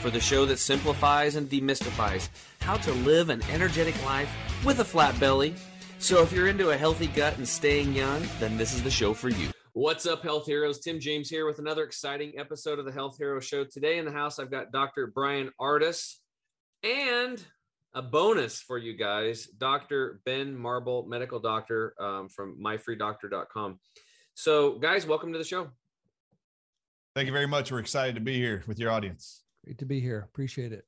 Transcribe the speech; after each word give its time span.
for 0.00 0.10
the 0.10 0.20
show 0.20 0.46
that 0.46 0.58
simplifies 0.58 1.36
and 1.36 1.48
demystifies 1.48 2.28
how 2.60 2.76
to 2.78 2.92
live 2.92 3.28
an 3.28 3.42
energetic 3.50 3.94
life 4.04 4.30
with 4.64 4.80
a 4.80 4.84
flat 4.84 5.18
belly. 5.20 5.54
So 5.98 6.22
if 6.22 6.32
you're 6.32 6.48
into 6.48 6.70
a 6.70 6.76
healthy 6.76 7.08
gut 7.08 7.36
and 7.36 7.46
staying 7.46 7.92
young, 7.92 8.22
then 8.38 8.56
this 8.56 8.72
is 8.72 8.82
the 8.82 8.90
show 8.90 9.12
for 9.12 9.28
you. 9.28 9.50
What's 9.72 10.06
up, 10.06 10.22
health 10.22 10.46
heroes? 10.46 10.80
Tim 10.80 10.98
James 10.98 11.28
here 11.28 11.46
with 11.46 11.58
another 11.58 11.84
exciting 11.84 12.32
episode 12.38 12.78
of 12.78 12.86
the 12.86 12.92
Health 12.92 13.16
Hero 13.18 13.38
Show. 13.38 13.64
Today 13.64 13.98
in 13.98 14.04
the 14.04 14.10
house, 14.10 14.38
I've 14.38 14.50
got 14.50 14.72
Dr. 14.72 15.06
Bryan 15.06 15.50
Ardis 15.60 16.16
and 16.82 17.44
a 17.94 18.02
bonus 18.02 18.60
for 18.60 18.78
you 18.78 18.96
guys, 18.96 19.46
Dr. 19.46 20.20
Ben 20.24 20.56
Marble, 20.56 21.06
medical 21.06 21.38
doctor 21.38 21.94
um, 22.00 22.28
from 22.28 22.58
myfreedoctor.com. 22.60 23.78
So, 24.34 24.78
guys, 24.78 25.06
welcome 25.06 25.32
to 25.32 25.38
the 25.38 25.44
show. 25.44 25.68
Thank 27.14 27.26
you 27.26 27.32
very 27.32 27.48
much. 27.48 27.70
We're 27.70 27.80
excited 27.80 28.14
to 28.14 28.20
be 28.20 28.36
here 28.36 28.62
with 28.66 28.78
your 28.78 28.90
audience. 28.90 29.39
Great 29.64 29.78
to 29.78 29.86
be 29.86 30.00
here. 30.00 30.26
Appreciate 30.30 30.72
it. 30.72 30.84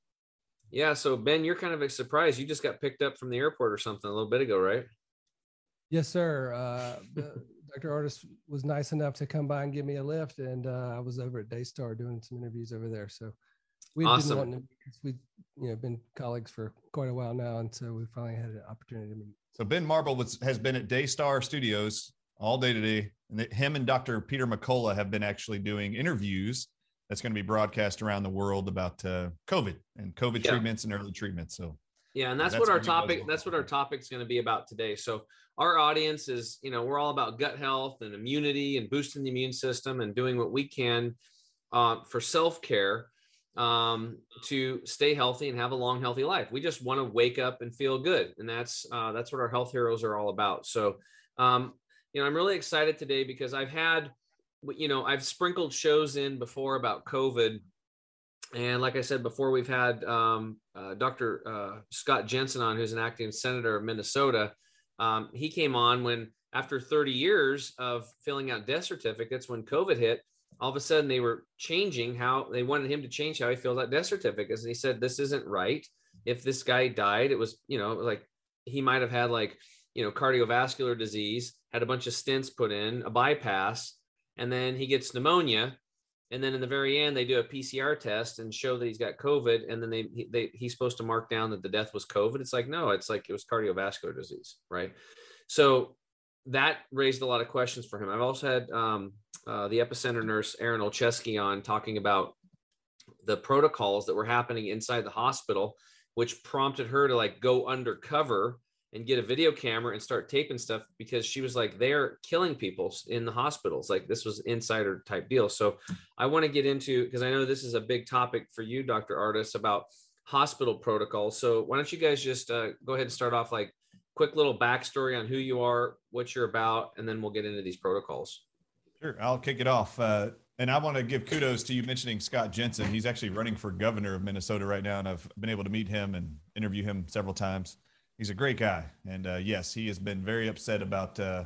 Yeah. 0.71 0.95
So, 0.95 1.17
Ben, 1.17 1.45
you're 1.45 1.57
kind 1.57 1.75
of 1.75 1.83
a 1.83 1.89
surprise. 1.89 2.39
You 2.39 2.47
just 2.47 2.63
got 2.63 2.81
picked 2.81 3.03
up 3.03 3.19
from 3.19 3.31
the 3.31 3.37
airport 3.37 3.73
or 3.73 3.79
something 3.79 4.09
a 4.09 4.13
little 4.13 4.31
bit 4.31 4.41
ago, 4.41 4.59
right? 4.59 4.85
Yes, 5.91 6.09
sir. 6.09 6.55
Uh, 6.55 6.97
Dr. 7.75 7.91
Ardis 7.91 8.25
was 8.49 8.65
nice 8.65 8.93
enough 8.93 9.15
to 9.15 9.27
come 9.27 9.47
by 9.47 9.63
and 9.65 9.73
give 9.73 9.87
me 9.87 9.97
a 9.97 10.05
lift, 10.05 10.39
and 10.39 10.67
uh, 10.67 10.95
I 10.97 11.01
was 11.01 11.19
over 11.19 11.39
at 11.39 11.49
Daystar 11.49 11.95
doing 11.95 12.21
some 12.23 12.39
interviews 12.39 12.73
over 12.73 12.89
there. 12.89 13.09
So 13.09 13.33
we've 13.95 14.07
Awesome. 14.07 14.29
been 14.29 14.39
wanting 14.39 14.61
to, 14.61 14.99
we've 15.03 15.19
you 15.57 15.69
know 15.69 15.77
been 15.77 16.01
colleagues 16.17 16.51
for 16.51 16.75
quite 16.93 17.09
a 17.09 17.15
while 17.15 17.35
now, 17.35 17.59
and 17.59 17.75
so 17.75 17.93
we 17.93 18.05
finally 18.15 18.35
had 18.35 18.51
an 18.51 18.63
opportunity 18.69 19.11
to 19.11 19.17
meet. 19.17 19.35
So 19.55 19.65
Ben 19.65 19.85
Marble 19.85 20.17
was, 20.17 20.39
has 20.43 20.59
been 20.59 20.77
at 20.77 20.89
Daystar 20.89 21.43
Studios 21.43 22.13
all 22.39 22.59
day 22.59 22.73
today, 22.73 23.11
and 23.31 23.39
that 23.39 23.53
him 23.53 23.77
and 23.77 23.87
Dr. 23.87 24.21
Peter 24.21 24.47
McCullough 24.47 24.95
have 24.95 25.11
been 25.11 25.23
actually 25.23 25.59
doing 25.59 25.95
interviews 25.95 26.69
that's 27.13 27.21
going 27.21 27.31
to 27.33 27.35
be 27.35 27.47
broadcast 27.47 28.01
around 28.01 28.23
the 28.23 28.31
world 28.31 28.69
about 28.69 29.05
uh, 29.05 29.29
COVID 29.47 29.77
and 29.99 30.15
COVID 30.17 30.43
Yeah. 30.43 30.53
treatments 30.53 30.85
and 30.85 30.95
early 30.95 31.13
treatments. 31.13 31.55
So 31.55 31.77
Yeah, 32.15 32.31
and 32.31 32.41
that's, 32.41 32.55
That's 32.55 32.61
what 32.61 32.71
our 32.71 32.81
topic 32.81 33.25
that's 33.29 33.45
what 33.45 33.55
our 33.55 33.63
topic's 33.63 34.09
going 34.09 34.21
to 34.23 34.27
be 34.27 34.39
about 34.39 34.67
today. 34.67 34.97
So 34.97 35.27
our 35.59 35.77
audience 35.77 36.31
is, 36.31 36.59
you 36.63 36.71
know, 36.71 36.85
we're 36.85 36.99
all 36.99 37.11
about 37.11 37.39
gut 37.39 37.59
health 37.59 37.99
and 38.01 38.15
immunity 38.15 38.79
and 38.79 38.89
boosting 38.89 39.25
the 39.25 39.29
immune 39.29 39.53
system 39.53 40.01
and 40.01 40.15
doing 40.15 40.39
what 40.39 40.53
we 40.53 40.67
can 40.67 41.15
uh, 41.71 41.97
for 42.09 42.19
self-care 42.19 43.09
um, 43.59 44.17
to 44.45 44.81
stay 44.87 45.13
healthy 45.13 45.51
and 45.51 45.59
have 45.59 45.73
a 45.73 45.75
long 45.75 46.01
healthy 46.01 46.25
life. 46.25 46.51
We 46.51 46.63
just 46.63 46.83
want 46.83 46.97
to 46.97 47.05
wake 47.05 47.39
up 47.39 47.61
and 47.61 47.77
feel 47.77 47.99
good, 47.99 48.33
and 48.39 48.49
that's 48.49 48.87
uh, 48.91 49.13
that's 49.13 49.31
what 49.33 49.43
our 49.43 49.51
health 49.51 49.73
heroes 49.73 50.03
are 50.03 50.17
all 50.17 50.31
about. 50.31 50.65
So 50.65 50.97
um, 51.37 51.75
you 52.15 52.23
know, 52.23 52.27
I'm 52.27 52.35
really 52.35 52.57
excited 52.57 52.97
today 52.97 53.23
because 53.23 53.53
I've 53.53 53.69
had 53.69 54.11
you 54.77 54.89
know, 54.89 55.05
I've 55.05 55.25
sprinkled 55.25 55.73
shows 55.73 56.17
in 56.17 56.39
before 56.39 56.77
about 56.77 57.05
COVID 57.05 57.61
and 58.55 58.83
like 58.83 58.97
I 58.97 59.01
said 59.01 59.23
before, 59.23 59.51
we've 59.51 59.69
had 59.69 60.05
um, 60.05 60.59
uh, 60.75 60.95
Dr. 60.95 61.43
Uh, 61.47 61.81
Scott 61.91 62.27
Jensen 62.27 62.61
on, 62.61 62.77
who's 62.77 62.93
an 62.93 62.99
acting 62.99 63.33
senator 63.33 63.77
of 63.77 63.85
Minnesota. 63.85 64.53
Um, 64.99 65.31
he 65.33 65.49
came 65.49 65.75
on 65.75 66.05
when, 66.05 66.33
after 66.53 66.79
30 66.79 67.13
years 67.13 67.73
of 67.79 68.07
filling 68.25 68.51
out 68.51 68.67
death 68.67 68.85
certificates, 68.85 69.49
when 69.49 69.63
COVID 69.63 69.97
hit, 69.97 70.21
all 70.61 70.69
of 70.69 70.77
a 70.77 70.81
sudden 70.81 71.09
they 71.09 71.21
were 71.21 71.45
changing 71.57 72.15
how 72.15 72.49
they 72.53 72.63
wanted 72.63 72.91
him 72.91 73.01
to 73.03 73.09
change 73.09 73.39
how 73.39 73.49
he 73.49 73.57
filled 73.57 73.81
out 73.81 73.91
death 73.91 74.07
certificates. 74.07 74.63
And 74.63 74.69
he 74.69 74.75
said, 74.75 75.01
This 75.01 75.19
isn't 75.19 75.47
right. 75.47 75.87
If 76.27 76.43
this 76.43 76.63
guy 76.63 76.89
died, 76.89 77.31
it 77.31 77.39
was, 77.39 77.59
you 77.69 77.79
know, 77.79 77.95
like 77.95 78.23
he 78.65 78.83
might 78.83 79.01
have 79.01 79.11
had 79.11 79.31
like, 79.31 79.57
you 79.95 80.05
know, 80.05 80.11
cardiovascular 80.11 80.97
disease, 80.97 81.55
had 81.73 81.83
a 81.83 81.87
bunch 81.87 82.07
of 82.07 82.13
stents 82.13 82.55
put 82.55 82.71
in, 82.71 83.03
a 83.03 83.11
bypass, 83.11 83.95
and 84.37 84.51
then 84.51 84.77
he 84.77 84.87
gets 84.87 85.15
pneumonia 85.15 85.77
and 86.33 86.43
then 86.43 86.55
in 86.55 86.63
the 86.63 86.67
very 86.67 86.99
end 86.99 87.15
they 87.15 87.27
do 87.27 87.39
a 87.39 87.45
PCR 87.45 87.99
test 87.99 88.39
and 88.39 88.53
show 88.53 88.79
that 88.79 88.87
he's 88.87 88.99
got 88.99 89.19
COVID, 89.19 89.71
and 89.71 89.83
then 89.83 89.91
they, 89.91 90.27
they 90.31 90.51
he's 90.55 90.73
supposed 90.73 90.97
to 90.97 91.03
mark 91.03 91.29
down 91.29 91.51
that 91.51 91.63
the 91.63 91.69
death 91.69 91.93
was 91.93 92.07
COVID. 92.07 92.41
It's 92.41 92.55
like 92.55 92.67
no, 92.67 92.91
it's 92.91 93.11
like 93.11 93.27
it 93.29 93.33
was 93.33 93.45
cardiovascular 93.45 94.17
disease, 94.17 94.57
right? 94.71 94.93
So 95.47 95.95
that 96.47 96.79
raised 96.91 97.21
a 97.21 97.27
lot 97.27 97.43
of 97.43 97.49
questions 97.49 97.87
for 97.87 98.03
him. 98.03 98.09
I've 98.09 98.23
also 98.23 98.51
had 98.51 98.71
um, 98.71 99.13
uh, 99.47 99.69
the 99.69 99.81
epicenter 99.81 100.25
nurse 100.25 100.57
Erin 100.59 100.81
Olszewski 100.81 101.41
on 101.41 101.61
talking 101.61 101.99
about 101.99 102.33
the 103.27 103.37
protocols 103.37 104.07
that 104.07 104.15
were 104.15 104.25
happening 104.25 104.69
inside 104.69 105.05
the 105.05 105.11
hospital, 105.11 105.77
which 106.15 106.43
prompted 106.43 106.87
her 106.87 107.09
to 107.09 107.15
like 107.15 107.41
go 107.41 107.67
undercover 107.67 108.59
and 108.93 109.07
get 109.07 109.19
a 109.19 109.23
video 109.23 109.51
camera 109.51 109.93
and 109.93 110.03
start 110.03 110.29
taping 110.29 110.59
stuff 110.59 110.83
because 110.99 111.25
she 111.25 111.41
was 111.41 111.57
like 111.57 111.79
they're 111.79 112.19
killing 112.23 112.55
people 112.55 112.95
in 113.09 113.25
the 113.25 113.33
hospitals 113.33 113.89
like 113.89 114.07
this 114.07 114.25
was 114.25 114.41
insider 114.41 115.03
type 115.07 115.29
deal 115.29 115.49
so 115.49 115.79
i 116.19 116.27
want 116.27 116.45
to 116.45 116.51
get 116.51 116.67
into 116.67 117.05
because 117.05 117.23
i 117.23 117.31
know 117.31 117.45
this 117.45 117.65
is 117.65 117.75
a 117.75 117.81
big 117.81 118.07
topic 118.07 118.47
for 118.55 118.63
you 118.63 118.83
dr 118.83 119.15
ardis 119.15 119.55
about 119.55 119.85
hospital 120.25 120.75
protocols 120.75 121.39
so 121.39 121.63
why 121.63 121.77
don't 121.77 121.93
you 121.93 121.99
guys 121.99 122.23
just 122.23 122.51
uh, 122.51 122.69
go 122.85 122.95
ahead 122.95 123.07
and 123.07 123.13
start 123.13 123.35
off 123.35 123.51
like 123.51 123.75
quick 124.15 124.37
little 124.37 124.57
backstory 124.57 125.19
on 125.19 125.27
who 125.27 125.37
you 125.37 125.63
are 125.63 125.97
what 126.11 126.35
you're 126.35 126.49
about 126.49 126.93
and 126.97 127.09
then 127.09 127.21
we'll 127.21 127.33
get 127.33 127.45
into 127.45 127.63
these 127.63 127.77
protocols 127.77 128.43
sure, 129.03 129.17
I'll 129.21 129.39
kick 129.39 129.61
it 129.61 129.67
off. 129.67 129.99
Uh, 129.99 130.31
and 130.59 130.71
I 130.71 130.79
want 130.79 130.97
to 130.97 131.03
give 131.03 131.27
kudos 131.27 131.63
to 131.65 131.75
you 131.75 131.83
mentioning 131.83 132.21
Scott 132.21 132.53
Jensen. 132.53 132.87
He's 132.93 133.07
actually 133.07 133.31
running 133.31 133.57
for 133.57 133.71
governor 133.71 134.15
of 134.15 134.23
Minnesota 134.23 134.65
right 134.65 134.83
now, 134.83 135.01
and 135.01 135.09
I've 135.09 135.29
been 135.39 135.51
able 135.51 135.65
to 135.65 135.71
meet 135.71 135.89
him 135.89 136.15
and 136.15 136.37
interview 136.55 136.85
him 136.85 137.05
several 137.09 137.35
times. 137.35 137.79
He's 138.19 138.31
a 138.31 138.35
great 138.35 138.57
guy, 138.57 138.85
and 139.09 139.27
uh, 139.27 139.37
yes, 139.37 139.75
he 139.75 139.89
has 139.89 139.99
been 139.99 140.23
very 140.23 140.49
upset 140.49 140.83
about 140.83 141.19
uh, 141.19 141.45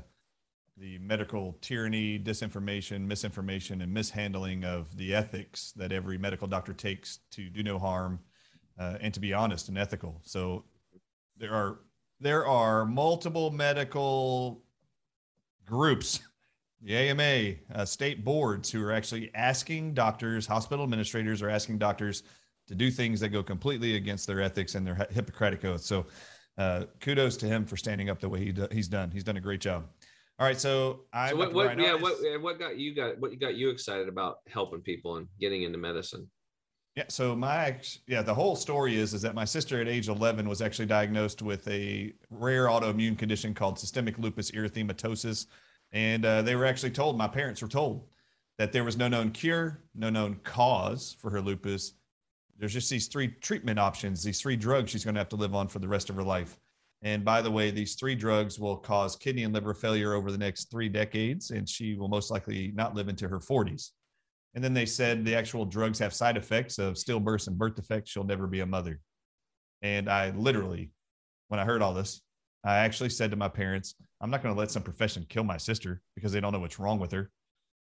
the 0.77 0.99
medical 0.99 1.57
tyranny, 1.63 2.19
disinformation, 2.19 3.07
misinformation, 3.07 3.81
and 3.81 3.93
mishandling 3.93 4.65
of 4.65 4.95
the 4.97 5.15
ethics 5.15 5.73
that 5.77 5.93
every 5.93 6.19
medical 6.19 6.47
doctor 6.47 6.75
takes 6.75 7.21
to 7.31 7.49
do 7.49 7.63
no 7.63 7.79
harm 7.79 8.19
uh, 8.79 8.99
and 9.01 9.15
to 9.15 9.21
be 9.21 9.33
honest 9.33 9.69
and 9.69 9.79
ethical. 9.79 10.21
So 10.23 10.65
there 11.39 11.53
are 11.53 11.81
there 12.21 12.47
are 12.47 12.85
multiple 12.85 13.51
medical 13.51 14.63
groups, 15.67 16.21
the 16.83 16.97
AMA, 16.97 17.57
uh, 17.75 17.85
state 17.85 18.25
boards 18.25 18.71
who 18.71 18.83
are 18.83 18.93
actually 18.93 19.31
asking 19.35 19.95
doctors, 19.95 20.47
hospital 20.47 20.85
administrators 20.85 21.43
are 21.43 21.51
asking 21.51 21.79
doctors 21.79 22.23
to 22.69 22.75
do 22.75 22.91
things 22.91 23.21
that 23.21 23.29
go 23.29 23.43
completely 23.43 23.97
against 23.97 24.27
their 24.27 24.41
ethics 24.41 24.75
and 24.75 24.87
their 24.87 25.07
Hippocratic 25.11 25.65
oath. 25.65 25.83
So 25.83 26.07
uh, 26.59 26.85
kudos 27.01 27.37
to 27.39 27.47
him 27.47 27.67
for 27.67 27.77
standing 27.77 28.11
up 28.11 28.21
the 28.21 28.29
way 28.29 28.45
he 28.45 28.53
do, 28.53 28.67
he's 28.73 28.89
done. 28.89 29.11
He's 29.11 29.25
done 29.25 29.37
a 29.37 29.41
great 29.41 29.61
job. 29.61 29.87
All 30.39 30.47
right, 30.47 30.61
so 30.61 31.01
I 31.13 31.31
so 31.31 31.37
what, 31.37 31.55
what 31.55 31.79
yeah 31.79 31.95
what 31.95 32.17
what 32.43 32.59
got 32.59 32.77
you 32.77 32.95
got 32.95 33.19
what 33.19 33.39
got 33.41 33.55
you 33.55 33.71
excited 33.71 34.09
about 34.09 34.39
helping 34.49 34.83
people 34.83 35.17
and 35.17 35.29
getting 35.41 35.63
into 35.63 35.79
medicine 35.79 36.29
Yeah. 36.95 37.05
So 37.09 37.35
my 37.35 37.79
yeah, 38.07 38.21
the 38.21 38.35
whole 38.35 38.55
story 38.55 38.97
is 38.97 39.15
is 39.15 39.23
that 39.23 39.35
my 39.35 39.47
sister 39.47 39.81
at 39.81 39.89
age 39.89 40.09
11 40.09 40.47
was 40.47 40.61
actually 40.61 40.87
diagnosed 40.87 41.41
with 41.41 41.67
a 41.69 42.13
rare 42.31 42.67
autoimmune 42.67 43.17
condition 43.17 43.55
called 43.55 43.79
systemic 43.79 44.19
lupus 44.19 44.51
erythematosus, 44.51 45.47
and 45.93 46.27
uh, 46.27 46.43
they 46.43 46.55
were 46.55 46.67
actually 46.67 46.91
told 46.91 47.17
my 47.17 47.29
parents 47.29 47.63
were 47.63 47.69
told 47.69 48.07
that 48.59 48.73
there 48.73 48.85
was 48.85 48.97
no 48.99 49.09
known 49.09 49.31
cure, 49.31 49.83
no 49.95 50.11
known 50.11 50.37
cause 50.45 51.17
for 51.19 51.31
her 51.31 51.41
lupus. 51.41 51.93
There's 52.59 52.73
just 52.73 52.91
these 52.91 53.09
three 53.09 53.29
treatment 53.29 53.79
options, 53.79 54.23
these 54.23 54.41
three 54.41 54.57
drugs 54.57 54.91
she's 54.91 55.05
going 55.05 55.15
to 55.15 55.21
have 55.21 55.29
to 55.31 55.37
live 55.37 55.55
on 55.55 55.69
for 55.69 55.79
the 55.79 55.89
rest 55.89 56.11
of 56.11 56.17
her 56.17 56.23
life. 56.23 56.59
And 57.03 57.25
by 57.25 57.43
the 57.43 57.51
way, 57.51 57.71
these 57.71 57.95
three 57.95 58.15
drugs 58.15 58.59
will 58.59 58.77
cause 58.77 59.17
kidney 59.17 59.43
and 59.43 59.53
liver 59.53 59.75
failure 59.75 60.15
over 60.15 60.33
the 60.33 60.39
next 60.39 60.71
three 60.71 60.89
decades, 60.89 61.51
and 61.51 61.69
she 61.69 61.95
will 61.95 62.09
most 62.09 62.31
likely 62.31 62.73
not 62.75 62.95
live 62.95 63.09
into 63.09 63.29
her 63.29 63.39
40s. 63.39 63.91
And 64.55 64.65
then 64.65 64.73
they 64.73 64.87
said 64.87 65.25
the 65.25 65.35
actual 65.35 65.67
drugs 65.67 65.99
have 65.99 66.15
side 66.15 66.39
effects 66.39 66.79
of 66.79 66.95
stillbirths 66.95 67.47
and 67.47 67.59
birth 67.59 67.77
defects. 67.77 68.11
She'll 68.11 68.25
never 68.25 68.47
be 68.47 68.61
a 68.61 68.67
mother. 68.67 69.01
And 69.83 70.09
I 70.09 70.31
literally, 70.31 70.91
when 71.49 71.61
I 71.61 71.65
heard 71.65 71.83
all 71.83 71.93
this, 71.93 72.23
I 72.65 72.79
actually 72.79 73.11
said 73.11 73.31
to 73.31 73.37
my 73.37 73.49
parents, 73.49 73.95
I'm 74.21 74.31
not 74.31 74.43
going 74.43 74.55
to 74.55 74.59
let 74.59 74.71
some 74.71 74.83
profession 74.83 75.27
kill 75.29 75.45
my 75.45 75.59
sister 75.59 76.01
because 76.15 76.33
they 76.33 76.41
don't 76.41 76.53
know 76.53 76.59
what's 76.59 76.79
wrong 76.79 76.99
with 76.99 77.13
her. 77.13 77.31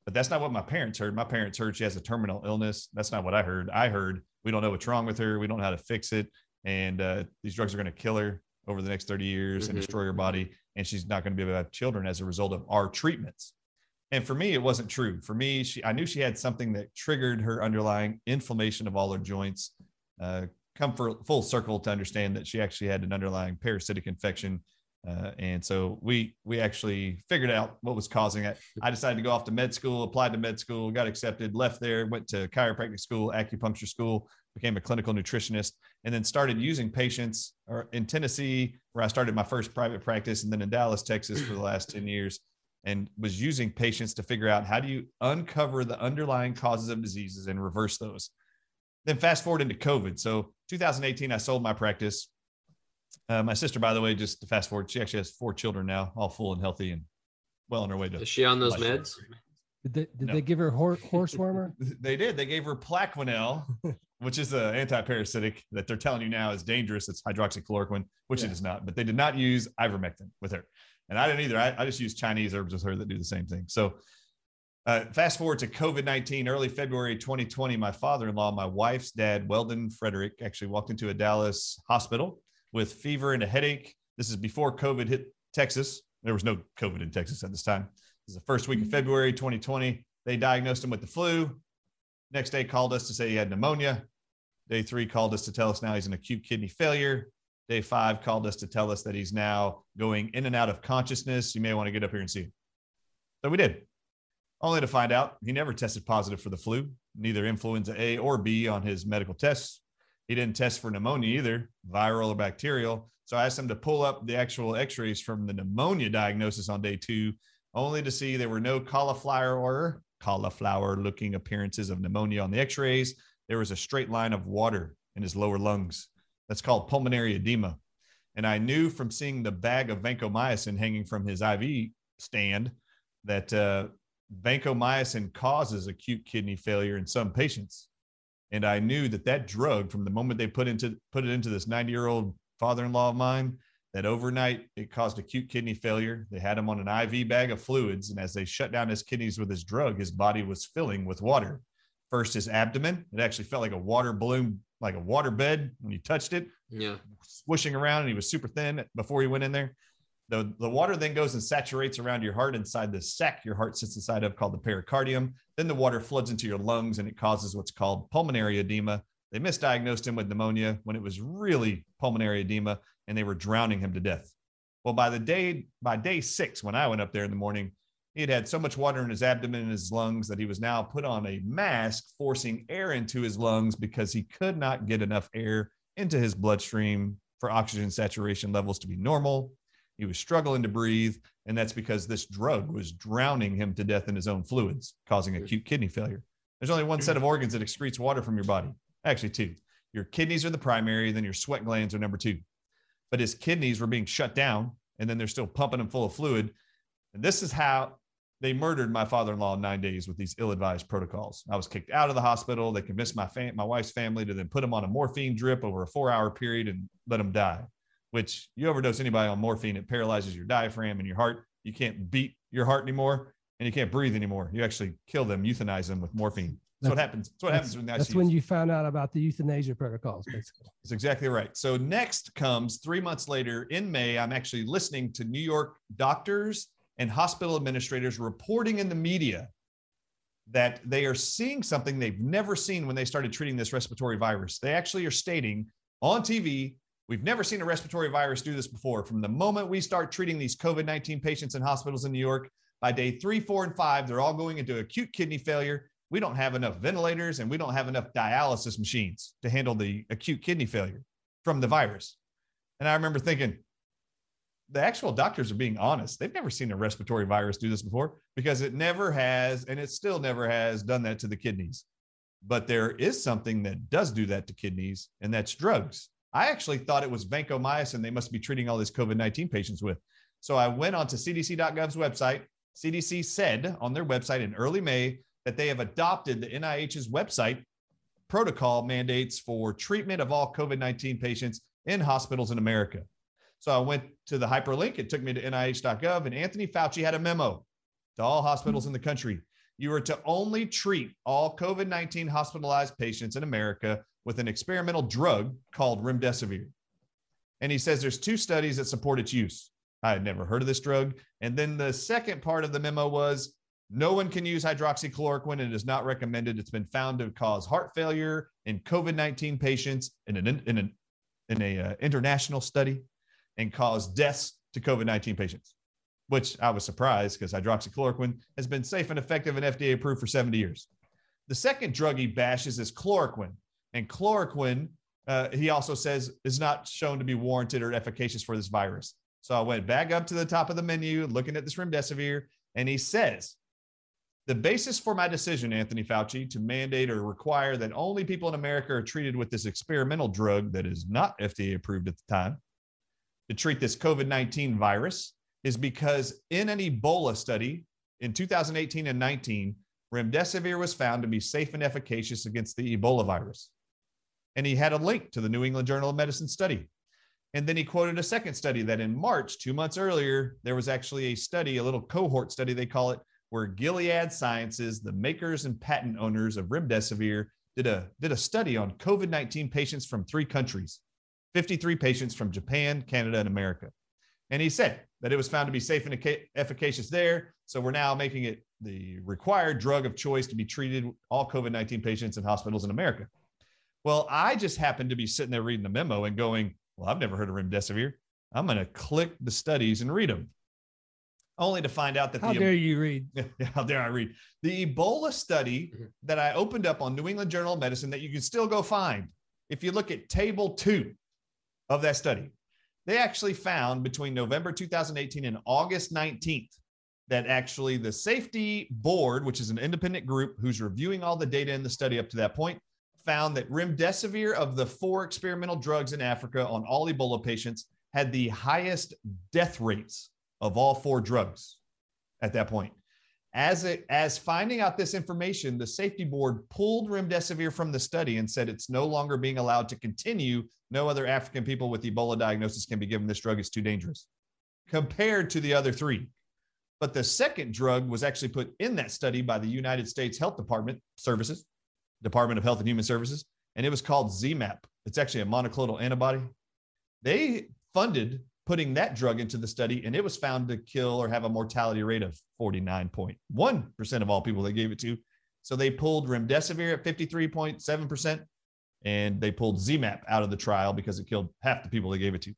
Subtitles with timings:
[0.05, 1.15] But that's not what my parents heard.
[1.15, 2.87] My parents heard she has a terminal illness.
[2.93, 3.69] That's not what I heard.
[3.71, 5.39] I heard we don't know what's wrong with her.
[5.39, 6.27] We don't know how to fix it.
[6.65, 9.77] And uh, these drugs are going to kill her over the next 30 years and
[9.77, 9.81] Mhm.
[9.81, 10.51] destroy her body.
[10.75, 12.87] And she's not going to be able to have children as a result of our
[12.87, 13.53] treatments.
[14.11, 15.21] And for me, it wasn't true.
[15.21, 19.11] For me, she I knew she had something that triggered her underlying inflammation of all
[19.11, 19.75] her joints,
[20.19, 24.63] uh, come for full circle to understand that she actually had an underlying parasitic infection.
[25.07, 28.57] Uh, and so we we actually figured out what was causing it.
[28.81, 31.79] I decided to go off to med school, applied to med school, got accepted, left
[31.79, 35.73] there, went to chiropractic school, acupuncture school, became a clinical nutritionist,
[36.03, 40.43] and then started using patients or in Tennessee, where I started my first private practice,
[40.43, 42.41] and then in Dallas, Texas for the last 10 years,
[42.83, 47.01] and was using patients to figure out how do you uncover the underlying causes of
[47.01, 48.31] diseases and reverse those.
[49.05, 50.19] Then fast forward into COVID.
[50.19, 52.27] So 2018, I sold my practice.
[53.29, 55.85] Uh, my sister, by the way, just to fast forward, she actually has four children
[55.85, 57.03] now, all full and healthy and
[57.69, 58.19] well on her way to.
[58.19, 58.81] Is she on those life.
[59.01, 59.13] meds?
[59.83, 60.33] Did they, did No.
[60.33, 61.73] they give her hor- horse warmer?
[62.01, 62.35] They did.
[62.35, 63.63] They gave her Plaquenil,
[64.19, 67.07] which is an anti-parasitic that they're telling you now is dangerous.
[67.07, 68.51] It's hydroxychloroquine, which it Yeah.
[68.51, 68.85] is not.
[68.85, 70.65] But they did not use ivermectin with her,
[71.09, 71.57] and I didn't either.
[71.59, 73.65] I, I just used Chinese herbs with her that do the same thing.
[73.67, 73.93] So,
[74.87, 77.77] uh, fast forward to COVID nineteen, early February 2020.
[77.77, 83.33] My father-in-law, my wife's dad, Weldon Frederick, actually walked into a Dallas hospital with fever
[83.33, 83.95] and a headache.
[84.17, 86.01] This is before COVID hit Texas.
[86.23, 87.87] There was no COVID in Texas at this time.
[88.27, 88.91] This is the first week of mm-hmm.
[88.91, 90.05] February 2020.
[90.25, 91.49] They diagnosed him with the flu.
[92.31, 94.03] Next day, called us to say he had pneumonia.
[94.69, 97.31] Day three, called us to tell us now he's in acute kidney failure.
[97.69, 100.81] Day five, called us to tell us that he's now going in and out of
[100.81, 101.55] consciousness.
[101.55, 102.53] You may want to get up here and see him.
[103.43, 103.83] So we did,
[104.61, 108.37] only to find out he never tested positive for the flu, neither influenza A or
[108.37, 109.81] B on his medical tests.
[110.29, 113.09] He didn't test for pneumonia either, viral or bacterial.
[113.25, 116.69] So I asked him to pull up the actual x rays from the pneumonia diagnosis
[116.69, 117.33] on day two,
[117.73, 122.59] only to see there were no cauliflower or cauliflower looking appearances of pneumonia on the
[122.59, 123.15] x rays.
[123.47, 126.09] There was a straight line of water in his lower lungs.
[126.47, 127.79] That's called pulmonary edema.
[128.35, 131.89] And I knew from seeing the bag of vancomycin hanging from his IV
[132.19, 132.69] stand
[133.25, 133.87] that uh,
[134.41, 137.88] vancomycin causes acute kidney failure in some patients.
[138.51, 141.49] And I knew that that drug, from the moment they put into put it into
[141.49, 143.57] this 90 year old father-in-law of mine,
[143.93, 146.27] that overnight it caused acute kidney failure.
[146.31, 149.03] They had him on an IV bag of fluids, and as they shut down his
[149.03, 151.61] kidneys with his drug, his body was filling with water.
[152.11, 155.91] First, his abdomen, it actually felt like a water balloon, like a water bed when
[155.91, 156.97] you touched it Yeah.
[157.23, 159.75] swishing around and he was super thin before he went in there.
[160.29, 163.75] The, the water then goes and saturates around your heart inside the sac your heart
[163.75, 165.33] sits inside of called the pericardium.
[165.57, 169.03] Then the water floods into your lungs and it causes what's called pulmonary edema.
[169.31, 173.79] They misdiagnosed him with pneumonia when it was really pulmonary edema and they were drowning
[173.79, 174.31] him to death.
[174.85, 177.71] Well, by the day, by day six, when I went up there in the morning,
[178.13, 180.59] he had had so much water in his abdomen and his lungs that he was
[180.59, 185.01] now put on a mask, forcing air into his lungs because he could not get
[185.01, 189.51] enough air into his bloodstream for oxygen saturation levels to be normal.
[189.99, 194.07] He was struggling to breathe, and that's because this drug was drowning him to death
[194.07, 196.23] in his own fluids, causing acute kidney failure.
[196.59, 198.69] There's only one set of organs that excretes water from your body.
[199.03, 199.55] Actually, two.
[199.91, 202.37] Your kidneys are the primary, then your sweat glands are number two.
[203.11, 206.13] But his kidneys were being shut down, and then they're still pumping him full of
[206.13, 206.51] fluid.
[207.13, 207.97] And this is how
[208.39, 211.43] they murdered my father-in-law in nine days with these ill-advised protocols.
[211.51, 212.71] I was kicked out of the hospital.
[212.71, 215.65] They convinced my fam- my wife's family to then put him on a morphine drip
[215.65, 217.63] over a four-hour period and let him die.
[218.11, 221.45] Which you overdose anybody on morphine, it paralyzes your diaphragm and your heart.
[221.63, 224.49] You can't beat your heart anymore, and you can't breathe anymore.
[224.51, 226.57] You actually kill them, euthanize them with morphine.
[226.81, 227.29] That's what happens.
[227.29, 230.67] That's what happens when that's when you found out about the euthanasia protocols, basically.
[230.83, 231.55] That's exactly right.
[231.57, 234.17] So next comes three months later in May.
[234.17, 239.49] I'm actually listening to New York doctors and hospital administrators reporting in the media
[240.51, 244.57] that they are seeing something they've never seen when they started treating this respiratory virus.
[244.59, 245.67] They actually are stating
[246.01, 246.75] on TV,
[247.09, 249.03] we've never seen a respiratory virus do this before.
[249.03, 252.49] From the moment we start treating these COVID 19 patients in hospitals in New York,
[252.81, 255.89] by day three, four, and five, they're all going into acute kidney failure.
[256.11, 260.05] We don't have enough ventilators and we don't have enough dialysis machines to handle the
[260.09, 261.03] acute kidney failure
[261.43, 262.15] from the virus.
[262.79, 263.57] And I remember thinking,
[264.71, 266.19] the actual doctors are being honest.
[266.19, 269.89] They've never seen a respiratory virus do this before because it never has, and it
[269.89, 271.85] still never has done that to the kidneys.
[272.47, 276.09] But there is something that does do that to kidneys, and that's drugs.
[276.33, 279.81] I actually thought it was vancomycin they must be treating all these COVID 19 patients
[279.81, 279.97] with.
[280.41, 282.41] So I went onto CDC.gov's website.
[282.75, 287.63] CDC said on their website in early May that they have adopted the NIH's website
[288.29, 293.01] protocol mandates for treatment of all COVID 19 patients in hospitals in America.
[293.59, 294.99] So I went to the hyperlink.
[294.99, 297.65] It took me to NIH.gov, and Anthony Fauci had a memo
[298.17, 299.41] to all hospitals in the country.
[299.77, 305.01] You are to only treat all COVID 19 hospitalized patients in America with an experimental
[305.01, 306.67] drug called remdesivir.
[307.61, 309.71] And he says there's two studies that support its use.
[310.03, 311.15] I had never heard of this drug.
[311.41, 313.55] And then the second part of the memo was
[313.89, 316.59] No one can use hydroxychloroquine and it is not recommended.
[316.59, 320.93] It's been found to cause heart failure in COVID 19 patients in an, in an
[321.49, 323.01] in a uh, international study
[323.57, 325.73] and cause deaths to COVID 19 patients,
[326.27, 330.27] which I was surprised because hydroxychloroquine has been safe and effective and FDA approved for
[330.27, 330.87] 70 years.
[331.47, 333.53] The second drug he bashes is chloroquine.
[333.93, 334.89] And chloroquine,
[335.27, 339.15] uh, he also says, is not shown to be warranted or efficacious for this virus.
[339.41, 342.43] So I went back up to the top of the menu, looking at this remdesivir,
[342.75, 343.55] and he says,
[344.47, 348.55] the basis for my decision, Anthony Fauci, to mandate or require that only people in
[348.55, 352.57] America are treated with this experimental drug that is not FDA approved at the time
[353.49, 357.85] to treat this COVID 19 virus is because in an Ebola study
[358.21, 359.75] in 2018 and 19,
[360.13, 363.69] remdesivir was found to be safe and efficacious against the Ebola virus.
[364.55, 366.89] And he had a link to the New England Journal of Medicine study.
[367.53, 370.87] And then he quoted a second study that in March, two months earlier, there was
[370.87, 375.65] actually a study, a little cohort study, they call it, where Gilead Sciences, the makers
[375.65, 380.25] and patent owners of remdesivir, did a, did a study on COVID 19 patients from
[380.25, 380.99] three countries
[381.55, 383.89] 53 patients from Japan, Canada, and America.
[384.51, 387.53] And he said that it was found to be safe and efficacious there.
[387.65, 391.71] So we're now making it the required drug of choice to be treated all COVID
[391.71, 393.27] 19 patients in hospitals in America.
[394.03, 397.19] Well, I just happened to be sitting there reading the memo and going, Well, I've
[397.19, 398.13] never heard of remdesivir.
[398.53, 400.49] I'm going to click the studies and read them
[401.59, 403.27] only to find out that how the, dare you read?
[403.75, 406.05] How dare I read the Ebola study mm-hmm.
[406.23, 408.81] that I opened up on New England Journal of Medicine that you can still go
[408.81, 409.27] find.
[409.69, 411.13] If you look at table two
[411.89, 412.49] of that study,
[413.05, 416.69] they actually found between November 2018 and August 19th
[417.27, 421.71] that actually the safety board, which is an independent group who's reviewing all the data
[421.71, 422.79] in the study up to that point,
[423.29, 428.31] found that remdesivir of the four experimental drugs in Africa on all Ebola patients had
[428.31, 429.13] the highest
[429.53, 430.31] death rates
[430.61, 431.77] of all four drugs
[432.41, 432.91] at that point.
[433.53, 438.37] As it, as finding out this information, the safety board pulled remdesivir from the study
[438.37, 440.63] and said it's no longer being allowed to continue.
[440.89, 443.59] No other African people with Ebola diagnosis can be given this drug.
[443.59, 444.25] It's too dangerous
[444.87, 446.29] compared to the other three.
[446.99, 450.57] But the second drug was actually put in that study by the United States Health
[450.57, 451.65] Department Services,
[452.23, 453.45] Department of Health and Human Services,
[453.75, 454.79] and it was called ZMapp.
[455.05, 456.41] It's actually a monoclonal antibody.
[457.21, 461.27] They funded putting that drug into the study, and it was found to kill or
[461.27, 465.17] have a mortality rate of 49.1% of all people they gave it to.
[465.63, 468.43] So they pulled remdesivir at 53.7%,
[469.05, 472.17] and they pulled ZMapp out of the trial because it killed half the people they
[472.17, 472.53] gave it to.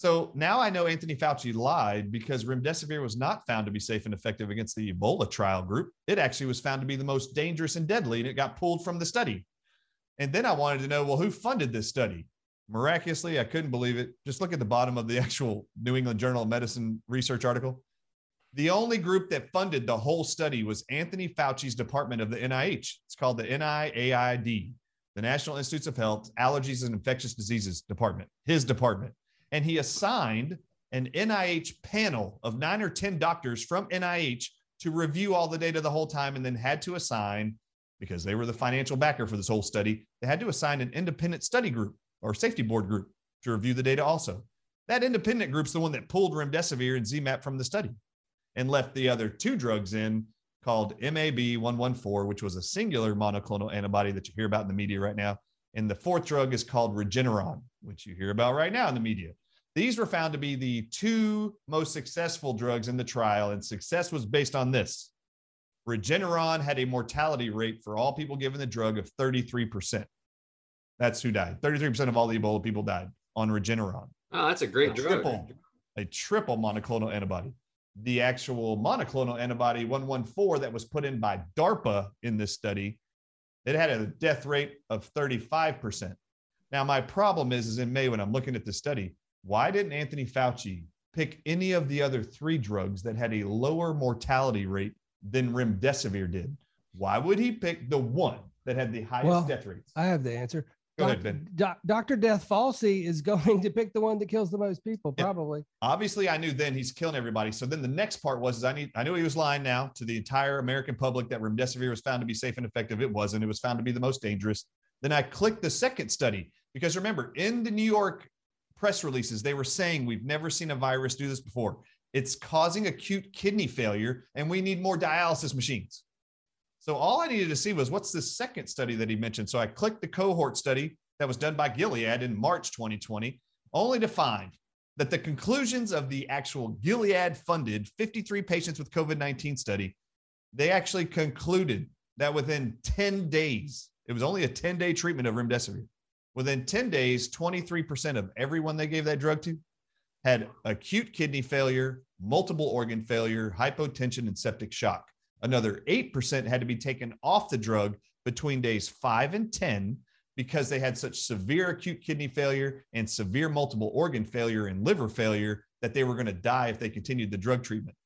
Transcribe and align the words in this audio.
So 0.00 0.32
now 0.34 0.58
I 0.58 0.70
know 0.70 0.86
Anthony 0.86 1.14
Fauci 1.14 1.54
lied 1.54 2.10
because 2.10 2.46
remdesivir 2.46 3.02
was 3.02 3.18
not 3.18 3.46
found 3.46 3.66
to 3.66 3.70
be 3.70 3.78
safe 3.78 4.06
and 4.06 4.14
effective 4.14 4.48
against 4.48 4.74
the 4.74 4.94
Ebola 4.94 5.30
trial 5.30 5.60
group. 5.60 5.90
It 6.06 6.18
actually 6.18 6.46
was 6.46 6.58
found 6.58 6.80
to 6.80 6.86
be 6.86 6.96
the 6.96 7.04
most 7.04 7.34
dangerous 7.34 7.76
and 7.76 7.86
deadly, 7.86 8.20
and 8.20 8.26
it 8.26 8.32
got 8.32 8.56
pulled 8.56 8.82
from 8.82 8.98
the 8.98 9.04
study. 9.04 9.44
And 10.18 10.32
then 10.32 10.46
I 10.46 10.52
wanted 10.52 10.80
to 10.80 10.88
know, 10.88 11.04
well, 11.04 11.18
who 11.18 11.30
funded 11.30 11.70
this 11.70 11.90
study? 11.90 12.24
miraculously, 12.70 13.38
I 13.38 13.44
couldn't 13.44 13.70
believe 13.70 13.98
it. 13.98 14.12
Just 14.26 14.40
look 14.40 14.54
at 14.54 14.58
the 14.58 14.64
bottom 14.64 14.96
of 14.96 15.06
the 15.06 15.18
actual 15.24 15.66
New 15.82 15.96
England 15.96 16.18
Journal 16.18 16.44
of 16.44 16.48
Medicine 16.48 17.02
research 17.06 17.44
article. 17.44 17.82
The 18.54 18.70
only 18.70 18.96
group 18.96 19.28
that 19.30 19.50
funded 19.50 19.86
the 19.86 19.98
whole 19.98 20.24
study 20.24 20.62
was 20.62 20.84
Anthony 20.88 21.28
Fauci's 21.28 21.74
department 21.74 22.22
of 22.22 22.30
the 22.30 22.38
NIH. 22.38 22.94
It's 23.06 23.16
called 23.18 23.36
the 23.36 23.44
NIAID, 23.44 24.72
the 25.14 25.22
National 25.22 25.56
Institutes 25.56 25.86
of 25.86 25.96
Health 25.96 26.30
Allergies 26.38 26.86
and 26.86 26.94
Infectious 26.94 27.34
Diseases 27.34 27.82
Department, 27.82 28.30
his 28.46 28.64
department. 28.64 29.12
And 29.52 29.64
he 29.64 29.78
assigned 29.78 30.58
an 30.92 31.08
NIH 31.14 31.82
panel 31.82 32.38
of 32.42 32.58
nine 32.58 32.82
or 32.82 32.90
10 32.90 33.18
doctors 33.18 33.64
from 33.64 33.86
NIH 33.88 34.46
to 34.80 34.90
review 34.90 35.34
all 35.34 35.48
the 35.48 35.58
data 35.58 35.80
the 35.80 35.90
whole 35.90 36.06
time 36.06 36.36
and 36.36 36.44
then 36.44 36.54
had 36.54 36.82
to 36.82 36.94
assign, 36.94 37.54
because 37.98 38.24
they 38.24 38.34
were 38.34 38.46
the 38.46 38.52
financial 38.52 38.96
backer 38.96 39.26
for 39.26 39.36
this 39.36 39.48
whole 39.48 39.62
study, 39.62 40.06
they 40.20 40.26
had 40.26 40.40
to 40.40 40.48
assign 40.48 40.80
an 40.80 40.90
independent 40.94 41.44
study 41.44 41.70
group 41.70 41.94
or 42.22 42.34
safety 42.34 42.62
board 42.62 42.88
group 42.88 43.10
to 43.42 43.52
review 43.52 43.74
the 43.74 43.82
data 43.82 44.04
also. 44.04 44.44
That 44.88 45.04
independent 45.04 45.52
group's 45.52 45.72
the 45.72 45.80
one 45.80 45.92
that 45.92 46.08
pulled 46.08 46.32
remdesivir 46.34 46.96
and 46.96 47.06
ZMapp 47.06 47.42
from 47.42 47.58
the 47.58 47.64
study 47.64 47.90
and 48.56 48.70
left 48.70 48.94
the 48.94 49.08
other 49.08 49.28
two 49.28 49.54
drugs 49.54 49.94
in 49.94 50.26
called 50.64 51.00
MAB 51.00 51.56
114, 51.56 52.26
which 52.26 52.42
was 52.42 52.56
a 52.56 52.62
singular 52.62 53.14
monoclonal 53.14 53.72
antibody 53.72 54.12
that 54.12 54.26
you 54.28 54.34
hear 54.36 54.46
about 54.46 54.62
in 54.62 54.68
the 54.68 54.74
media 54.74 55.00
right 55.00 55.16
now. 55.16 55.38
And 55.74 55.88
the 55.88 55.94
fourth 55.94 56.24
drug 56.24 56.52
is 56.52 56.64
called 56.64 56.96
Regeneron, 56.96 57.62
which 57.82 58.06
you 58.06 58.14
hear 58.14 58.30
about 58.30 58.54
right 58.54 58.72
now 58.72 58.88
in 58.88 58.94
the 58.94 59.00
media. 59.00 59.32
These 59.74 59.98
were 59.98 60.06
found 60.06 60.32
to 60.32 60.38
be 60.38 60.56
the 60.56 60.82
two 60.90 61.54
most 61.68 61.92
successful 61.92 62.52
drugs 62.52 62.88
in 62.88 62.96
the 62.96 63.04
trial, 63.04 63.52
and 63.52 63.64
success 63.64 64.10
was 64.10 64.26
based 64.26 64.56
on 64.56 64.70
this. 64.70 65.12
Regeneron 65.88 66.60
had 66.60 66.78
a 66.78 66.84
mortality 66.84 67.50
rate 67.50 67.80
for 67.82 67.96
all 67.96 68.12
people 68.12 68.36
given 68.36 68.60
the 68.60 68.66
drug 68.66 68.98
of 68.98 69.10
33%. 69.16 70.04
That's 70.98 71.22
who 71.22 71.32
died. 71.32 71.60
33% 71.62 72.08
of 72.08 72.16
all 72.16 72.26
the 72.26 72.38
Ebola 72.38 72.62
people 72.62 72.82
died 72.82 73.08
on 73.36 73.48
Regeneron. 73.48 74.08
Oh, 74.32 74.48
that's 74.48 74.62
a 74.62 74.66
great 74.66 74.90
a 74.90 74.94
drug. 74.94 75.08
Triple, 75.08 75.48
a 75.96 76.04
triple 76.04 76.58
monoclonal 76.58 77.12
antibody. 77.12 77.52
The 78.02 78.20
actual 78.20 78.76
monoclonal 78.76 79.38
antibody 79.38 79.84
114 79.84 80.60
that 80.62 80.72
was 80.72 80.84
put 80.84 81.04
in 81.04 81.18
by 81.18 81.40
DARPA 81.56 82.08
in 82.22 82.36
this 82.36 82.52
study, 82.52 82.99
it 83.64 83.74
had 83.74 83.90
a 83.90 84.06
death 84.06 84.46
rate 84.46 84.78
of 84.88 85.12
35%. 85.12 86.14
Now, 86.72 86.84
my 86.84 87.00
problem 87.00 87.52
is, 87.52 87.66
is 87.66 87.78
in 87.78 87.92
May 87.92 88.08
when 88.08 88.20
I'm 88.20 88.32
looking 88.32 88.54
at 88.54 88.64
the 88.64 88.72
study, 88.72 89.14
why 89.42 89.70
didn't 89.70 89.92
Anthony 89.92 90.24
Fauci 90.24 90.84
pick 91.12 91.40
any 91.46 91.72
of 91.72 91.88
the 91.88 92.00
other 92.00 92.22
three 92.22 92.58
drugs 92.58 93.02
that 93.02 93.16
had 93.16 93.34
a 93.34 93.44
lower 93.44 93.92
mortality 93.92 94.66
rate 94.66 94.94
than 95.28 95.52
remdesivir 95.52 96.30
did? 96.30 96.56
Why 96.94 97.18
would 97.18 97.38
he 97.38 97.52
pick 97.52 97.90
the 97.90 97.98
one 97.98 98.38
that 98.64 98.76
had 98.76 98.92
the 98.92 99.02
highest 99.02 99.26
well, 99.26 99.42
death 99.42 99.66
rates? 99.66 99.92
I 99.96 100.04
have 100.04 100.22
the 100.22 100.36
answer. 100.36 100.66
Go 101.00 101.06
ahead, 101.06 101.22
Ben. 101.22 101.76
Dr. 101.86 102.16
Death 102.16 102.48
Falsey 102.48 103.06
is 103.06 103.20
going 103.22 103.60
to 103.62 103.70
pick 103.70 103.92
the 103.92 104.00
one 104.00 104.18
that 104.18 104.28
kills 104.28 104.50
the 104.50 104.58
most 104.58 104.84
people, 104.84 105.12
probably. 105.12 105.64
Obviously, 105.82 106.28
I 106.28 106.36
knew 106.36 106.52
then 106.52 106.74
he's 106.74 106.92
killing 106.92 107.16
everybody. 107.16 107.52
So 107.52 107.66
then 107.66 107.82
the 107.82 107.88
next 107.88 108.18
part 108.18 108.40
was 108.40 108.58
is 108.58 108.64
I 108.64 108.72
need 108.72 108.90
I 108.94 109.02
knew 109.02 109.14
he 109.14 109.22
was 109.22 109.36
lying 109.36 109.62
now 109.62 109.90
to 109.94 110.04
the 110.04 110.16
entire 110.16 110.58
American 110.58 110.94
public 110.94 111.28
that 111.30 111.40
remdesivir 111.40 111.90
was 111.90 112.00
found 112.00 112.20
to 112.20 112.26
be 112.26 112.34
safe 112.34 112.56
and 112.56 112.66
effective. 112.66 113.00
It 113.00 113.12
wasn't. 113.12 113.42
It 113.44 113.46
was 113.46 113.58
found 113.58 113.78
to 113.78 113.82
be 113.82 113.92
the 113.92 114.00
most 114.00 114.22
dangerous. 114.22 114.66
Then 115.02 115.12
I 115.12 115.22
clicked 115.22 115.62
the 115.62 115.70
second 115.70 116.10
study 116.10 116.52
because 116.74 116.96
remember, 116.96 117.32
in 117.36 117.62
the 117.62 117.70
New 117.70 117.82
York 117.82 118.28
press 118.76 119.02
releases, 119.04 119.42
they 119.42 119.54
were 119.54 119.64
saying 119.64 120.06
we've 120.06 120.24
never 120.24 120.50
seen 120.50 120.70
a 120.70 120.76
virus 120.76 121.14
do 121.14 121.28
this 121.28 121.40
before. 121.40 121.78
It's 122.12 122.34
causing 122.34 122.88
acute 122.88 123.32
kidney 123.32 123.66
failure, 123.66 124.26
and 124.34 124.50
we 124.50 124.60
need 124.60 124.82
more 124.82 124.98
dialysis 124.98 125.54
machines. 125.54 126.02
So 126.80 126.96
all 126.96 127.20
I 127.20 127.28
needed 127.28 127.50
to 127.50 127.56
see 127.56 127.74
was 127.74 127.90
what's 127.90 128.10
the 128.10 128.22
second 128.22 128.66
study 128.66 128.94
that 128.96 129.10
he 129.10 129.16
mentioned. 129.16 129.48
So 129.48 129.58
I 129.58 129.66
clicked 129.66 130.00
the 130.00 130.08
cohort 130.08 130.56
study 130.56 130.96
that 131.18 131.28
was 131.28 131.36
done 131.36 131.54
by 131.54 131.68
Gilead 131.68 132.22
in 132.22 132.38
March 132.38 132.72
2020, 132.72 133.38
only 133.74 134.00
to 134.00 134.08
find 134.08 134.50
that 134.96 135.10
the 135.10 135.18
conclusions 135.18 135.92
of 135.92 136.08
the 136.08 136.28
actual 136.30 136.68
Gilead 136.82 137.36
funded 137.36 137.88
53 137.98 138.42
patients 138.42 138.78
with 138.78 138.90
COVID 138.90 139.18
19 139.18 139.58
study, 139.58 139.94
they 140.54 140.70
actually 140.70 141.04
concluded 141.04 141.86
that 142.16 142.32
within 142.32 142.76
10 142.82 143.28
days, 143.28 143.90
it 144.08 144.12
was 144.12 144.22
only 144.22 144.44
a 144.44 144.48
10 144.48 144.78
day 144.78 144.94
treatment 144.94 145.28
of 145.28 145.34
remdesivir. 145.34 145.86
Within 146.34 146.64
10 146.64 146.88
days, 146.88 147.30
23% 147.30 148.16
of 148.16 148.30
everyone 148.36 148.76
they 148.76 148.86
gave 148.86 149.04
that 149.04 149.18
drug 149.18 149.42
to 149.42 149.58
had 150.24 150.48
acute 150.64 151.12
kidney 151.12 151.42
failure, 151.42 152.02
multiple 152.20 152.66
organ 152.66 153.02
failure, 153.02 153.54
hypotension, 153.58 154.28
and 154.28 154.38
septic 154.38 154.72
shock. 154.72 155.10
Another 155.42 155.82
8% 155.88 156.46
had 156.46 156.60
to 156.60 156.66
be 156.66 156.76
taken 156.76 157.14
off 157.22 157.48
the 157.48 157.58
drug 157.58 157.96
between 158.24 158.60
days 158.60 158.88
five 158.88 159.34
and 159.34 159.52
10 159.52 159.96
because 160.36 160.68
they 160.68 160.78
had 160.78 160.96
such 160.96 161.20
severe 161.20 161.70
acute 161.70 162.02
kidney 162.02 162.28
failure 162.28 162.84
and 162.92 163.08
severe 163.08 163.48
multiple 163.48 163.90
organ 163.94 164.24
failure 164.24 164.66
and 164.66 164.84
liver 164.84 165.08
failure 165.08 165.64
that 165.82 165.94
they 165.94 166.04
were 166.04 166.14
going 166.14 166.26
to 166.26 166.32
die 166.32 166.68
if 166.68 166.78
they 166.78 166.88
continued 166.88 167.30
the 167.30 167.38
drug 167.38 167.62
treatment. 167.62 167.96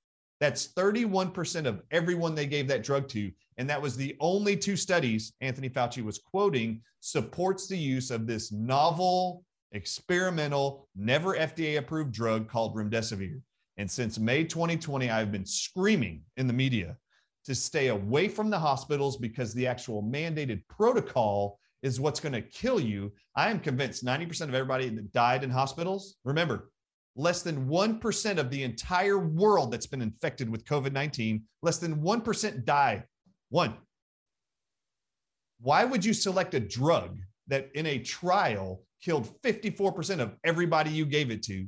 That's 0.40 0.68
31% 0.68 1.66
of 1.66 1.82
everyone 1.90 2.34
they 2.34 2.46
gave 2.46 2.68
that 2.68 2.82
drug 2.82 3.08
to. 3.08 3.30
And 3.56 3.70
that 3.70 3.80
was 3.80 3.96
the 3.96 4.16
only 4.20 4.56
two 4.56 4.76
studies 4.76 5.32
Anthony 5.40 5.68
Fauci 5.68 6.02
was 6.02 6.18
quoting 6.18 6.82
supports 7.00 7.66
the 7.66 7.78
use 7.78 8.10
of 8.10 8.26
this 8.26 8.50
novel, 8.50 9.44
experimental, 9.72 10.88
never 10.96 11.34
FDA 11.34 11.78
approved 11.78 12.12
drug 12.12 12.48
called 12.48 12.74
remdesivir. 12.74 13.40
And 13.76 13.90
since 13.90 14.18
May 14.18 14.44
2020, 14.44 15.10
I've 15.10 15.32
been 15.32 15.46
screaming 15.46 16.22
in 16.36 16.46
the 16.46 16.52
media 16.52 16.96
to 17.44 17.54
stay 17.54 17.88
away 17.88 18.28
from 18.28 18.50
the 18.50 18.58
hospitals 18.58 19.16
because 19.16 19.52
the 19.52 19.66
actual 19.66 20.02
mandated 20.02 20.62
protocol 20.68 21.58
is 21.82 22.00
what's 22.00 22.20
going 22.20 22.32
to 22.32 22.40
kill 22.40 22.80
you. 22.80 23.12
I 23.36 23.50
am 23.50 23.60
convinced 23.60 24.04
90% 24.04 24.42
of 24.42 24.54
everybody 24.54 24.88
that 24.88 25.12
died 25.12 25.44
in 25.44 25.50
hospitals, 25.50 26.16
remember, 26.24 26.70
less 27.16 27.42
than 27.42 27.68
1% 27.68 28.38
of 28.38 28.50
the 28.50 28.62
entire 28.62 29.18
world 29.18 29.70
that's 29.70 29.86
been 29.86 30.02
infected 30.02 30.48
with 30.48 30.64
COVID 30.64 30.92
19, 30.92 31.42
less 31.62 31.78
than 31.78 31.96
1% 31.96 32.64
die. 32.64 33.04
One. 33.50 33.74
Why 35.60 35.84
would 35.84 36.04
you 36.04 36.14
select 36.14 36.54
a 36.54 36.60
drug 36.60 37.18
that 37.48 37.70
in 37.74 37.86
a 37.86 37.98
trial 37.98 38.82
killed 39.02 39.30
54% 39.42 40.20
of 40.20 40.34
everybody 40.42 40.90
you 40.90 41.04
gave 41.06 41.30
it 41.30 41.42
to? 41.44 41.66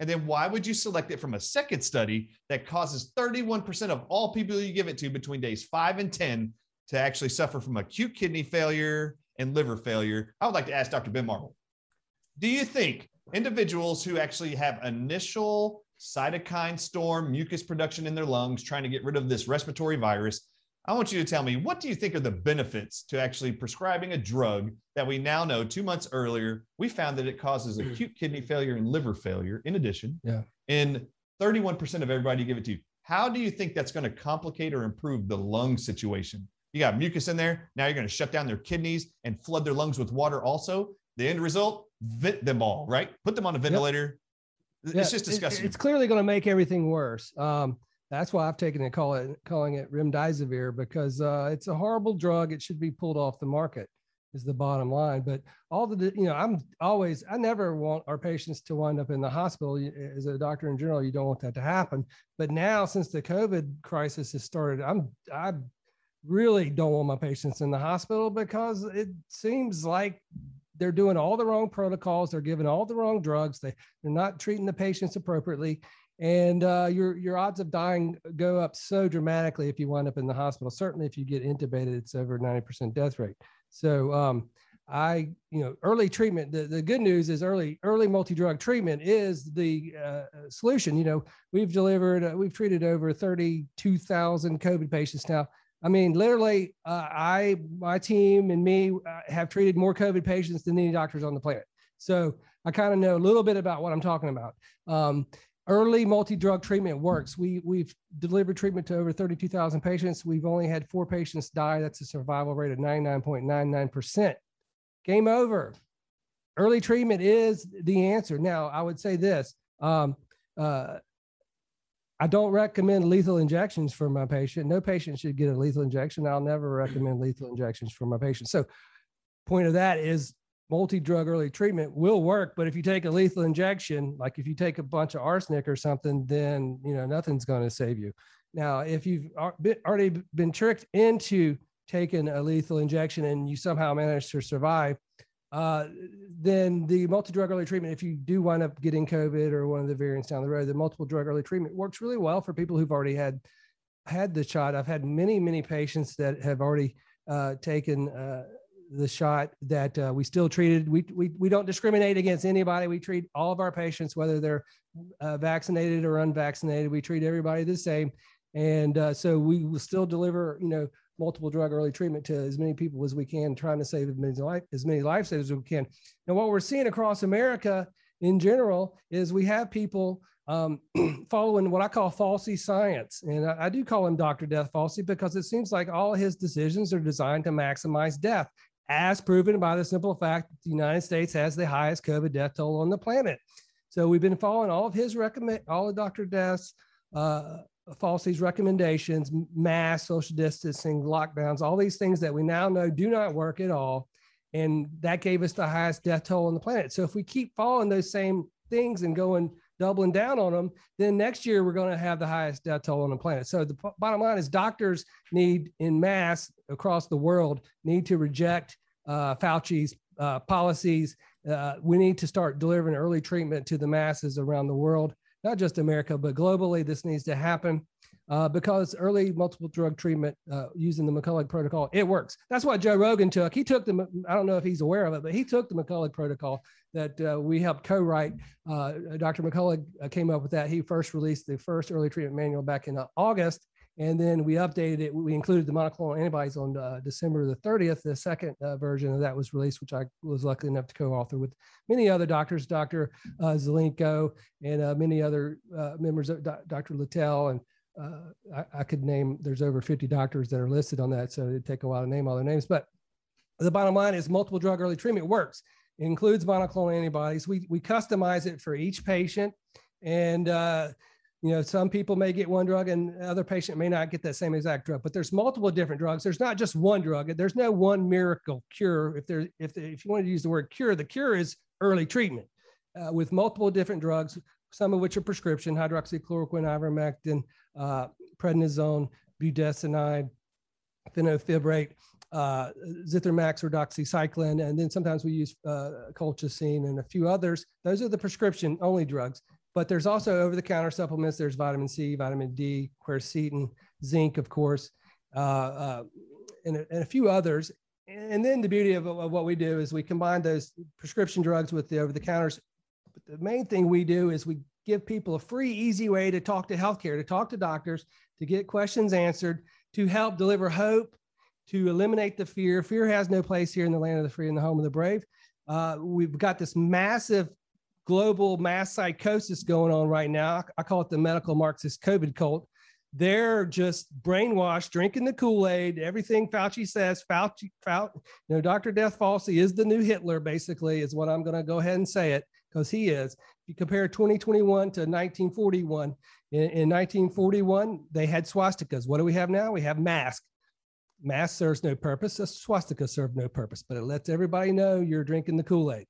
And 0.00 0.08
then 0.08 0.26
why 0.26 0.46
would 0.46 0.66
you 0.66 0.74
select 0.74 1.10
it 1.10 1.20
from 1.20 1.34
a 1.34 1.40
second 1.40 1.80
study 1.82 2.30
that 2.48 2.66
causes 2.66 3.12
31% 3.16 3.90
of 3.90 4.04
all 4.08 4.32
people 4.32 4.60
you 4.60 4.72
give 4.72 4.88
it 4.88 4.98
to 4.98 5.10
between 5.10 5.40
days 5.40 5.64
five 5.64 5.98
and 5.98 6.12
10 6.12 6.52
to 6.88 6.98
actually 6.98 7.30
suffer 7.30 7.60
from 7.60 7.76
acute 7.76 8.14
kidney 8.14 8.42
failure 8.42 9.16
and 9.38 9.54
liver 9.54 9.76
failure? 9.76 10.34
I 10.40 10.46
would 10.46 10.54
like 10.54 10.66
to 10.66 10.74
ask 10.74 10.90
Dr. 10.90 11.10
Ben 11.10 11.26
Marble 11.26 11.54
Do 12.38 12.48
you 12.48 12.64
think 12.64 13.08
individuals 13.34 14.04
who 14.04 14.18
actually 14.18 14.54
have 14.54 14.84
initial 14.84 15.82
cytokine 15.98 16.78
storm 16.78 17.32
mucus 17.32 17.62
production 17.62 18.06
in 18.06 18.14
their 18.14 18.24
lungs 18.24 18.62
trying 18.62 18.84
to 18.84 18.88
get 18.88 19.04
rid 19.04 19.16
of 19.16 19.28
this 19.28 19.48
respiratory 19.48 19.96
virus 19.96 20.48
I 20.88 20.92
want 20.94 21.12
you 21.12 21.22
to 21.22 21.30
tell 21.30 21.42
me 21.42 21.56
what 21.56 21.80
do 21.80 21.88
you 21.88 21.94
think 21.94 22.14
are 22.14 22.20
the 22.20 22.30
benefits 22.30 23.02
to 23.08 23.20
actually 23.20 23.52
prescribing 23.52 24.14
a 24.14 24.16
drug 24.16 24.70
that 24.96 25.06
we 25.06 25.18
now 25.18 25.44
know 25.44 25.62
two 25.62 25.82
months 25.82 26.08
earlier 26.12 26.64
we 26.78 26.88
found 26.88 27.18
that 27.18 27.26
it 27.26 27.38
causes 27.38 27.78
acute 27.78 28.12
kidney 28.18 28.40
failure 28.40 28.76
and 28.76 28.88
liver 28.88 29.12
failure 29.12 29.60
in 29.66 29.74
addition 29.74 30.18
yeah. 30.24 30.40
in 30.68 31.06
31% 31.42 32.02
of 32.02 32.08
everybody 32.10 32.40
you 32.40 32.46
give 32.46 32.56
it 32.56 32.64
to 32.64 32.72
you. 32.72 32.78
how 33.02 33.28
do 33.28 33.38
you 33.38 33.50
think 33.50 33.74
that's 33.74 33.92
going 33.92 34.04
to 34.04 34.10
complicate 34.10 34.72
or 34.72 34.84
improve 34.84 35.28
the 35.28 35.36
lung 35.36 35.76
situation? 35.76 36.48
You 36.72 36.80
got 36.80 36.96
mucus 36.96 37.28
in 37.28 37.36
there 37.36 37.70
now 37.76 37.84
you're 37.84 37.94
going 37.94 38.08
to 38.08 38.12
shut 38.12 38.32
down 38.32 38.46
their 38.46 38.56
kidneys 38.56 39.12
and 39.24 39.38
flood 39.38 39.66
their 39.66 39.74
lungs 39.74 39.98
with 39.98 40.10
water 40.10 40.42
also. 40.42 40.94
The 41.18 41.28
end 41.28 41.40
result 41.40 41.84
vent 42.00 42.46
them 42.46 42.62
all 42.62 42.86
right? 42.88 43.10
Put 43.26 43.36
them 43.36 43.44
on 43.44 43.54
a 43.54 43.58
ventilator. 43.58 44.18
Yep. 44.84 44.94
it's 44.94 45.10
just 45.10 45.26
disgusting. 45.26 45.66
it's 45.66 45.76
clearly 45.76 46.06
going 46.06 46.20
to 46.20 46.24
make 46.24 46.46
everything 46.46 46.88
worse. 46.88 47.36
Um, 47.36 47.76
that's 48.10 48.32
why 48.32 48.48
I've 48.48 48.56
taken 48.56 48.82
it 48.82 48.90
call 48.92 49.14
it 49.14 49.38
calling 49.44 49.74
it 49.74 49.92
remdesivir 49.92 50.74
because 50.74 51.20
uh, 51.20 51.50
it's 51.52 51.68
a 51.68 51.74
horrible 51.74 52.14
drug. 52.14 52.52
It 52.52 52.62
should 52.62 52.80
be 52.80 52.90
pulled 52.90 53.16
off 53.16 53.40
the 53.40 53.46
market. 53.46 53.88
Is 54.34 54.44
the 54.44 54.52
bottom 54.52 54.92
line. 54.92 55.22
But 55.22 55.40
all 55.70 55.86
the 55.86 56.12
you 56.14 56.24
know, 56.24 56.34
I'm 56.34 56.58
always 56.82 57.24
I 57.30 57.38
never 57.38 57.74
want 57.74 58.04
our 58.06 58.18
patients 58.18 58.60
to 58.62 58.76
wind 58.76 59.00
up 59.00 59.10
in 59.10 59.22
the 59.22 59.30
hospital. 59.30 59.78
As 60.14 60.26
a 60.26 60.36
doctor 60.36 60.68
in 60.68 60.76
general, 60.76 61.02
you 61.02 61.10
don't 61.10 61.26
want 61.26 61.40
that 61.40 61.54
to 61.54 61.62
happen. 61.62 62.04
But 62.36 62.50
now, 62.50 62.84
since 62.84 63.08
the 63.08 63.22
COVID 63.22 63.80
crisis 63.80 64.32
has 64.32 64.44
started, 64.44 64.84
I'm 64.84 65.08
I 65.32 65.54
really 66.26 66.68
don't 66.68 66.92
want 66.92 67.08
my 67.08 67.16
patients 67.16 67.62
in 67.62 67.70
the 67.70 67.78
hospital 67.78 68.28
because 68.28 68.84
it 68.84 69.08
seems 69.28 69.86
like 69.86 70.20
they're 70.76 70.92
doing 70.92 71.16
all 71.16 71.38
the 71.38 71.46
wrong 71.46 71.70
protocols. 71.70 72.30
They're 72.30 72.42
giving 72.42 72.66
all 72.66 72.84
the 72.84 72.96
wrong 72.96 73.22
drugs. 73.22 73.60
They 73.60 73.74
they're 74.02 74.12
not 74.12 74.38
treating 74.38 74.66
the 74.66 74.74
patients 74.74 75.16
appropriately 75.16 75.80
and 76.18 76.64
uh, 76.64 76.88
your 76.90 77.16
your 77.16 77.36
odds 77.36 77.60
of 77.60 77.70
dying 77.70 78.18
go 78.36 78.58
up 78.58 78.74
so 78.74 79.08
dramatically 79.08 79.68
if 79.68 79.78
you 79.78 79.88
wind 79.88 80.08
up 80.08 80.18
in 80.18 80.26
the 80.26 80.34
hospital. 80.34 80.70
Certainly, 80.70 81.06
if 81.06 81.16
you 81.16 81.24
get 81.24 81.44
intubated, 81.44 81.96
it's 81.96 82.14
over 82.14 82.38
ninety 82.38 82.60
percent 82.60 82.94
death 82.94 83.18
rate. 83.18 83.36
So, 83.70 84.12
um, 84.12 84.48
I 84.88 85.30
you 85.50 85.62
know, 85.62 85.76
early 85.82 86.08
treatment. 86.08 86.50
The, 86.50 86.62
the 86.62 86.82
good 86.82 87.00
news 87.00 87.28
is 87.28 87.42
early 87.42 87.78
early 87.82 88.08
multi 88.08 88.34
drug 88.34 88.58
treatment 88.58 89.02
is 89.02 89.52
the 89.52 89.94
uh, 90.02 90.22
solution. 90.48 90.96
You 90.96 91.04
know, 91.04 91.24
we've 91.52 91.72
delivered, 91.72 92.24
uh, 92.24 92.36
we've 92.36 92.52
treated 92.52 92.82
over 92.82 93.12
thirty 93.12 93.66
two 93.76 93.98
thousand 93.98 94.60
COVID 94.60 94.90
patients 94.90 95.28
now. 95.28 95.46
I 95.84 95.88
mean, 95.88 96.14
literally, 96.14 96.74
uh, 96.84 97.06
I 97.10 97.56
my 97.78 97.98
team 97.98 98.50
and 98.50 98.64
me 98.64 98.90
uh, 98.90 99.20
have 99.28 99.48
treated 99.48 99.76
more 99.76 99.94
COVID 99.94 100.24
patients 100.24 100.64
than 100.64 100.78
any 100.78 100.90
doctors 100.90 101.22
on 101.22 101.34
the 101.34 101.40
planet. 101.40 101.64
So 101.98 102.36
I 102.64 102.70
kind 102.70 102.92
of 102.92 102.98
know 102.98 103.16
a 103.16 103.18
little 103.18 103.42
bit 103.42 103.56
about 103.56 103.82
what 103.82 103.92
I'm 103.92 104.00
talking 104.00 104.28
about. 104.28 104.54
Um, 104.86 105.26
early 105.68 106.04
multi-drug 106.04 106.62
treatment 106.62 106.98
works. 106.98 107.36
We 107.38 107.60
we've 107.62 107.94
delivered 108.18 108.56
treatment 108.56 108.86
to 108.88 108.96
over 108.96 109.12
32,000 109.12 109.80
patients. 109.80 110.24
We've 110.24 110.46
only 110.46 110.66
had 110.66 110.88
four 110.88 111.06
patients 111.06 111.50
die. 111.50 111.80
That's 111.80 112.00
a 112.00 112.06
survival 112.06 112.54
rate 112.54 112.72
of 112.72 112.78
99.99%. 112.78 114.34
Game 115.04 115.28
over. 115.28 115.74
Early 116.56 116.80
treatment 116.80 117.22
is 117.22 117.66
the 117.84 118.06
answer. 118.06 118.38
Now, 118.38 118.66
I 118.66 118.82
would 118.82 118.98
say 118.98 119.16
this. 119.16 119.54
Um, 119.80 120.16
uh, 120.56 120.98
I 122.18 122.26
don't 122.26 122.50
recommend 122.50 123.04
lethal 123.04 123.38
injections 123.38 123.92
for 123.92 124.10
my 124.10 124.26
patient. 124.26 124.66
No 124.66 124.80
patient 124.80 125.20
should 125.20 125.36
get 125.36 125.50
a 125.50 125.54
lethal 125.54 125.82
injection. 125.82 126.26
I'll 126.26 126.40
never 126.40 126.68
recommend 126.68 127.20
lethal 127.20 127.48
injections 127.48 127.92
for 127.92 128.06
my 128.06 128.18
patient. 128.18 128.48
So, 128.48 128.66
point 129.46 129.68
of 129.68 129.74
that 129.74 129.98
is 129.98 130.34
multi-drug 130.70 131.28
early 131.28 131.50
treatment 131.50 131.92
will 131.94 132.22
work 132.22 132.52
but 132.56 132.66
if 132.66 132.76
you 132.76 132.82
take 132.82 133.04
a 133.04 133.10
lethal 133.10 133.42
injection 133.42 134.14
like 134.18 134.38
if 134.38 134.46
you 134.46 134.54
take 134.54 134.78
a 134.78 134.82
bunch 134.82 135.14
of 135.14 135.22
arsenic 135.22 135.66
or 135.66 135.76
something 135.76 136.26
then 136.26 136.78
you 136.84 136.94
know 136.94 137.06
nothing's 137.06 137.44
going 137.44 137.62
to 137.62 137.70
save 137.70 137.98
you. 137.98 138.12
Now 138.54 138.80
if 138.80 139.06
you've 139.06 139.30
already 139.86 140.22
been 140.34 140.52
tricked 140.52 140.86
into 140.92 141.56
taking 141.86 142.28
a 142.28 142.42
lethal 142.42 142.78
injection 142.78 143.24
and 143.24 143.48
you 143.48 143.56
somehow 143.56 143.94
manage 143.94 144.30
to 144.30 144.40
survive 144.40 144.96
uh, 145.50 145.86
then 146.40 146.86
the 146.86 147.06
multi-drug 147.06 147.50
early 147.50 147.64
treatment 147.64 147.92
if 147.92 148.02
you 148.02 148.14
do 148.14 148.42
wind 148.42 148.62
up 148.62 148.78
getting 148.82 149.06
covid 149.06 149.52
or 149.52 149.66
one 149.66 149.80
of 149.80 149.88
the 149.88 149.94
variants 149.94 150.28
down 150.28 150.42
the 150.42 150.48
road 150.48 150.68
the 150.68 150.74
multiple 150.74 151.06
drug 151.06 151.26
early 151.26 151.42
treatment 151.42 151.74
works 151.74 152.02
really 152.02 152.18
well 152.18 152.40
for 152.42 152.52
people 152.52 152.76
who've 152.76 152.92
already 152.92 153.14
had 153.14 153.40
had 154.08 154.34
the 154.34 154.44
shot. 154.44 154.74
I've 154.74 154.86
had 154.86 155.04
many 155.04 155.38
many 155.38 155.62
patients 155.62 156.16
that 156.16 156.42
have 156.42 156.60
already 156.60 156.96
uh, 157.28 157.56
taken 157.56 158.08
uh, 158.08 158.44
the 158.90 159.08
shot 159.08 159.50
that 159.62 159.98
uh, 159.98 160.12
we 160.14 160.24
still 160.24 160.48
treated. 160.48 160.88
We, 160.88 161.04
we, 161.14 161.30
we 161.38 161.48
don't 161.48 161.66
discriminate 161.66 162.16
against 162.16 162.44
anybody. 162.44 162.86
We 162.86 162.98
treat 162.98 163.26
all 163.34 163.52
of 163.52 163.60
our 163.60 163.72
patients, 163.72 164.16
whether 164.16 164.40
they're 164.40 164.64
uh, 165.20 165.36
vaccinated 165.38 166.04
or 166.04 166.18
unvaccinated. 166.18 166.90
We 166.90 167.00
treat 167.00 167.22
everybody 167.22 167.64
the 167.64 167.76
same. 167.76 168.10
And 168.54 168.96
uh, 168.98 169.14
so 169.14 169.38
we 169.38 169.64
will 169.64 169.78
still 169.78 170.06
deliver, 170.06 170.58
you 170.60 170.68
know, 170.68 170.88
multiple 171.18 171.50
drug 171.50 171.72
early 171.72 171.92
treatment 171.92 172.24
to 172.26 172.34
as 172.34 172.58
many 172.58 172.74
people 172.74 173.04
as 173.04 173.14
we 173.14 173.24
can, 173.24 173.54
trying 173.54 173.78
to 173.78 173.84
save 173.84 174.08
as 174.08 174.16
many, 174.16 174.34
life, 174.34 174.62
as 174.72 174.86
many 174.86 175.02
lives 175.02 175.32
as 175.32 175.52
we 175.52 175.62
can. 175.62 175.86
Now, 176.26 176.34
what 176.34 176.48
we're 176.48 176.60
seeing 176.60 176.86
across 176.86 177.22
America 177.22 177.86
in 178.20 178.38
general 178.38 178.98
is 179.10 179.32
we 179.32 179.44
have 179.46 179.70
people 179.70 180.22
um, 180.48 180.80
following 181.30 181.70
what 181.70 181.82
I 181.82 181.88
call 181.88 182.10
falsy 182.10 182.58
science. 182.58 183.22
And 183.22 183.48
I, 183.48 183.66
I, 183.66 183.68
do 183.68 183.84
call 183.84 184.06
him 184.06 184.16
Dr. 184.16 184.46
Death 184.46 184.70
Falsey 184.72 185.04
because 185.04 185.36
it 185.36 185.42
seems 185.42 185.72
like 185.72 185.90
all 185.90 186.14
his 186.14 186.36
decisions 186.36 186.94
are 186.94 187.00
designed 187.00 187.44
to 187.44 187.50
maximize 187.50 188.18
death 188.18 188.48
as 188.88 189.20
proven 189.20 189.58
by 189.58 189.76
the 189.76 189.84
simple 189.84 190.14
fact 190.14 190.50
that 190.50 190.62
the 190.64 190.70
United 190.70 191.02
States 191.02 191.32
has 191.32 191.54
the 191.54 191.66
highest 191.66 192.04
COVID 192.04 192.32
death 192.32 192.54
toll 192.56 192.80
on 192.80 192.88
the 192.88 192.98
planet. 192.98 193.38
So 193.90 194.08
we've 194.08 194.20
been 194.20 194.36
following 194.36 194.70
all 194.70 194.86
of 194.86 194.94
his 194.94 195.16
recommend, 195.16 195.60
all 195.68 195.88
of 195.88 195.96
Dr. 195.96 196.24
Death's, 196.24 196.74
uh, 197.14 197.58
Falsey's 197.98 198.40
recommendations, 198.40 199.30
mass 199.54 200.06
social 200.06 200.36
distancing, 200.36 201.02
lockdowns, 201.02 201.62
all 201.62 201.76
these 201.76 201.96
things 201.96 202.20
that 202.20 202.32
we 202.32 202.42
now 202.42 202.68
know 202.68 202.90
do 202.90 203.08
not 203.08 203.34
work 203.34 203.60
at 203.60 203.70
all. 203.70 204.08
And 204.52 204.86
that 205.00 205.20
gave 205.20 205.42
us 205.42 205.52
the 205.52 205.66
highest 205.66 206.04
death 206.04 206.24
toll 206.24 206.46
on 206.46 206.54
the 206.54 206.60
planet. 206.60 206.92
So 206.92 207.02
if 207.02 207.14
we 207.14 207.22
keep 207.22 207.54
following 207.54 207.88
those 207.88 208.10
same 208.10 208.44
things 208.70 209.02
and 209.02 209.16
going 209.16 209.50
doubling 209.78 210.12
down 210.12 210.38
on 210.38 210.52
them, 210.52 210.70
then 210.98 211.16
next 211.16 211.46
year 211.46 211.64
we're 211.64 211.72
going 211.72 211.90
to 211.90 211.98
have 211.98 212.18
the 212.18 212.26
highest 212.26 212.64
death 212.64 212.82
toll 212.82 213.02
on 213.02 213.10
the 213.10 213.16
planet. 213.16 213.46
So 213.46 213.64
the 213.64 213.74
p- 213.74 213.88
bottom 213.98 214.20
line 214.20 214.38
is 214.38 214.48
doctors 214.48 215.04
need 215.32 215.70
in 215.78 215.98
mass 215.98 216.50
across 216.68 217.06
the 217.06 217.16
world 217.16 217.60
need 217.84 218.06
to 218.06 218.18
reject 218.18 218.76
uh, 219.06 219.34
Fauci's 219.36 219.94
uh, 220.18 220.40
policies 220.40 221.16
uh, 221.48 221.74
we 221.82 221.96
need 221.96 222.18
to 222.18 222.26
start 222.26 222.58
delivering 222.58 222.96
early 222.96 223.20
treatment 223.20 223.66
to 223.66 223.78
the 223.78 223.86
masses 223.86 224.38
around 224.38 224.66
the 224.66 224.74
world, 224.74 225.14
not 225.44 225.56
just 225.56 225.78
America, 225.78 226.18
but 226.18 226.34
globally. 226.34 226.84
This 226.84 227.04
needs 227.04 227.24
to 227.24 227.34
happen 227.34 227.86
uh, 228.28 228.48
because 228.48 228.94
early 228.96 229.32
multiple 229.32 229.68
drug 229.68 229.96
treatment 229.96 230.36
uh, 230.52 230.66
using 230.74 231.06
the 231.06 231.12
McCullough 231.12 231.48
protocol, 231.48 231.88
it 231.92 232.06
works. 232.06 232.36
That's 232.50 232.64
what 232.64 232.80
Joe 232.80 232.96
Rogan 232.96 233.30
took. 233.30 233.54
He 233.54 233.64
took 233.64 233.86
the, 233.86 234.06
I 234.28 234.34
don't 234.34 234.46
know 234.46 234.56
if 234.56 234.64
he's 234.64 234.82
aware 234.82 235.06
of 235.06 235.14
it, 235.14 235.22
but 235.22 235.32
he 235.32 235.44
took 235.44 235.68
the 235.68 235.74
McCullough 235.74 236.12
protocol 236.12 236.62
that 236.94 237.20
uh, 237.20 237.40
we 237.40 237.60
helped 237.60 237.84
co-write. 237.84 238.34
Uh, 238.68 238.92
Dr. 239.16 239.42
McCullough 239.42 239.84
uh, 240.02 240.08
came 240.08 240.30
up 240.30 240.42
with 240.42 240.50
that. 240.52 240.68
He 240.68 240.80
first 240.80 241.14
released 241.14 241.46
the 241.46 241.58
first 241.58 241.92
early 241.92 242.08
treatment 242.08 242.36
manual 242.36 242.62
back 242.62 242.88
in 242.88 242.98
uh, 242.98 243.06
August. 243.16 243.66
And 244.00 244.18
then 244.18 244.44
we 244.44 244.54
updated 244.54 245.00
it. 245.00 245.12
We 245.12 245.34
included 245.34 245.66
the 245.66 245.72
monoclonal 245.72 246.16
antibodies 246.16 246.56
on 246.56 246.72
December 247.02 247.46
the 247.46 247.56
30th. 247.56 248.02
The 248.02 248.14
second 248.14 248.54
version 248.78 249.12
of 249.12 249.18
that 249.18 249.34
was 249.34 249.52
released, 249.52 249.80
which 249.80 249.92
I 249.92 250.04
was 250.22 250.44
lucky 250.44 250.68
enough 250.68 250.86
to 250.86 250.94
co-author 250.94 251.36
with 251.36 251.52
many 251.88 252.08
other 252.08 252.24
doctors, 252.24 252.64
Dr. 252.64 253.10
Zelenko 253.40 254.30
and 254.62 254.96
many 254.96 255.20
other 255.20 255.58
members 255.98 256.30
of 256.30 256.44
Dr. 256.68 256.94
Littell 256.94 257.48
and 257.48 257.60
uh, 258.00 258.20
I, 258.56 258.80
I, 258.80 258.84
could 258.84 259.02
name 259.02 259.38
there's 259.40 259.62
over 259.62 259.80
50 259.80 260.06
doctors 260.06 260.48
that 260.48 260.60
are 260.60 260.68
listed 260.68 261.00
on 261.00 261.10
that 261.10 261.32
so 261.32 261.42
it'd 261.42 261.66
take 261.66 261.82
a 261.82 261.88
while 261.88 262.02
to 262.02 262.08
name 262.08 262.28
all 262.28 262.36
their 262.36 262.44
names 262.44 262.64
but 262.64 262.86
the 263.58 263.70
bottom 263.70 263.94
line 263.94 264.14
is 264.14 264.28
multiple 264.28 264.58
drug 264.58 264.80
early 264.80 264.94
treatment 264.94 265.26
works 265.26 265.62
it 265.98 266.04
includes 266.04 266.44
monoclonal 266.44 266.94
antibodies. 266.94 267.48
We, 267.48 267.66
we 267.68 267.80
customize 267.80 268.46
it 268.46 268.60
for 268.60 268.74
each 268.74 269.04
patient. 269.04 269.52
And 270.02 270.48
uh, 270.48 270.88
you 271.42 271.50
know 271.50 271.62
some 271.62 271.88
people 271.88 272.16
may 272.16 272.32
get 272.32 272.48
one 272.48 272.66
drug 272.66 272.88
and 272.88 273.20
other 273.22 273.44
patient 273.44 273.78
may 273.78 273.88
not 273.88 274.10
get 274.10 274.22
that 274.22 274.34
same 274.34 274.54
exact 274.54 274.86
drug 274.86 275.04
but 275.04 275.12
there's 275.12 275.32
multiple 275.32 275.70
different 275.70 276.00
drugs. 276.00 276.22
There's 276.24 276.40
not 276.40 276.56
just 276.56 276.74
one 276.76 277.00
drug. 277.00 277.36
There's 277.36 277.56
no 277.56 277.70
one 277.70 278.08
miracle 278.08 278.64
cure. 278.76 279.16
If 279.16 279.26
there 279.26 279.48
if, 279.58 279.76
if 279.76 280.04
you 280.04 280.10
want 280.10 280.24
to 280.24 280.30
use 280.30 280.42
the 280.42 280.48
word 280.48 280.70
cure 280.70 280.94
the 280.94 281.04
cure 281.04 281.34
is 281.34 281.56
early 281.80 282.06
treatment 282.06 282.46
uh, 283.00 283.12
with 283.12 283.30
multiple 283.30 283.70
different 283.70 284.00
drugs 284.00 284.38
some 284.70 284.92
of 284.92 285.00
which 285.00 285.16
are 285.16 285.20
prescription 285.20 285.74
hydroxychloroquine 285.74 286.64
ivermectin 286.64 287.42
uh, 287.78 288.08
prednisone, 288.38 289.08
budesonide, 289.42 290.28
fenofibrate, 291.16 291.90
uh, 292.32 292.70
Zithromax 293.06 293.64
or 293.64 293.70
doxycycline, 293.70 294.62
and 294.62 294.78
then 294.78 294.90
sometimes 294.90 295.24
we 295.24 295.32
use 295.32 295.56
uh, 295.66 296.10
colchicine 296.12 296.88
and 296.88 296.98
a 296.98 297.02
few 297.02 297.28
others. 297.28 297.64
Those 297.84 298.02
are 298.02 298.08
the 298.08 298.18
prescription 298.18 298.78
only 298.80 299.04
drugs. 299.04 299.42
But 299.74 299.86
there's 299.86 300.06
also 300.06 300.40
over 300.40 300.56
the 300.56 300.62
counter 300.62 300.90
supplements. 300.90 301.36
There's 301.36 301.54
vitamin 301.54 301.86
C, 301.88 302.16
vitamin 302.16 302.54
D, 302.54 302.90
quercetin, 303.06 303.70
zinc, 304.04 304.36
of 304.36 304.48
course, 304.48 304.90
uh, 305.36 305.38
uh, 305.38 306.02
and, 306.64 306.78
a, 306.78 306.86
and, 306.90 307.02
a, 307.02 307.06
few 307.06 307.28
others. 307.28 307.70
And 308.08 308.44
then 308.44 308.60
the 308.60 308.68
beauty 308.68 308.94
of, 308.94 309.06
of, 309.06 309.30
what 309.30 309.44
we 309.44 309.54
do 309.54 309.78
is 309.78 309.92
we 309.92 310.02
combine 310.02 310.42
those 310.42 310.72
prescription 310.98 311.42
drugs 311.42 311.72
with 311.72 311.88
the 311.88 312.00
over 312.00 312.12
the 312.12 312.18
counters. 312.18 312.58
But 313.14 313.38
the 313.38 313.44
main 313.44 313.66
thing 313.66 313.88
we 313.88 314.04
do 314.04 314.30
is 314.30 314.46
we 314.46 314.58
give 314.86 315.06
people 315.06 315.34
a 315.34 315.38
free, 315.38 315.70
easy 315.70 316.08
way 316.08 316.30
to 316.30 316.40
talk 316.40 316.66
to 316.68 316.76
healthcare, 316.76 317.16
to 317.16 317.22
talk 317.22 317.50
to 317.50 317.56
doctors, 317.56 318.06
to 318.38 318.46
get 318.46 318.66
questions 318.66 319.12
answered, 319.12 319.62
to 319.92 320.06
help 320.06 320.38
deliver 320.38 320.68
hope, 320.68 321.14
to 321.70 321.88
eliminate 321.88 322.36
the 322.36 322.46
fear. 322.46 322.82
Fear 322.82 323.08
has 323.08 323.28
no 323.28 323.42
place 323.42 323.72
here 323.72 323.86
in 323.86 323.92
the 323.92 323.98
land 323.98 324.18
of 324.18 324.24
the 324.24 324.30
free 324.30 324.48
and 324.48 324.56
the 324.56 324.62
home 324.62 324.78
of 324.78 324.84
the 324.84 324.90
brave. 324.90 325.24
Uh, 325.66 325.96
we've 326.00 326.38
got 326.38 326.58
this 326.58 326.74
massive 326.74 327.48
global 328.06 328.56
mass 328.56 328.94
psychosis 328.94 329.62
going 329.62 329.92
on 329.92 330.08
right 330.08 330.30
now. 330.30 330.64
I 330.78 330.82
call 330.82 331.02
it 331.02 331.10
the 331.10 331.18
medical 331.18 331.54
Marxist 331.54 332.02
COVID 332.02 332.34
cult. 332.34 332.66
They're 333.12 333.64
just 333.64 334.06
brainwashed, 334.22 334.90
drinking 334.90 335.24
the 335.24 335.32
Kool 335.32 335.66
Aid. 335.68 335.98
Everything 335.98 336.48
Fauci 336.48 336.86
says, 336.86 337.24
Fauci, 337.30 337.70
Fauci, 337.86 338.14
you 338.14 338.56
know, 338.56 338.60
Dr. 338.60 338.92
Death 338.92 339.18
Falsey 339.18 339.60
is 339.62 339.74
the 339.74 339.84
new 339.84 340.00
Hitler, 340.00 340.40
basically, 340.40 341.00
is 341.00 341.14
what 341.14 341.28
I'm 341.28 341.42
going 341.42 341.56
to 341.56 341.62
go 341.62 341.78
ahead 341.78 341.96
and 341.96 342.08
say 342.08 342.32
it 342.32 342.44
because 342.70 342.90
he 342.90 343.08
is. 343.08 343.32
If 343.32 343.68
you 343.68 343.74
compare 343.74 344.08
2021 344.08 344.66
to 344.66 345.00
1941, 345.00 346.14
in, 346.52 346.60
in 346.60 346.88
1941, 346.88 348.04
they 348.10 348.26
had 348.26 348.44
swastikas. 348.44 349.06
What 349.06 349.18
do 349.18 349.24
we 349.24 349.32
have 349.34 349.50
now? 349.50 349.72
We 349.72 349.80
have 349.82 349.98
masks. 349.98 350.44
Mask 351.22 351.56
serves 351.56 351.82
no 351.82 351.94
purpose. 351.94 352.38
A 352.38 352.46
swastika 352.46 353.08
served 353.08 353.36
no 353.36 353.48
purpose, 353.48 353.82
but 353.86 353.96
it 353.96 354.02
lets 354.02 354.28
everybody 354.28 354.72
know 354.72 355.00
you're 355.00 355.24
drinking 355.24 355.56
the 355.56 355.62
Kool 355.62 355.92
Aid. 355.92 356.06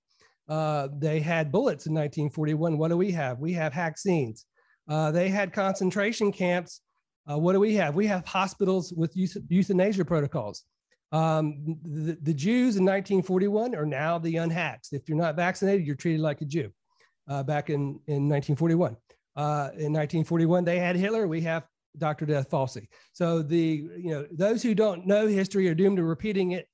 Uh, 0.49 0.89
they 0.99 1.21
had 1.21 1.53
bullets 1.53 1.87
in 1.87 1.95
1941. 1.95 2.79
What 2.79 2.89
do 2.89 2.97
we 2.97 3.11
have? 3.13 3.39
We 3.39 3.53
have 3.55 3.75
vaccines. 3.75 4.47
Uh, 4.89 5.11
they 5.11 5.29
had 5.29 5.53
concentration 5.53 6.33
camps. 6.33 6.81
Uh, 7.31 7.39
what 7.39 7.53
do 7.53 7.61
we 7.61 7.75
have? 7.75 7.95
We 7.95 8.07
have 8.07 8.27
hospitals 8.27 8.93
with 8.97 9.13
euthanasia 9.15 10.05
protocols. 10.05 10.65
Um, 11.13 11.79
the, 11.85 12.19
the, 12.23 12.35
Jews 12.35 12.77
in 12.77 12.85
1941 12.85 13.75
are 13.75 13.87
now 13.87 14.19
the 14.19 14.37
unhaxed. 14.37 14.93
If 14.93 15.09
you're 15.09 15.17
not 15.17 15.37
vaccinated, 15.37 15.87
you're 15.87 15.97
treated 15.97 16.21
like 16.21 16.43
a 16.43 16.45
Jew. 16.45 16.71
Uh, 17.27 17.43
back 17.43 17.69
in, 17.69 18.01
in 18.07 18.29
1941. 18.29 18.97
Uh, 19.37 19.71
in 19.75 19.93
1941, 19.93 20.65
they 20.65 20.79
had 20.79 20.97
Hitler. 20.97 21.27
We 21.27 21.43
have 21.43 21.65
Dr. 21.99 22.27
Death 22.27 22.51
Falsey. 22.51 22.89
So 23.13 23.43
the 23.43 23.89
you 23.97 24.11
know 24.11 24.27
those 24.33 24.63
who 24.63 24.75
don't 24.75 25.07
know 25.07 25.27
history 25.27 25.69
are 25.69 25.75
doomed 25.75 25.97
to 25.99 26.05
repeating 26.05 26.53
it, 26.53 26.69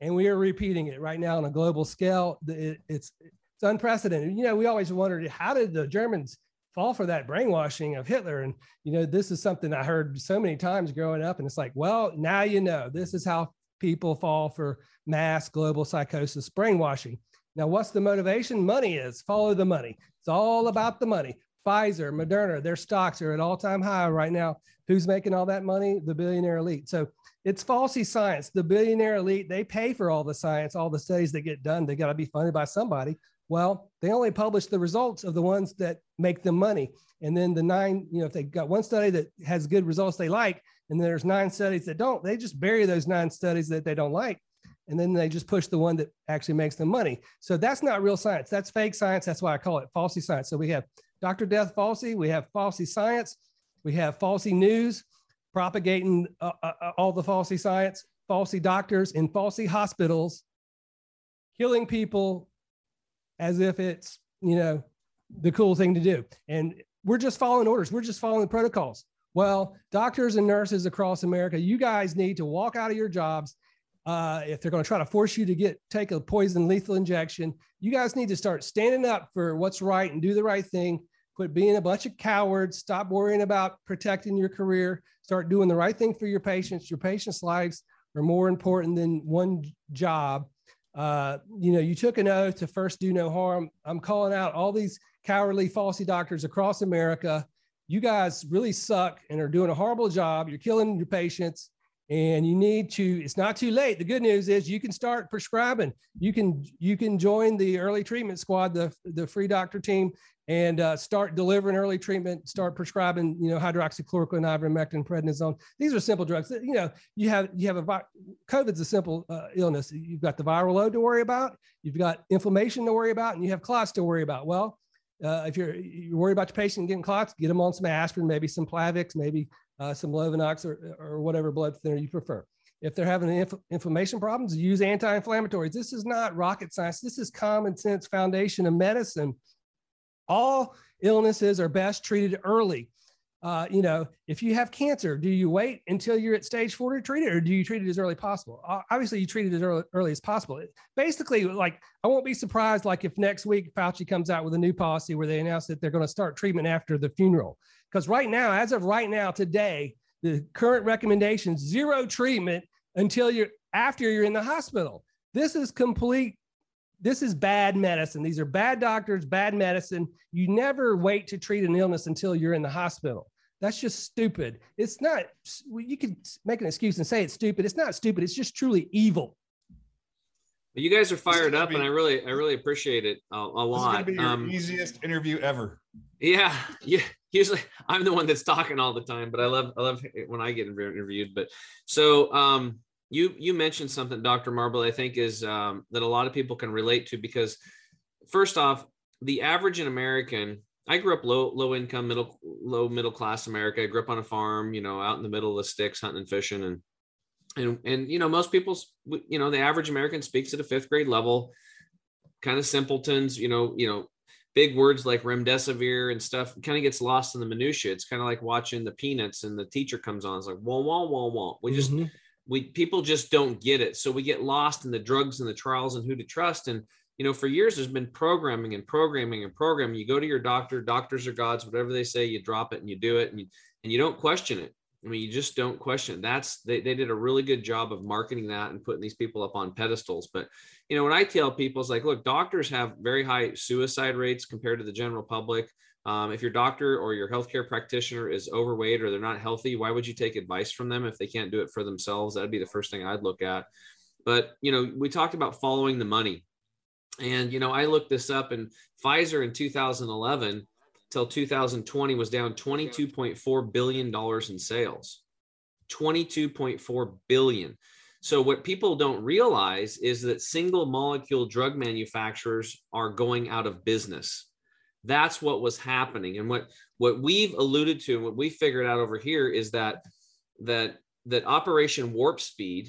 and 0.00 0.14
we 0.14 0.28
are 0.28 0.36
repeating 0.36 0.88
it 0.88 1.00
right 1.00 1.20
now 1.20 1.36
on 1.36 1.44
a 1.44 1.50
global 1.50 1.84
scale. 1.84 2.38
It, 2.46 2.80
it's 2.88 3.12
it's 3.20 3.62
unprecedented. 3.62 4.36
You 4.36 4.44
know, 4.44 4.56
we 4.56 4.66
always 4.66 4.92
wondered 4.92 5.26
how 5.28 5.54
did 5.54 5.72
the 5.72 5.86
Germans 5.86 6.38
fall 6.74 6.92
for 6.92 7.06
that 7.06 7.26
brainwashing 7.26 7.96
of 7.96 8.06
Hitler? 8.06 8.42
And 8.42 8.54
you 8.82 8.92
know, 8.92 9.06
this 9.06 9.30
is 9.30 9.42
something 9.42 9.72
I 9.72 9.84
heard 9.84 10.20
so 10.20 10.40
many 10.40 10.56
times 10.56 10.92
growing 10.92 11.22
up, 11.22 11.38
and 11.38 11.46
it's 11.46 11.58
like, 11.58 11.72
well, 11.74 12.12
now 12.16 12.42
you 12.42 12.60
know. 12.60 12.90
This 12.92 13.14
is 13.14 13.24
how 13.24 13.50
people 13.80 14.14
fall 14.14 14.48
for 14.48 14.78
mass 15.06 15.48
global 15.48 15.84
psychosis 15.84 16.48
brainwashing. 16.48 17.18
Now, 17.56 17.68
what's 17.68 17.90
the 17.90 18.00
motivation? 18.00 18.64
Money 18.64 18.96
is 18.96 19.22
follow 19.22 19.54
the 19.54 19.64
money. 19.64 19.96
It's 20.20 20.28
all 20.28 20.68
about 20.68 20.98
the 20.98 21.06
money. 21.06 21.36
Pfizer, 21.66 22.12
Moderna, 22.12 22.62
their 22.62 22.76
stocks 22.76 23.22
are 23.22 23.32
at 23.32 23.40
all 23.40 23.56
time 23.56 23.80
high 23.80 24.08
right 24.08 24.32
now. 24.32 24.56
Who's 24.86 25.08
making 25.08 25.34
all 25.34 25.46
that 25.46 25.64
money? 25.64 26.00
The 26.04 26.14
billionaire 26.14 26.58
elite. 26.58 26.88
So 26.88 27.08
it's 27.44 27.64
falsy 27.64 28.04
science. 28.04 28.50
The 28.50 28.62
billionaire 28.62 29.16
elite, 29.16 29.48
they 29.48 29.64
pay 29.64 29.94
for 29.94 30.10
all 30.10 30.24
the 30.24 30.34
science, 30.34 30.76
all 30.76 30.90
the 30.90 30.98
studies 30.98 31.32
that 31.32 31.42
get 31.42 31.62
done. 31.62 31.86
They 31.86 31.96
got 31.96 32.08
to 32.08 32.14
be 32.14 32.26
funded 32.26 32.52
by 32.52 32.64
somebody. 32.64 33.18
Well, 33.48 33.90
they 34.00 34.10
only 34.10 34.30
publish 34.30 34.66
the 34.66 34.78
results 34.78 35.24
of 35.24 35.34
the 35.34 35.42
ones 35.42 35.74
that 35.74 35.98
make 36.18 36.42
them 36.42 36.56
money. 36.56 36.90
And 37.22 37.36
then 37.36 37.54
the 37.54 37.62
nine, 37.62 38.06
you 38.10 38.20
know, 38.20 38.26
if 38.26 38.32
they 38.32 38.42
got 38.42 38.68
one 38.68 38.82
study 38.82 39.10
that 39.10 39.30
has 39.44 39.66
good 39.66 39.86
results 39.86 40.16
they 40.16 40.28
like, 40.28 40.62
and 40.90 41.00
there's 41.00 41.24
nine 41.24 41.50
studies 41.50 41.86
that 41.86 41.96
don't, 41.96 42.22
they 42.22 42.36
just 42.36 42.60
bury 42.60 42.84
those 42.84 43.06
nine 43.06 43.30
studies 43.30 43.68
that 43.68 43.84
they 43.84 43.94
don't 43.94 44.12
like. 44.12 44.38
And 44.88 45.00
then 45.00 45.14
they 45.14 45.30
just 45.30 45.46
push 45.46 45.66
the 45.66 45.78
one 45.78 45.96
that 45.96 46.10
actually 46.28 46.54
makes 46.54 46.74
them 46.74 46.88
money. 46.88 47.22
So 47.40 47.56
that's 47.56 47.82
not 47.82 48.02
real 48.02 48.18
science. 48.18 48.50
That's 48.50 48.70
fake 48.70 48.94
science. 48.94 49.24
That's 49.24 49.40
why 49.40 49.54
I 49.54 49.58
call 49.58 49.78
it 49.78 49.88
falsy 49.96 50.22
science. 50.22 50.50
So 50.50 50.58
we 50.58 50.68
have 50.70 50.84
Dr. 51.24 51.46
Death 51.46 51.74
Falsey, 51.74 52.14
we 52.14 52.28
have 52.28 52.52
falsy 52.54 52.86
science, 52.86 53.38
we 53.82 53.94
have 53.94 54.18
falsy 54.18 54.52
news 54.52 55.04
propagating 55.54 56.26
uh, 56.42 56.52
uh, 56.62 56.72
uh 56.82 56.90
all 56.98 57.12
the 57.12 57.22
falsy 57.22 57.58
science, 57.58 58.04
falsy 58.28 58.60
doctors 58.60 59.12
in 59.12 59.30
falsy 59.30 59.66
hospitals, 59.66 60.42
killing 61.56 61.86
people 61.86 62.50
as 63.38 63.58
if 63.60 63.80
it's, 63.80 64.18
you 64.42 64.54
know, 64.54 64.84
the 65.40 65.50
cool 65.50 65.74
thing 65.74 65.94
to 65.94 66.00
do. 66.00 66.22
And 66.48 66.74
we're 67.06 67.16
just 67.16 67.38
following 67.38 67.68
orders. 67.68 67.90
We're 67.90 68.02
just 68.02 68.20
following 68.20 68.46
protocols. 68.46 69.06
Well, 69.32 69.74
doctors 69.92 70.36
and 70.36 70.46
nurses 70.46 70.84
across 70.84 71.22
America, 71.22 71.58
you 71.58 71.78
guys 71.78 72.16
need 72.16 72.36
to 72.36 72.44
walk 72.44 72.76
out 72.76 72.90
of 72.90 72.98
your 72.98 73.08
jobs. 73.08 73.56
Uh, 74.04 74.42
if 74.46 74.60
they're 74.60 74.70
going 74.70 74.84
to 74.84 74.86
try 74.86 74.98
to 74.98 75.06
force 75.06 75.38
you 75.38 75.46
to 75.46 75.54
get 75.54 75.80
take 75.90 76.10
a 76.10 76.20
poison 76.20 76.68
lethal 76.68 76.96
injection, 76.96 77.54
you 77.80 77.90
guys 77.90 78.14
need 78.14 78.28
to 78.28 78.36
start 78.36 78.62
standing 78.62 79.06
up 79.06 79.30
for 79.32 79.56
what's 79.56 79.80
right 79.80 80.12
and 80.12 80.20
do 80.20 80.34
the 80.34 80.42
right 80.42 80.66
thing. 80.66 81.00
Quit 81.34 81.54
being 81.54 81.76
a 81.76 81.80
bunch 81.80 82.06
of 82.06 82.16
cowards. 82.16 82.78
Stop 82.78 83.10
worrying 83.10 83.42
about 83.42 83.78
protecting 83.86 84.36
your 84.36 84.48
career. 84.48 85.02
Start 85.22 85.48
doing 85.48 85.68
the 85.68 85.74
right 85.74 85.96
thing 85.96 86.14
for 86.14 86.26
your 86.26 86.40
patients. 86.40 86.90
Your 86.90 86.98
patients' 86.98 87.42
lives 87.42 87.82
are 88.14 88.22
more 88.22 88.48
important 88.48 88.96
than 88.96 89.24
one 89.24 89.64
job. 89.92 90.46
Uh, 90.94 91.38
you 91.58 91.72
know, 91.72 91.80
you 91.80 91.94
took 91.94 92.18
an 92.18 92.28
oath 92.28 92.56
to 92.56 92.66
first 92.66 93.00
do 93.00 93.12
no 93.12 93.30
harm. 93.30 93.68
I'm 93.84 93.98
calling 93.98 94.32
out 94.32 94.54
all 94.54 94.70
these 94.70 94.98
cowardly, 95.24 95.68
falsy 95.68 96.06
doctors 96.06 96.44
across 96.44 96.82
America 96.82 97.44
you 97.86 98.00
guys 98.00 98.44
really 98.48 98.72
suck 98.72 99.20
and 99.30 99.40
are 99.40 99.48
doing 99.48 99.70
a 99.70 99.74
horrible 99.74 100.08
job. 100.08 100.48
You're 100.48 100.58
killing 100.58 100.96
your 100.96 101.06
patients 101.06 101.70
and 102.10 102.46
you 102.46 102.54
need 102.54 102.90
to 102.90 103.22
it's 103.24 103.36
not 103.36 103.56
too 103.56 103.70
late. 103.70 103.98
The 103.98 104.04
good 104.04 104.22
news 104.22 104.48
is 104.48 104.68
you 104.68 104.80
can 104.80 104.92
start 104.92 105.30
prescribing. 105.30 105.92
You 106.18 106.32
can 106.32 106.64
you 106.78 106.96
can 106.96 107.18
join 107.18 107.56
the 107.56 107.78
early 107.78 108.04
treatment 108.04 108.38
squad 108.38 108.74
the 108.74 108.94
the 109.04 109.26
free 109.26 109.48
doctor 109.48 109.80
team 109.80 110.12
and 110.46 110.80
uh, 110.80 110.96
start 110.96 111.34
delivering 111.34 111.74
early 111.74 111.98
treatment 111.98 112.46
start 112.46 112.76
prescribing 112.76 113.34
you 113.40 113.48
know 113.48 113.58
hydroxychloroquine 113.58 114.44
ivermectin 114.44 115.02
prednisone 115.02 115.58
these 115.78 115.94
are 115.94 116.00
simple 116.00 116.26
drugs 116.26 116.50
you 116.50 116.74
know 116.74 116.90
you 117.16 117.30
have 117.30 117.48
you 117.56 117.66
have 117.66 117.76
a 117.88 118.02
covid's 118.46 118.78
a 118.78 118.84
simple 118.84 119.24
uh, 119.30 119.48
illness. 119.54 119.90
You've 119.90 120.20
got 120.20 120.36
the 120.36 120.44
viral 120.44 120.74
load 120.74 120.92
to 120.92 121.00
worry 121.00 121.22
about 121.22 121.56
you've 121.82 121.96
got 121.96 122.24
inflammation 122.30 122.84
to 122.84 122.92
worry 122.92 123.10
about 123.10 123.36
and 123.36 123.44
you 123.44 123.50
have 123.50 123.62
clots 123.62 123.92
to 123.92 124.04
worry 124.04 124.22
about. 124.22 124.46
Well 124.46 124.78
uh, 125.22 125.44
if 125.46 125.56
you're 125.56 125.74
you're 125.74 126.18
worried 126.18 126.32
about 126.32 126.50
your 126.50 126.54
patient 126.54 126.88
getting 126.88 127.02
clots, 127.02 127.34
get 127.38 127.48
them 127.48 127.60
on 127.60 127.72
some 127.72 127.86
aspirin, 127.86 128.26
maybe 128.26 128.48
some 128.48 128.66
Plavix, 128.66 129.14
maybe 129.14 129.48
uh, 129.80 129.94
some 129.94 130.12
Lovenox 130.12 130.64
or, 130.64 130.96
or 130.98 131.20
whatever 131.20 131.50
blood 131.50 131.76
thinner 131.82 131.96
you 131.96 132.08
prefer. 132.08 132.44
If 132.82 132.94
they're 132.94 133.06
having 133.06 133.30
inf- 133.30 133.54
inflammation 133.70 134.20
problems, 134.20 134.56
use 134.56 134.82
anti-inflammatories. 134.82 135.72
This 135.72 135.92
is 135.92 136.04
not 136.04 136.36
rocket 136.36 136.72
science. 136.72 137.00
This 137.00 137.18
is 137.18 137.30
common 137.30 137.76
sense 137.76 138.06
foundation 138.06 138.66
of 138.66 138.74
medicine. 138.74 139.34
All 140.28 140.76
illnesses 141.02 141.60
are 141.60 141.68
best 141.68 142.04
treated 142.04 142.40
early. 142.44 142.90
Uh, 143.44 143.66
you 143.70 143.82
know, 143.82 144.08
if 144.26 144.42
you 144.42 144.54
have 144.54 144.70
cancer, 144.70 145.18
do 145.18 145.28
you 145.28 145.50
wait 145.50 145.82
until 145.86 146.16
you're 146.16 146.34
at 146.34 146.46
stage 146.46 146.76
four 146.76 146.94
to 146.94 147.02
treat 147.02 147.24
it, 147.24 147.30
or 147.30 147.42
do 147.42 147.52
you 147.52 147.62
treat 147.62 147.82
it 147.82 147.88
as 147.90 147.98
early 147.98 148.14
as 148.14 148.20
possible? 148.20 148.62
Obviously, 148.90 149.20
you 149.20 149.26
treat 149.26 149.44
it 149.44 149.52
as 149.52 149.60
early, 149.60 149.82
early 149.92 150.12
as 150.12 150.20
possible. 150.20 150.62
Basically, 150.96 151.44
like 151.44 151.78
I 152.02 152.08
won't 152.08 152.24
be 152.24 152.32
surprised, 152.32 152.86
like 152.86 153.04
if 153.04 153.18
next 153.18 153.44
week 153.44 153.74
Fauci 153.74 154.08
comes 154.08 154.30
out 154.30 154.46
with 154.46 154.54
a 154.54 154.58
new 154.58 154.72
policy 154.72 155.14
where 155.14 155.26
they 155.26 155.40
announce 155.40 155.66
that 155.66 155.78
they're 155.82 155.90
going 155.90 156.02
to 156.04 156.08
start 156.08 156.38
treatment 156.38 156.66
after 156.66 156.96
the 156.96 157.10
funeral. 157.10 157.58
Because 157.92 158.08
right 158.08 158.30
now, 158.30 158.50
as 158.50 158.72
of 158.72 158.84
right 158.84 159.10
now, 159.10 159.30
today, 159.30 159.94
the 160.22 160.42
current 160.54 160.86
recommendations 160.86 161.60
zero 161.60 162.06
treatment 162.06 162.64
until 162.96 163.30
you're 163.30 163.48
after 163.74 164.10
you're 164.10 164.24
in 164.24 164.32
the 164.32 164.42
hospital. 164.42 165.04
This 165.34 165.54
is 165.54 165.70
complete 165.70 166.38
this 167.04 167.20
is 167.20 167.34
bad 167.34 167.76
medicine. 167.76 168.22
These 168.22 168.38
are 168.38 168.46
bad 168.46 168.80
doctors, 168.80 169.26
bad 169.26 169.52
medicine. 169.52 170.08
You 170.32 170.48
never 170.48 170.96
wait 170.96 171.26
to 171.26 171.36
treat 171.36 171.64
an 171.64 171.76
illness 171.76 172.06
until 172.06 172.34
you're 172.34 172.54
in 172.54 172.62
the 172.62 172.70
hospital. 172.70 173.30
That's 173.60 173.80
just 173.80 174.04
stupid. 174.04 174.60
It's 174.76 175.00
not, 175.00 175.24
you 175.76 175.96
can 175.96 176.16
make 176.44 176.60
an 176.60 176.66
excuse 176.66 176.98
and 176.98 177.06
say 177.06 177.22
it's 177.22 177.34
stupid. 177.34 177.64
It's 177.64 177.76
not 177.76 177.94
stupid. 177.94 178.24
It's 178.24 178.34
just 178.34 178.54
truly 178.54 178.88
evil. 178.90 179.36
You 180.74 180.90
guys 180.90 181.12
are 181.12 181.16
fired 181.16 181.54
up, 181.54 181.68
be, 181.68 181.76
and 181.76 181.84
I 181.84 181.86
really, 181.86 182.26
I 182.26 182.30
really 182.30 182.54
appreciate 182.54 183.04
it 183.04 183.20
a, 183.32 183.36
a 183.36 183.38
lot. 183.38 183.92
This 183.92 184.00
is 184.00 184.06
be 184.06 184.12
your 184.14 184.30
um, 184.30 184.50
easiest 184.50 185.04
interview 185.04 185.38
ever. 185.38 185.80
Yeah, 186.18 186.52
yeah. 186.82 187.02
Usually, 187.30 187.60
I'm 187.88 188.04
the 188.04 188.12
one 188.12 188.26
that's 188.26 188.42
talking 188.42 188.80
all 188.80 188.92
the 188.92 189.02
time, 189.02 189.30
but 189.30 189.40
I 189.40 189.46
love, 189.46 189.72
I 189.76 189.82
love 189.82 190.02
when 190.26 190.40
I 190.40 190.50
get 190.50 190.66
interviewed. 190.66 191.30
But 191.34 191.48
so, 191.84 192.32
um, 192.32 192.80
you 193.10 193.34
you 193.38 193.54
mentioned 193.54 193.90
something, 193.90 194.20
Dr. 194.22 194.50
Marble, 194.50 194.82
I 194.82 194.90
think 194.90 195.16
is 195.16 195.44
um, 195.44 195.84
that 195.92 196.02
a 196.02 196.06
lot 196.06 196.26
of 196.26 196.32
people 196.32 196.56
can 196.56 196.72
relate 196.72 197.06
to 197.06 197.18
because, 197.18 197.56
first 198.30 198.58
off, 198.58 198.84
the 199.22 199.42
average 199.42 199.78
in 199.78 199.86
American. 199.86 200.62
I 200.86 200.98
grew 200.98 201.14
up 201.14 201.24
low 201.24 201.50
low 201.54 201.74
income 201.74 202.08
middle 202.08 202.38
low 202.42 202.88
middle 202.88 203.10
class 203.10 203.46
America. 203.46 203.82
I 203.82 203.86
grew 203.86 204.02
up 204.02 204.10
on 204.10 204.18
a 204.18 204.24
farm, 204.24 204.74
you 204.74 204.80
know, 204.80 205.00
out 205.00 205.16
in 205.16 205.22
the 205.22 205.28
middle 205.28 205.52
of 205.52 205.64
the 205.64 205.68
sticks, 205.68 206.00
hunting 206.00 206.20
and 206.20 206.28
fishing, 206.28 206.64
and 206.64 206.80
and 207.56 207.78
and 207.84 208.10
you 208.10 208.18
know 208.18 208.28
most 208.28 208.52
people's 208.52 208.92
you 209.06 209.38
know 209.38 209.50
the 209.50 209.60
average 209.60 209.88
American 209.88 210.22
speaks 210.22 210.52
at 210.52 210.60
a 210.60 210.64
fifth 210.64 210.88
grade 210.88 211.08
level, 211.08 211.52
kind 212.42 212.58
of 212.58 212.66
simpletons, 212.66 213.38
you 213.38 213.48
know, 213.48 213.74
you 213.76 213.86
know, 213.86 214.06
big 214.54 214.76
words 214.76 215.06
like 215.06 215.22
remdesivir 215.22 216.12
and 216.12 216.22
stuff 216.22 216.54
kind 216.62 216.76
of 216.76 216.82
gets 216.82 217.00
lost 217.00 217.34
in 217.34 217.40
the 217.40 217.46
minutia. 217.46 217.92
It's 217.92 218.04
kind 218.04 218.20
of 218.20 218.26
like 218.26 218.42
watching 218.42 218.84
the 218.84 218.92
Peanuts 218.92 219.44
and 219.44 219.58
the 219.58 219.64
teacher 219.64 219.98
comes 219.98 220.24
on. 220.24 220.38
It's 220.38 220.46
like 220.46 220.58
wah 220.60 220.80
wah 220.80 221.04
wah 221.04 221.28
wah. 221.28 221.56
We 221.62 221.74
just 221.74 221.92
mm-hmm 221.92 222.06
we 222.46 222.62
people 222.62 223.02
just 223.02 223.30
don't 223.30 223.60
get 223.60 223.80
it 223.80 223.96
so 223.96 224.10
we 224.10 224.22
get 224.22 224.42
lost 224.42 224.84
in 224.84 224.90
the 224.90 224.98
drugs 224.98 225.40
and 225.40 225.48
the 225.48 225.54
trials 225.54 225.96
and 225.96 226.06
who 226.06 226.14
to 226.14 226.24
trust 226.24 226.68
and 226.68 226.82
you 227.18 227.24
know 227.24 227.32
for 227.32 227.46
years 227.46 227.76
there's 227.76 227.88
been 227.88 228.06
programming 228.06 228.74
and 228.74 228.86
programming 228.86 229.44
and 229.44 229.54
programming 229.54 229.96
you 229.96 230.06
go 230.06 230.20
to 230.20 230.26
your 230.26 230.38
doctor 230.38 230.80
doctors 230.80 231.26
are 231.26 231.32
gods 231.32 231.64
whatever 231.64 231.92
they 231.92 232.04
say 232.04 232.24
you 232.24 232.42
drop 232.42 232.72
it 232.72 232.80
and 232.80 232.88
you 232.88 232.96
do 232.96 233.18
it 233.18 233.30
and 233.30 233.40
you, 233.40 233.46
and 233.82 233.92
you 233.92 233.98
don't 233.98 234.18
question 234.18 234.58
it 234.58 234.74
i 235.04 235.08
mean 235.08 235.20
you 235.20 235.30
just 235.30 235.56
don't 235.56 235.78
question 235.78 236.16
it. 236.16 236.22
that's 236.22 236.60
they, 236.62 236.80
they 236.80 236.94
did 236.94 237.10
a 237.10 237.14
really 237.14 237.42
good 237.42 237.62
job 237.62 237.92
of 237.92 238.04
marketing 238.04 238.48
that 238.48 238.70
and 238.70 238.84
putting 238.84 239.00
these 239.00 239.14
people 239.14 239.42
up 239.42 239.54
on 239.54 239.74
pedestals 239.74 240.28
but 240.32 240.48
you 240.88 240.96
know 240.96 241.04
when 241.04 241.12
i 241.12 241.24
tell 241.24 241.50
people 241.50 241.80
it's 241.80 241.90
like 241.90 242.04
look 242.04 242.24
doctors 242.24 242.68
have 242.68 242.94
very 243.00 243.24
high 243.24 243.52
suicide 243.54 244.16
rates 244.16 244.44
compared 244.44 244.78
to 244.78 244.84
the 244.84 244.92
general 244.92 245.22
public 245.22 245.68
um, 246.06 246.32
if 246.32 246.42
your 246.42 246.50
doctor 246.50 246.98
or 246.98 247.14
your 247.14 247.30
healthcare 247.30 247.66
practitioner 247.66 248.28
is 248.28 248.50
overweight 248.52 249.02
or 249.02 249.10
they're 249.10 249.18
not 249.18 249.40
healthy, 249.40 249.74
why 249.74 249.90
would 249.90 250.06
you 250.06 250.12
take 250.12 250.36
advice 250.36 250.70
from 250.70 250.90
them 250.90 251.06
if 251.06 251.16
they 251.16 251.26
can't 251.26 251.50
do 251.50 251.62
it 251.62 251.70
for 251.72 251.82
themselves? 251.82 252.34
That'd 252.34 252.50
be 252.50 252.58
the 252.58 252.66
first 252.66 252.90
thing 252.90 253.06
I'd 253.06 253.22
look 253.22 253.40
at. 253.40 253.64
But 254.26 254.52
you 254.60 254.70
know, 254.70 254.92
we 254.96 255.08
talked 255.08 255.34
about 255.34 255.60
following 255.60 255.98
the 255.98 256.04
money, 256.04 256.44
and 257.20 257.52
you 257.52 257.60
know, 257.60 257.72
I 257.72 257.86
looked 257.86 258.10
this 258.10 258.30
up, 258.30 258.52
and 258.52 258.70
Pfizer 259.04 259.44
in 259.44 259.52
2011 259.52 260.66
till 261.10 261.26
2020 261.26 262.14
was 262.14 262.30
down 262.30 262.54
22.4 262.54 263.72
billion 263.72 264.10
dollars 264.10 264.50
in 264.50 264.58
sales. 264.58 265.20
22.4 265.92 267.14
billion. 267.28 267.76
So 268.22 268.40
what 268.40 268.64
people 268.64 268.96
don't 268.96 269.22
realize 269.22 269.98
is 269.98 270.22
that 270.22 270.40
single 270.40 270.86
molecule 270.86 271.46
drug 271.46 271.76
manufacturers 271.76 272.82
are 272.92 273.10
going 273.10 273.50
out 273.50 273.66
of 273.66 273.84
business 273.84 274.46
that's 275.04 275.42
what 275.42 275.60
was 275.60 275.78
happening 275.78 276.38
and 276.38 276.48
what 276.48 276.68
what 276.98 277.20
we've 277.20 277.54
alluded 277.54 278.00
to 278.00 278.16
and 278.16 278.24
what 278.24 278.36
we 278.36 278.48
figured 278.48 278.86
out 278.86 278.98
over 278.98 279.18
here 279.18 279.48
is 279.48 279.70
that 279.70 280.02
that 280.60 280.96
that 281.26 281.46
operation 281.46 282.12
warp 282.12 282.40
speed 282.40 282.88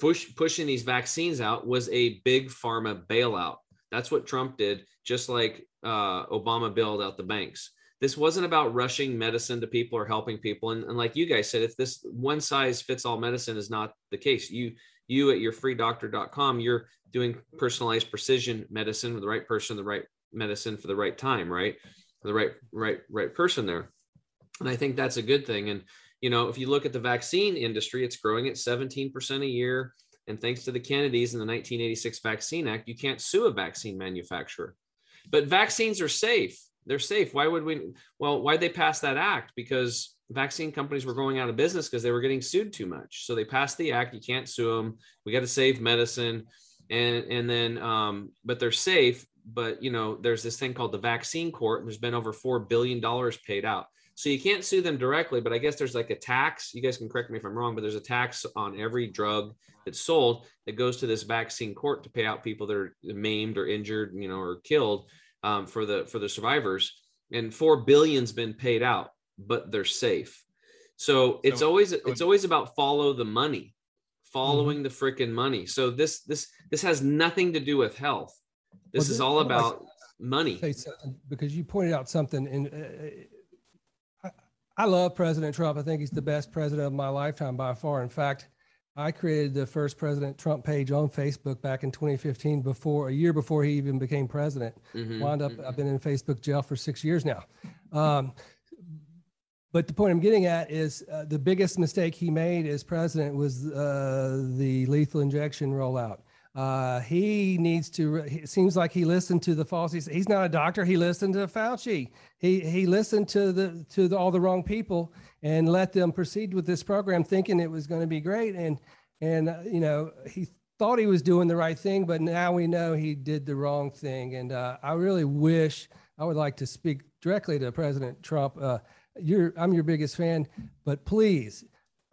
push, 0.00 0.34
pushing 0.36 0.66
these 0.66 0.82
vaccines 0.82 1.40
out 1.40 1.66
was 1.66 1.88
a 1.90 2.20
big 2.20 2.48
pharma 2.48 3.06
bailout 3.06 3.56
that's 3.90 4.10
what 4.10 4.26
trump 4.26 4.56
did 4.56 4.84
just 5.04 5.28
like 5.28 5.66
uh, 5.84 6.26
obama 6.26 6.74
bailed 6.74 7.02
out 7.02 7.16
the 7.16 7.22
banks 7.22 7.70
this 8.00 8.16
wasn't 8.16 8.46
about 8.46 8.74
rushing 8.74 9.18
medicine 9.18 9.60
to 9.60 9.66
people 9.66 9.98
or 9.98 10.06
helping 10.06 10.38
people 10.38 10.70
and, 10.70 10.84
and 10.84 10.96
like 10.96 11.16
you 11.16 11.26
guys 11.26 11.50
said 11.50 11.62
if 11.62 11.76
this 11.76 12.04
one 12.04 12.40
size 12.40 12.82
fits 12.82 13.04
all 13.04 13.18
medicine 13.18 13.56
is 13.56 13.70
not 13.70 13.92
the 14.10 14.18
case 14.18 14.50
you 14.50 14.72
you 15.06 15.30
at 15.30 15.38
yourfreedoctor.com 15.38 16.60
you're 16.60 16.88
doing 17.12 17.36
personalized 17.56 18.10
precision 18.10 18.66
medicine 18.70 19.14
with 19.14 19.22
the 19.22 19.28
right 19.28 19.46
person 19.46 19.76
the 19.76 19.84
right 19.84 20.04
medicine 20.32 20.76
for 20.76 20.86
the 20.86 20.96
right 20.96 21.16
time, 21.16 21.50
right? 21.50 21.76
For 22.22 22.28
the 22.28 22.34
right, 22.34 22.52
right, 22.72 23.00
right 23.10 23.34
person 23.34 23.66
there. 23.66 23.90
And 24.60 24.68
I 24.68 24.76
think 24.76 24.96
that's 24.96 25.16
a 25.16 25.22
good 25.22 25.46
thing. 25.46 25.70
And, 25.70 25.82
you 26.20 26.30
know, 26.30 26.48
if 26.48 26.58
you 26.58 26.68
look 26.68 26.86
at 26.86 26.92
the 26.92 27.00
vaccine 27.00 27.56
industry, 27.56 28.04
it's 28.04 28.16
growing 28.16 28.48
at 28.48 28.54
17% 28.54 29.42
a 29.42 29.46
year. 29.46 29.94
And 30.26 30.40
thanks 30.40 30.64
to 30.64 30.72
the 30.72 30.80
Kennedys 30.80 31.32
and 31.32 31.40
the 31.40 31.46
1986 31.46 32.20
Vaccine 32.20 32.68
Act, 32.68 32.88
you 32.88 32.96
can't 32.96 33.20
sue 33.20 33.46
a 33.46 33.52
vaccine 33.52 33.96
manufacturer. 33.96 34.74
But 35.30 35.46
vaccines 35.46 36.00
are 36.00 36.08
safe. 36.08 36.60
They're 36.86 36.98
safe. 36.98 37.32
Why 37.34 37.46
would 37.46 37.64
we? 37.64 37.92
Well, 38.18 38.42
why'd 38.42 38.60
they 38.60 38.68
pass 38.68 39.00
that 39.00 39.16
act? 39.16 39.52
Because 39.56 40.16
vaccine 40.30 40.72
companies 40.72 41.06
were 41.06 41.14
going 41.14 41.38
out 41.38 41.48
of 41.48 41.56
business 41.56 41.88
because 41.88 42.02
they 42.02 42.10
were 42.10 42.20
getting 42.20 42.42
sued 42.42 42.72
too 42.72 42.86
much. 42.86 43.26
So 43.26 43.34
they 43.34 43.44
passed 43.44 43.78
the 43.78 43.92
act. 43.92 44.14
You 44.14 44.20
can't 44.20 44.48
sue 44.48 44.76
them. 44.76 44.98
We 45.24 45.32
got 45.32 45.40
to 45.40 45.46
save 45.46 45.80
medicine. 45.80 46.44
And, 46.90 47.24
and 47.30 47.48
then, 47.48 47.78
um, 47.78 48.32
but 48.44 48.58
they're 48.58 48.72
safe 48.72 49.26
but 49.52 49.82
you 49.82 49.90
know 49.90 50.16
there's 50.16 50.42
this 50.42 50.58
thing 50.58 50.74
called 50.74 50.92
the 50.92 50.98
vaccine 50.98 51.50
court 51.50 51.80
and 51.80 51.88
there's 51.88 51.98
been 51.98 52.14
over 52.14 52.32
four 52.32 52.60
billion 52.60 53.00
dollars 53.00 53.38
paid 53.46 53.64
out 53.64 53.86
so 54.18 54.28
you 54.28 54.40
can't 54.40 54.64
sue 54.64 54.82
them 54.82 54.96
directly 54.96 55.40
but 55.40 55.52
i 55.52 55.58
guess 55.58 55.76
there's 55.76 55.94
like 55.94 56.10
a 56.10 56.16
tax 56.16 56.74
you 56.74 56.82
guys 56.82 56.96
can 56.96 57.08
correct 57.08 57.30
me 57.30 57.38
if 57.38 57.44
i'm 57.44 57.56
wrong 57.56 57.74
but 57.74 57.82
there's 57.82 57.94
a 57.94 58.00
tax 58.00 58.44
on 58.56 58.80
every 58.80 59.06
drug 59.06 59.54
that's 59.84 60.00
sold 60.00 60.46
that 60.66 60.76
goes 60.76 60.96
to 60.96 61.06
this 61.06 61.22
vaccine 61.22 61.74
court 61.74 62.02
to 62.02 62.10
pay 62.10 62.26
out 62.26 62.42
people 62.42 62.66
that 62.66 62.76
are 62.76 62.96
maimed 63.04 63.56
or 63.56 63.66
injured 63.66 64.12
you 64.14 64.28
know 64.28 64.38
or 64.38 64.60
killed 64.64 65.06
um, 65.42 65.66
for 65.66 65.86
the 65.86 66.06
for 66.06 66.18
the 66.18 66.28
survivors. 66.28 67.00
And 67.32 67.52
four 67.52 67.78
billion's 67.78 68.32
been 68.32 68.54
paid 68.54 68.82
out 68.82 69.10
but 69.38 69.70
they're 69.70 69.84
safe. 69.84 70.44
So 70.96 71.40
it's 71.44 71.60
so, 71.60 71.68
always 71.68 71.92
it's 71.92 72.20
always 72.20 72.44
about 72.44 72.74
follow 72.74 73.12
the 73.12 73.24
money 73.24 73.74
following 74.24 74.78
mm-hmm. 74.78 74.82
the 74.84 74.88
freaking 74.88 75.30
money. 75.30 75.64
So 75.66 75.90
this 75.90 76.22
this 76.22 76.48
this 76.70 76.82
has 76.82 77.02
nothing 77.02 77.52
to 77.52 77.60
do 77.60 77.76
with 77.76 77.96
health. 77.96 78.36
This 78.92 79.04
well, 79.04 79.12
is 79.12 79.20
all 79.20 79.38
about 79.40 79.84
money. 80.18 80.56
Because 81.28 81.56
you 81.56 81.62
pointed 81.62 81.92
out 81.92 82.08
something, 82.08 82.48
and 82.48 82.66
uh, 82.66 83.24
I, 84.78 84.84
love 84.84 85.14
President 85.14 85.54
Trump. 85.54 85.78
I 85.78 85.82
think 85.82 86.00
he's 86.00 86.10
the 86.10 86.22
best 86.22 86.52
president 86.52 86.86
of 86.86 86.92
my 86.92 87.08
lifetime 87.08 87.56
by 87.56 87.74
far. 87.74 88.02
In 88.02 88.08
fact, 88.08 88.48
I 88.96 89.12
created 89.12 89.54
the 89.54 89.66
first 89.66 89.98
President 89.98 90.38
Trump 90.38 90.64
page 90.64 90.90
on 90.90 91.08
Facebook 91.08 91.60
back 91.60 91.84
in 91.84 91.90
2015, 91.90 92.62
before 92.62 93.08
a 93.08 93.12
year 93.12 93.32
before 93.32 93.62
he 93.62 93.72
even 93.74 93.98
became 93.98 94.26
president. 94.26 94.74
Mm-hmm, 94.94 95.20
Wound 95.20 95.42
up, 95.42 95.52
mm-hmm. 95.52 95.66
I've 95.66 95.76
been 95.76 95.86
in 95.86 95.98
Facebook 95.98 96.40
jail 96.40 96.62
for 96.62 96.74
six 96.76 97.04
years 97.04 97.24
now. 97.24 97.44
Um, 97.92 98.32
but 99.72 99.86
the 99.86 99.92
point 99.92 100.12
I'm 100.12 100.20
getting 100.20 100.46
at 100.46 100.70
is 100.70 101.04
uh, 101.12 101.24
the 101.26 101.38
biggest 101.38 101.78
mistake 101.78 102.14
he 102.14 102.30
made 102.30 102.66
as 102.66 102.82
president 102.82 103.34
was 103.34 103.66
uh, 103.66 104.42
the 104.56 104.86
lethal 104.86 105.20
injection 105.20 105.72
rollout. 105.72 106.20
Uh, 106.54 107.00
he 107.00 107.56
needs 107.58 107.90
to. 107.90 108.16
It 108.16 108.48
seems 108.48 108.76
like 108.76 108.92
he 108.92 109.04
listened 109.04 109.42
to 109.44 109.54
the 109.54 109.64
false. 109.64 109.92
He's, 109.92 110.06
he's 110.06 110.28
not 110.28 110.44
a 110.44 110.48
doctor. 110.48 110.84
He 110.84 110.96
listened 110.96 111.34
to 111.34 111.46
Fauci. 111.46 112.10
He 112.38 112.60
he 112.60 112.86
listened 112.86 113.28
to 113.30 113.52
the 113.52 113.84
to 113.90 114.08
the, 114.08 114.16
all 114.16 114.30
the 114.30 114.40
wrong 114.40 114.62
people 114.62 115.12
and 115.42 115.68
let 115.68 115.92
them 115.92 116.10
proceed 116.10 116.54
with 116.54 116.66
this 116.66 116.82
program, 116.82 117.22
thinking 117.22 117.60
it 117.60 117.70
was 117.70 117.86
going 117.86 118.00
to 118.00 118.06
be 118.06 118.20
great. 118.20 118.54
And 118.54 118.80
and 119.20 119.48
uh, 119.48 119.58
you 119.64 119.80
know 119.80 120.10
he 120.28 120.48
thought 120.78 120.98
he 120.98 121.06
was 121.06 121.22
doing 121.22 121.48
the 121.48 121.56
right 121.56 121.78
thing, 121.78 122.06
but 122.06 122.20
now 122.20 122.52
we 122.52 122.66
know 122.66 122.94
he 122.94 123.14
did 123.14 123.44
the 123.44 123.54
wrong 123.54 123.90
thing. 123.90 124.36
And 124.36 124.52
uh, 124.52 124.78
I 124.82 124.92
really 124.92 125.24
wish 125.24 125.88
I 126.18 126.24
would 126.24 126.36
like 126.36 126.56
to 126.58 126.66
speak 126.66 127.02
directly 127.20 127.58
to 127.58 127.70
President 127.72 128.22
Trump. 128.22 128.56
Uh, 128.60 128.78
you're 129.20 129.52
I'm 129.56 129.72
your 129.72 129.84
biggest 129.84 130.16
fan, 130.16 130.46
but 130.84 131.04
please 131.04 131.64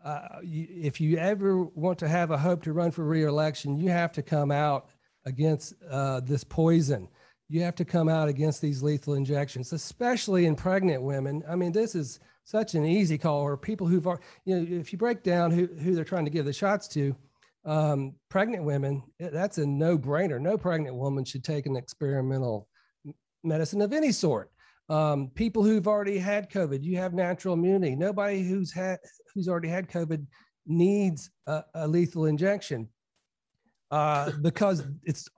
uh, 0.05 0.39
you, 0.43 0.67
if 0.69 1.01
you 1.01 1.17
ever 1.17 1.63
want 1.63 1.97
to 1.99 2.07
have 2.07 2.29
a 2.29 2.37
hope 2.37 2.61
to 2.63 2.73
run 2.73 2.91
for 2.91 3.03
reelection, 3.03 3.75
you 3.75 3.89
have 3.89 4.11
to 4.13 4.21
come 4.21 4.51
out 4.51 4.89
against 5.25 5.73
uh, 5.89 6.19
this 6.19 6.43
poison. 6.43 7.07
You 7.49 7.61
have 7.61 7.75
to 7.75 7.85
come 7.85 8.07
out 8.07 8.27
against 8.27 8.61
these 8.61 8.83
lethal 8.83 9.15
injections, 9.15 9.73
especially 9.73 10.45
in 10.45 10.55
pregnant 10.55 11.01
women. 11.01 11.43
I 11.49 11.55
mean, 11.55 11.71
this 11.71 11.95
is 11.95 12.19
such 12.43 12.75
an 12.75 12.85
easy 12.85 13.17
call. 13.17 13.41
Or 13.41 13.57
people 13.57 13.87
who've, 13.87 14.05
you 14.45 14.55
know, 14.55 14.79
if 14.79 14.93
you 14.93 14.99
break 14.99 15.23
down 15.23 15.49
who 15.51 15.65
who 15.65 15.95
they're 15.95 16.03
trying 16.03 16.25
to 16.25 16.31
give 16.31 16.45
the 16.45 16.53
shots 16.53 16.87
to, 16.89 17.15
um, 17.65 18.13
pregnant 18.29 18.63
women, 18.63 19.03
that's 19.19 19.57
a 19.57 19.65
no 19.65 19.97
brainer. 19.97 20.39
No 20.39 20.55
pregnant 20.55 20.95
woman 20.95 21.25
should 21.25 21.43
take 21.43 21.65
an 21.65 21.75
experimental 21.75 22.67
medicine 23.43 23.81
of 23.81 23.91
any 23.91 24.11
sort. 24.11 24.51
Um, 24.87 25.31
people 25.33 25.63
who've 25.63 25.87
already 25.87 26.19
had 26.19 26.51
COVID, 26.51 26.83
you 26.83 26.97
have 26.97 27.15
natural 27.15 27.55
immunity. 27.55 27.95
Nobody 27.95 28.43
who's 28.43 28.71
had 28.71 28.99
who's 29.35 29.47
already 29.47 29.67
had 29.67 29.89
COVID 29.89 30.25
needs 30.65 31.29
a, 31.45 31.63
a 31.75 31.87
lethal 31.87 32.25
injection 32.25 32.87
uh, 33.91 34.31
because 34.41 34.83
it's 35.03 35.29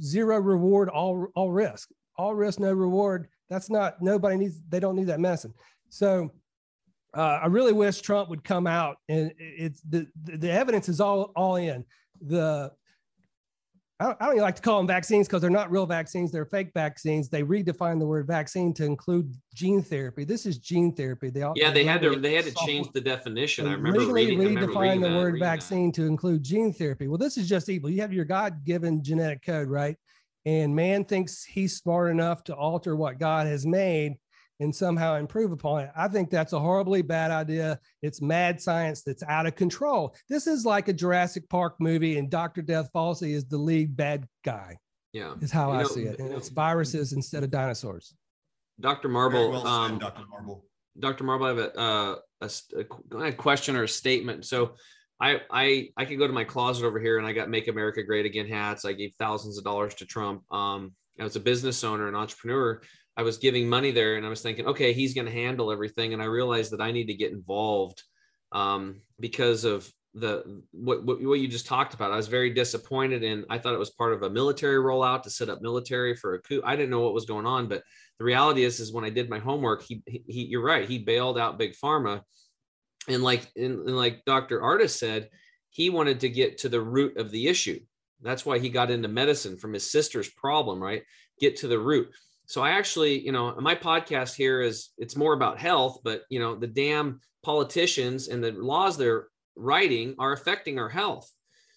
zero 0.00 0.38
reward, 0.38 0.88
all 0.88 1.28
all 1.34 1.50
risk, 1.50 1.90
all 2.16 2.34
risk, 2.34 2.60
no 2.60 2.72
reward. 2.72 3.28
That's 3.48 3.70
not 3.70 4.02
nobody 4.02 4.36
needs. 4.36 4.60
They 4.68 4.80
don't 4.80 4.96
need 4.96 5.06
that 5.06 5.20
medicine. 5.20 5.54
So 5.88 6.32
uh, 7.16 7.40
I 7.42 7.46
really 7.46 7.72
wish 7.72 8.00
Trump 8.00 8.28
would 8.28 8.44
come 8.44 8.66
out 8.66 8.98
and 9.08 9.32
it's 9.38 9.80
the, 9.88 10.06
the 10.24 10.50
evidence 10.50 10.88
is 10.88 11.00
all 11.00 11.32
all 11.34 11.56
in 11.56 11.84
the. 12.20 12.72
I 14.00 14.04
don't, 14.04 14.16
I 14.20 14.24
don't 14.26 14.34
even 14.34 14.42
like 14.44 14.54
to 14.56 14.62
call 14.62 14.78
them 14.78 14.86
vaccines 14.86 15.26
because 15.26 15.40
they're 15.40 15.50
not 15.50 15.72
real 15.72 15.84
vaccines; 15.86 16.30
they're 16.30 16.44
fake 16.44 16.70
vaccines. 16.72 17.28
They 17.28 17.42
redefine 17.42 17.98
the 17.98 18.06
word 18.06 18.28
vaccine 18.28 18.72
to 18.74 18.84
include 18.84 19.34
gene 19.54 19.82
therapy. 19.82 20.24
This 20.24 20.46
is 20.46 20.58
gene 20.58 20.94
therapy. 20.94 21.30
They 21.30 21.42
all, 21.42 21.54
yeah, 21.56 21.70
they, 21.70 21.82
they 21.82 21.84
had 21.84 22.02
to 22.02 22.16
they 22.16 22.34
had 22.34 22.44
to 22.44 22.54
change 22.64 22.92
the 22.92 23.00
definition. 23.00 23.66
I 23.66 23.72
remember 23.72 24.12
reading. 24.12 24.38
redefine 24.38 25.00
the 25.02 25.08
that, 25.08 25.16
word 25.16 25.38
vaccine 25.40 25.90
that. 25.90 25.96
to 25.96 26.06
include 26.06 26.44
gene 26.44 26.72
therapy. 26.72 27.08
Well, 27.08 27.18
this 27.18 27.36
is 27.36 27.48
just 27.48 27.68
evil. 27.68 27.90
You 27.90 28.00
have 28.02 28.12
your 28.12 28.24
God-given 28.24 29.02
genetic 29.02 29.44
code, 29.44 29.68
right? 29.68 29.96
And 30.46 30.76
man 30.76 31.04
thinks 31.04 31.42
he's 31.42 31.76
smart 31.76 32.10
enough 32.12 32.44
to 32.44 32.54
alter 32.54 32.94
what 32.94 33.18
God 33.18 33.48
has 33.48 33.66
made 33.66 34.14
and 34.60 34.74
somehow 34.74 35.16
improve 35.16 35.52
upon 35.52 35.82
it. 35.82 35.90
I 35.96 36.08
think 36.08 36.30
that's 36.30 36.52
a 36.52 36.58
horribly 36.58 37.02
bad 37.02 37.30
idea. 37.30 37.78
It's 38.02 38.20
mad 38.20 38.60
science 38.60 39.02
that's 39.02 39.22
out 39.22 39.46
of 39.46 39.54
control. 39.54 40.14
This 40.28 40.46
is 40.46 40.64
like 40.64 40.88
a 40.88 40.92
Jurassic 40.92 41.48
Park 41.48 41.76
movie, 41.78 42.18
and 42.18 42.30
Dr. 42.30 42.62
Death 42.62 42.90
Fauci 42.94 43.34
is 43.34 43.44
the 43.44 43.58
lead 43.58 43.96
bad 43.96 44.26
guy. 44.44 44.78
Yeah. 45.12 45.34
Is 45.40 45.50
how 45.50 45.72
you 45.72 45.78
I 45.78 45.82
know, 45.82 45.88
see 45.88 46.02
it. 46.02 46.18
And 46.18 46.32
it's 46.32 46.48
viruses 46.48 47.12
instead 47.12 47.42
of 47.42 47.50
dinosaurs. 47.50 48.14
Dr. 48.80 49.08
Marble. 49.08 49.50
Well 49.50 49.66
um, 49.66 49.98
Dr. 49.98 50.24
Marble. 50.28 50.64
Dr. 50.98 51.24
Marble, 51.24 51.46
I 51.46 51.48
have 51.48 51.58
a, 51.58 51.78
uh, 51.78 52.16
a, 52.42 53.18
a 53.18 53.32
question 53.32 53.76
or 53.76 53.84
a 53.84 53.88
statement. 53.88 54.44
So 54.44 54.74
I, 55.20 55.40
I 55.50 55.88
I 55.96 56.04
could 56.04 56.18
go 56.18 56.26
to 56.26 56.32
my 56.32 56.44
closet 56.44 56.84
over 56.84 57.00
here 57.00 57.18
and 57.18 57.26
I 57.26 57.32
got 57.32 57.48
Make 57.48 57.68
America 57.68 58.02
Great 58.02 58.26
Again 58.26 58.48
hats. 58.48 58.84
I 58.84 58.92
gave 58.92 59.12
thousands 59.18 59.58
of 59.58 59.64
dollars 59.64 59.94
to 59.96 60.06
Trump. 60.06 60.42
Um, 60.52 60.92
I 61.18 61.24
was 61.24 61.36
a 61.36 61.40
business 61.40 61.82
owner, 61.82 62.06
an 62.06 62.14
entrepreneur. 62.14 62.80
I 63.18 63.22
was 63.22 63.36
giving 63.36 63.68
money 63.68 63.90
there 63.90 64.16
and 64.16 64.24
I 64.24 64.28
was 64.28 64.42
thinking, 64.42 64.66
okay, 64.68 64.92
he's 64.92 65.12
going 65.12 65.26
to 65.26 65.32
handle 65.32 65.72
everything. 65.72 66.12
And 66.12 66.22
I 66.22 66.26
realized 66.26 66.70
that 66.70 66.80
I 66.80 66.92
need 66.92 67.06
to 67.06 67.14
get 67.14 67.32
involved 67.32 68.04
um, 68.52 69.00
because 69.18 69.64
of 69.64 69.92
the 70.14 70.62
what, 70.70 71.04
what, 71.04 71.20
what 71.20 71.40
you 71.40 71.48
just 71.48 71.66
talked 71.66 71.94
about. 71.94 72.12
I 72.12 72.16
was 72.16 72.28
very 72.28 72.50
disappointed 72.50 73.24
and 73.24 73.44
I 73.50 73.58
thought 73.58 73.74
it 73.74 73.78
was 73.78 73.90
part 73.90 74.12
of 74.12 74.22
a 74.22 74.30
military 74.30 74.76
rollout 74.76 75.24
to 75.24 75.30
set 75.30 75.48
up 75.48 75.60
military 75.60 76.14
for 76.14 76.34
a 76.34 76.42
coup. 76.42 76.62
I 76.64 76.76
didn't 76.76 76.90
know 76.90 77.00
what 77.00 77.12
was 77.12 77.26
going 77.26 77.44
on, 77.44 77.66
but 77.66 77.82
the 78.20 78.24
reality 78.24 78.62
is, 78.62 78.78
is 78.78 78.92
when 78.92 79.04
I 79.04 79.10
did 79.10 79.28
my 79.28 79.40
homework, 79.40 79.82
he, 79.82 80.00
he 80.06 80.44
you're 80.44 80.62
right. 80.62 80.88
He 80.88 80.98
bailed 80.98 81.38
out 81.38 81.58
big 81.58 81.72
pharma. 81.72 82.22
And 83.08 83.24
like, 83.24 83.50
and, 83.56 83.80
and 83.80 83.96
like 83.96 84.24
Dr. 84.26 84.60
Ardis 84.60 84.96
said, 84.96 85.28
he 85.70 85.90
wanted 85.90 86.20
to 86.20 86.28
get 86.28 86.58
to 86.58 86.68
the 86.68 86.80
root 86.80 87.16
of 87.16 87.32
the 87.32 87.48
issue. 87.48 87.80
That's 88.22 88.46
why 88.46 88.60
he 88.60 88.68
got 88.68 88.92
into 88.92 89.08
medicine 89.08 89.58
from 89.58 89.72
his 89.72 89.90
sister's 89.90 90.30
problem, 90.30 90.80
right? 90.80 91.02
Get 91.40 91.56
to 91.58 91.68
the 91.68 91.78
root 91.80 92.10
so 92.48 92.60
i 92.60 92.70
actually 92.70 93.20
you 93.20 93.30
know 93.30 93.54
my 93.60 93.76
podcast 93.76 94.34
here 94.34 94.60
is 94.60 94.90
it's 94.98 95.14
more 95.14 95.34
about 95.34 95.60
health 95.60 96.00
but 96.02 96.22
you 96.28 96.40
know 96.40 96.56
the 96.56 96.66
damn 96.66 97.20
politicians 97.44 98.28
and 98.28 98.42
the 98.42 98.52
laws 98.52 98.96
they're 98.96 99.28
writing 99.58 100.14
are 100.18 100.32
affecting 100.32 100.78
our 100.78 100.88
health. 100.88 101.30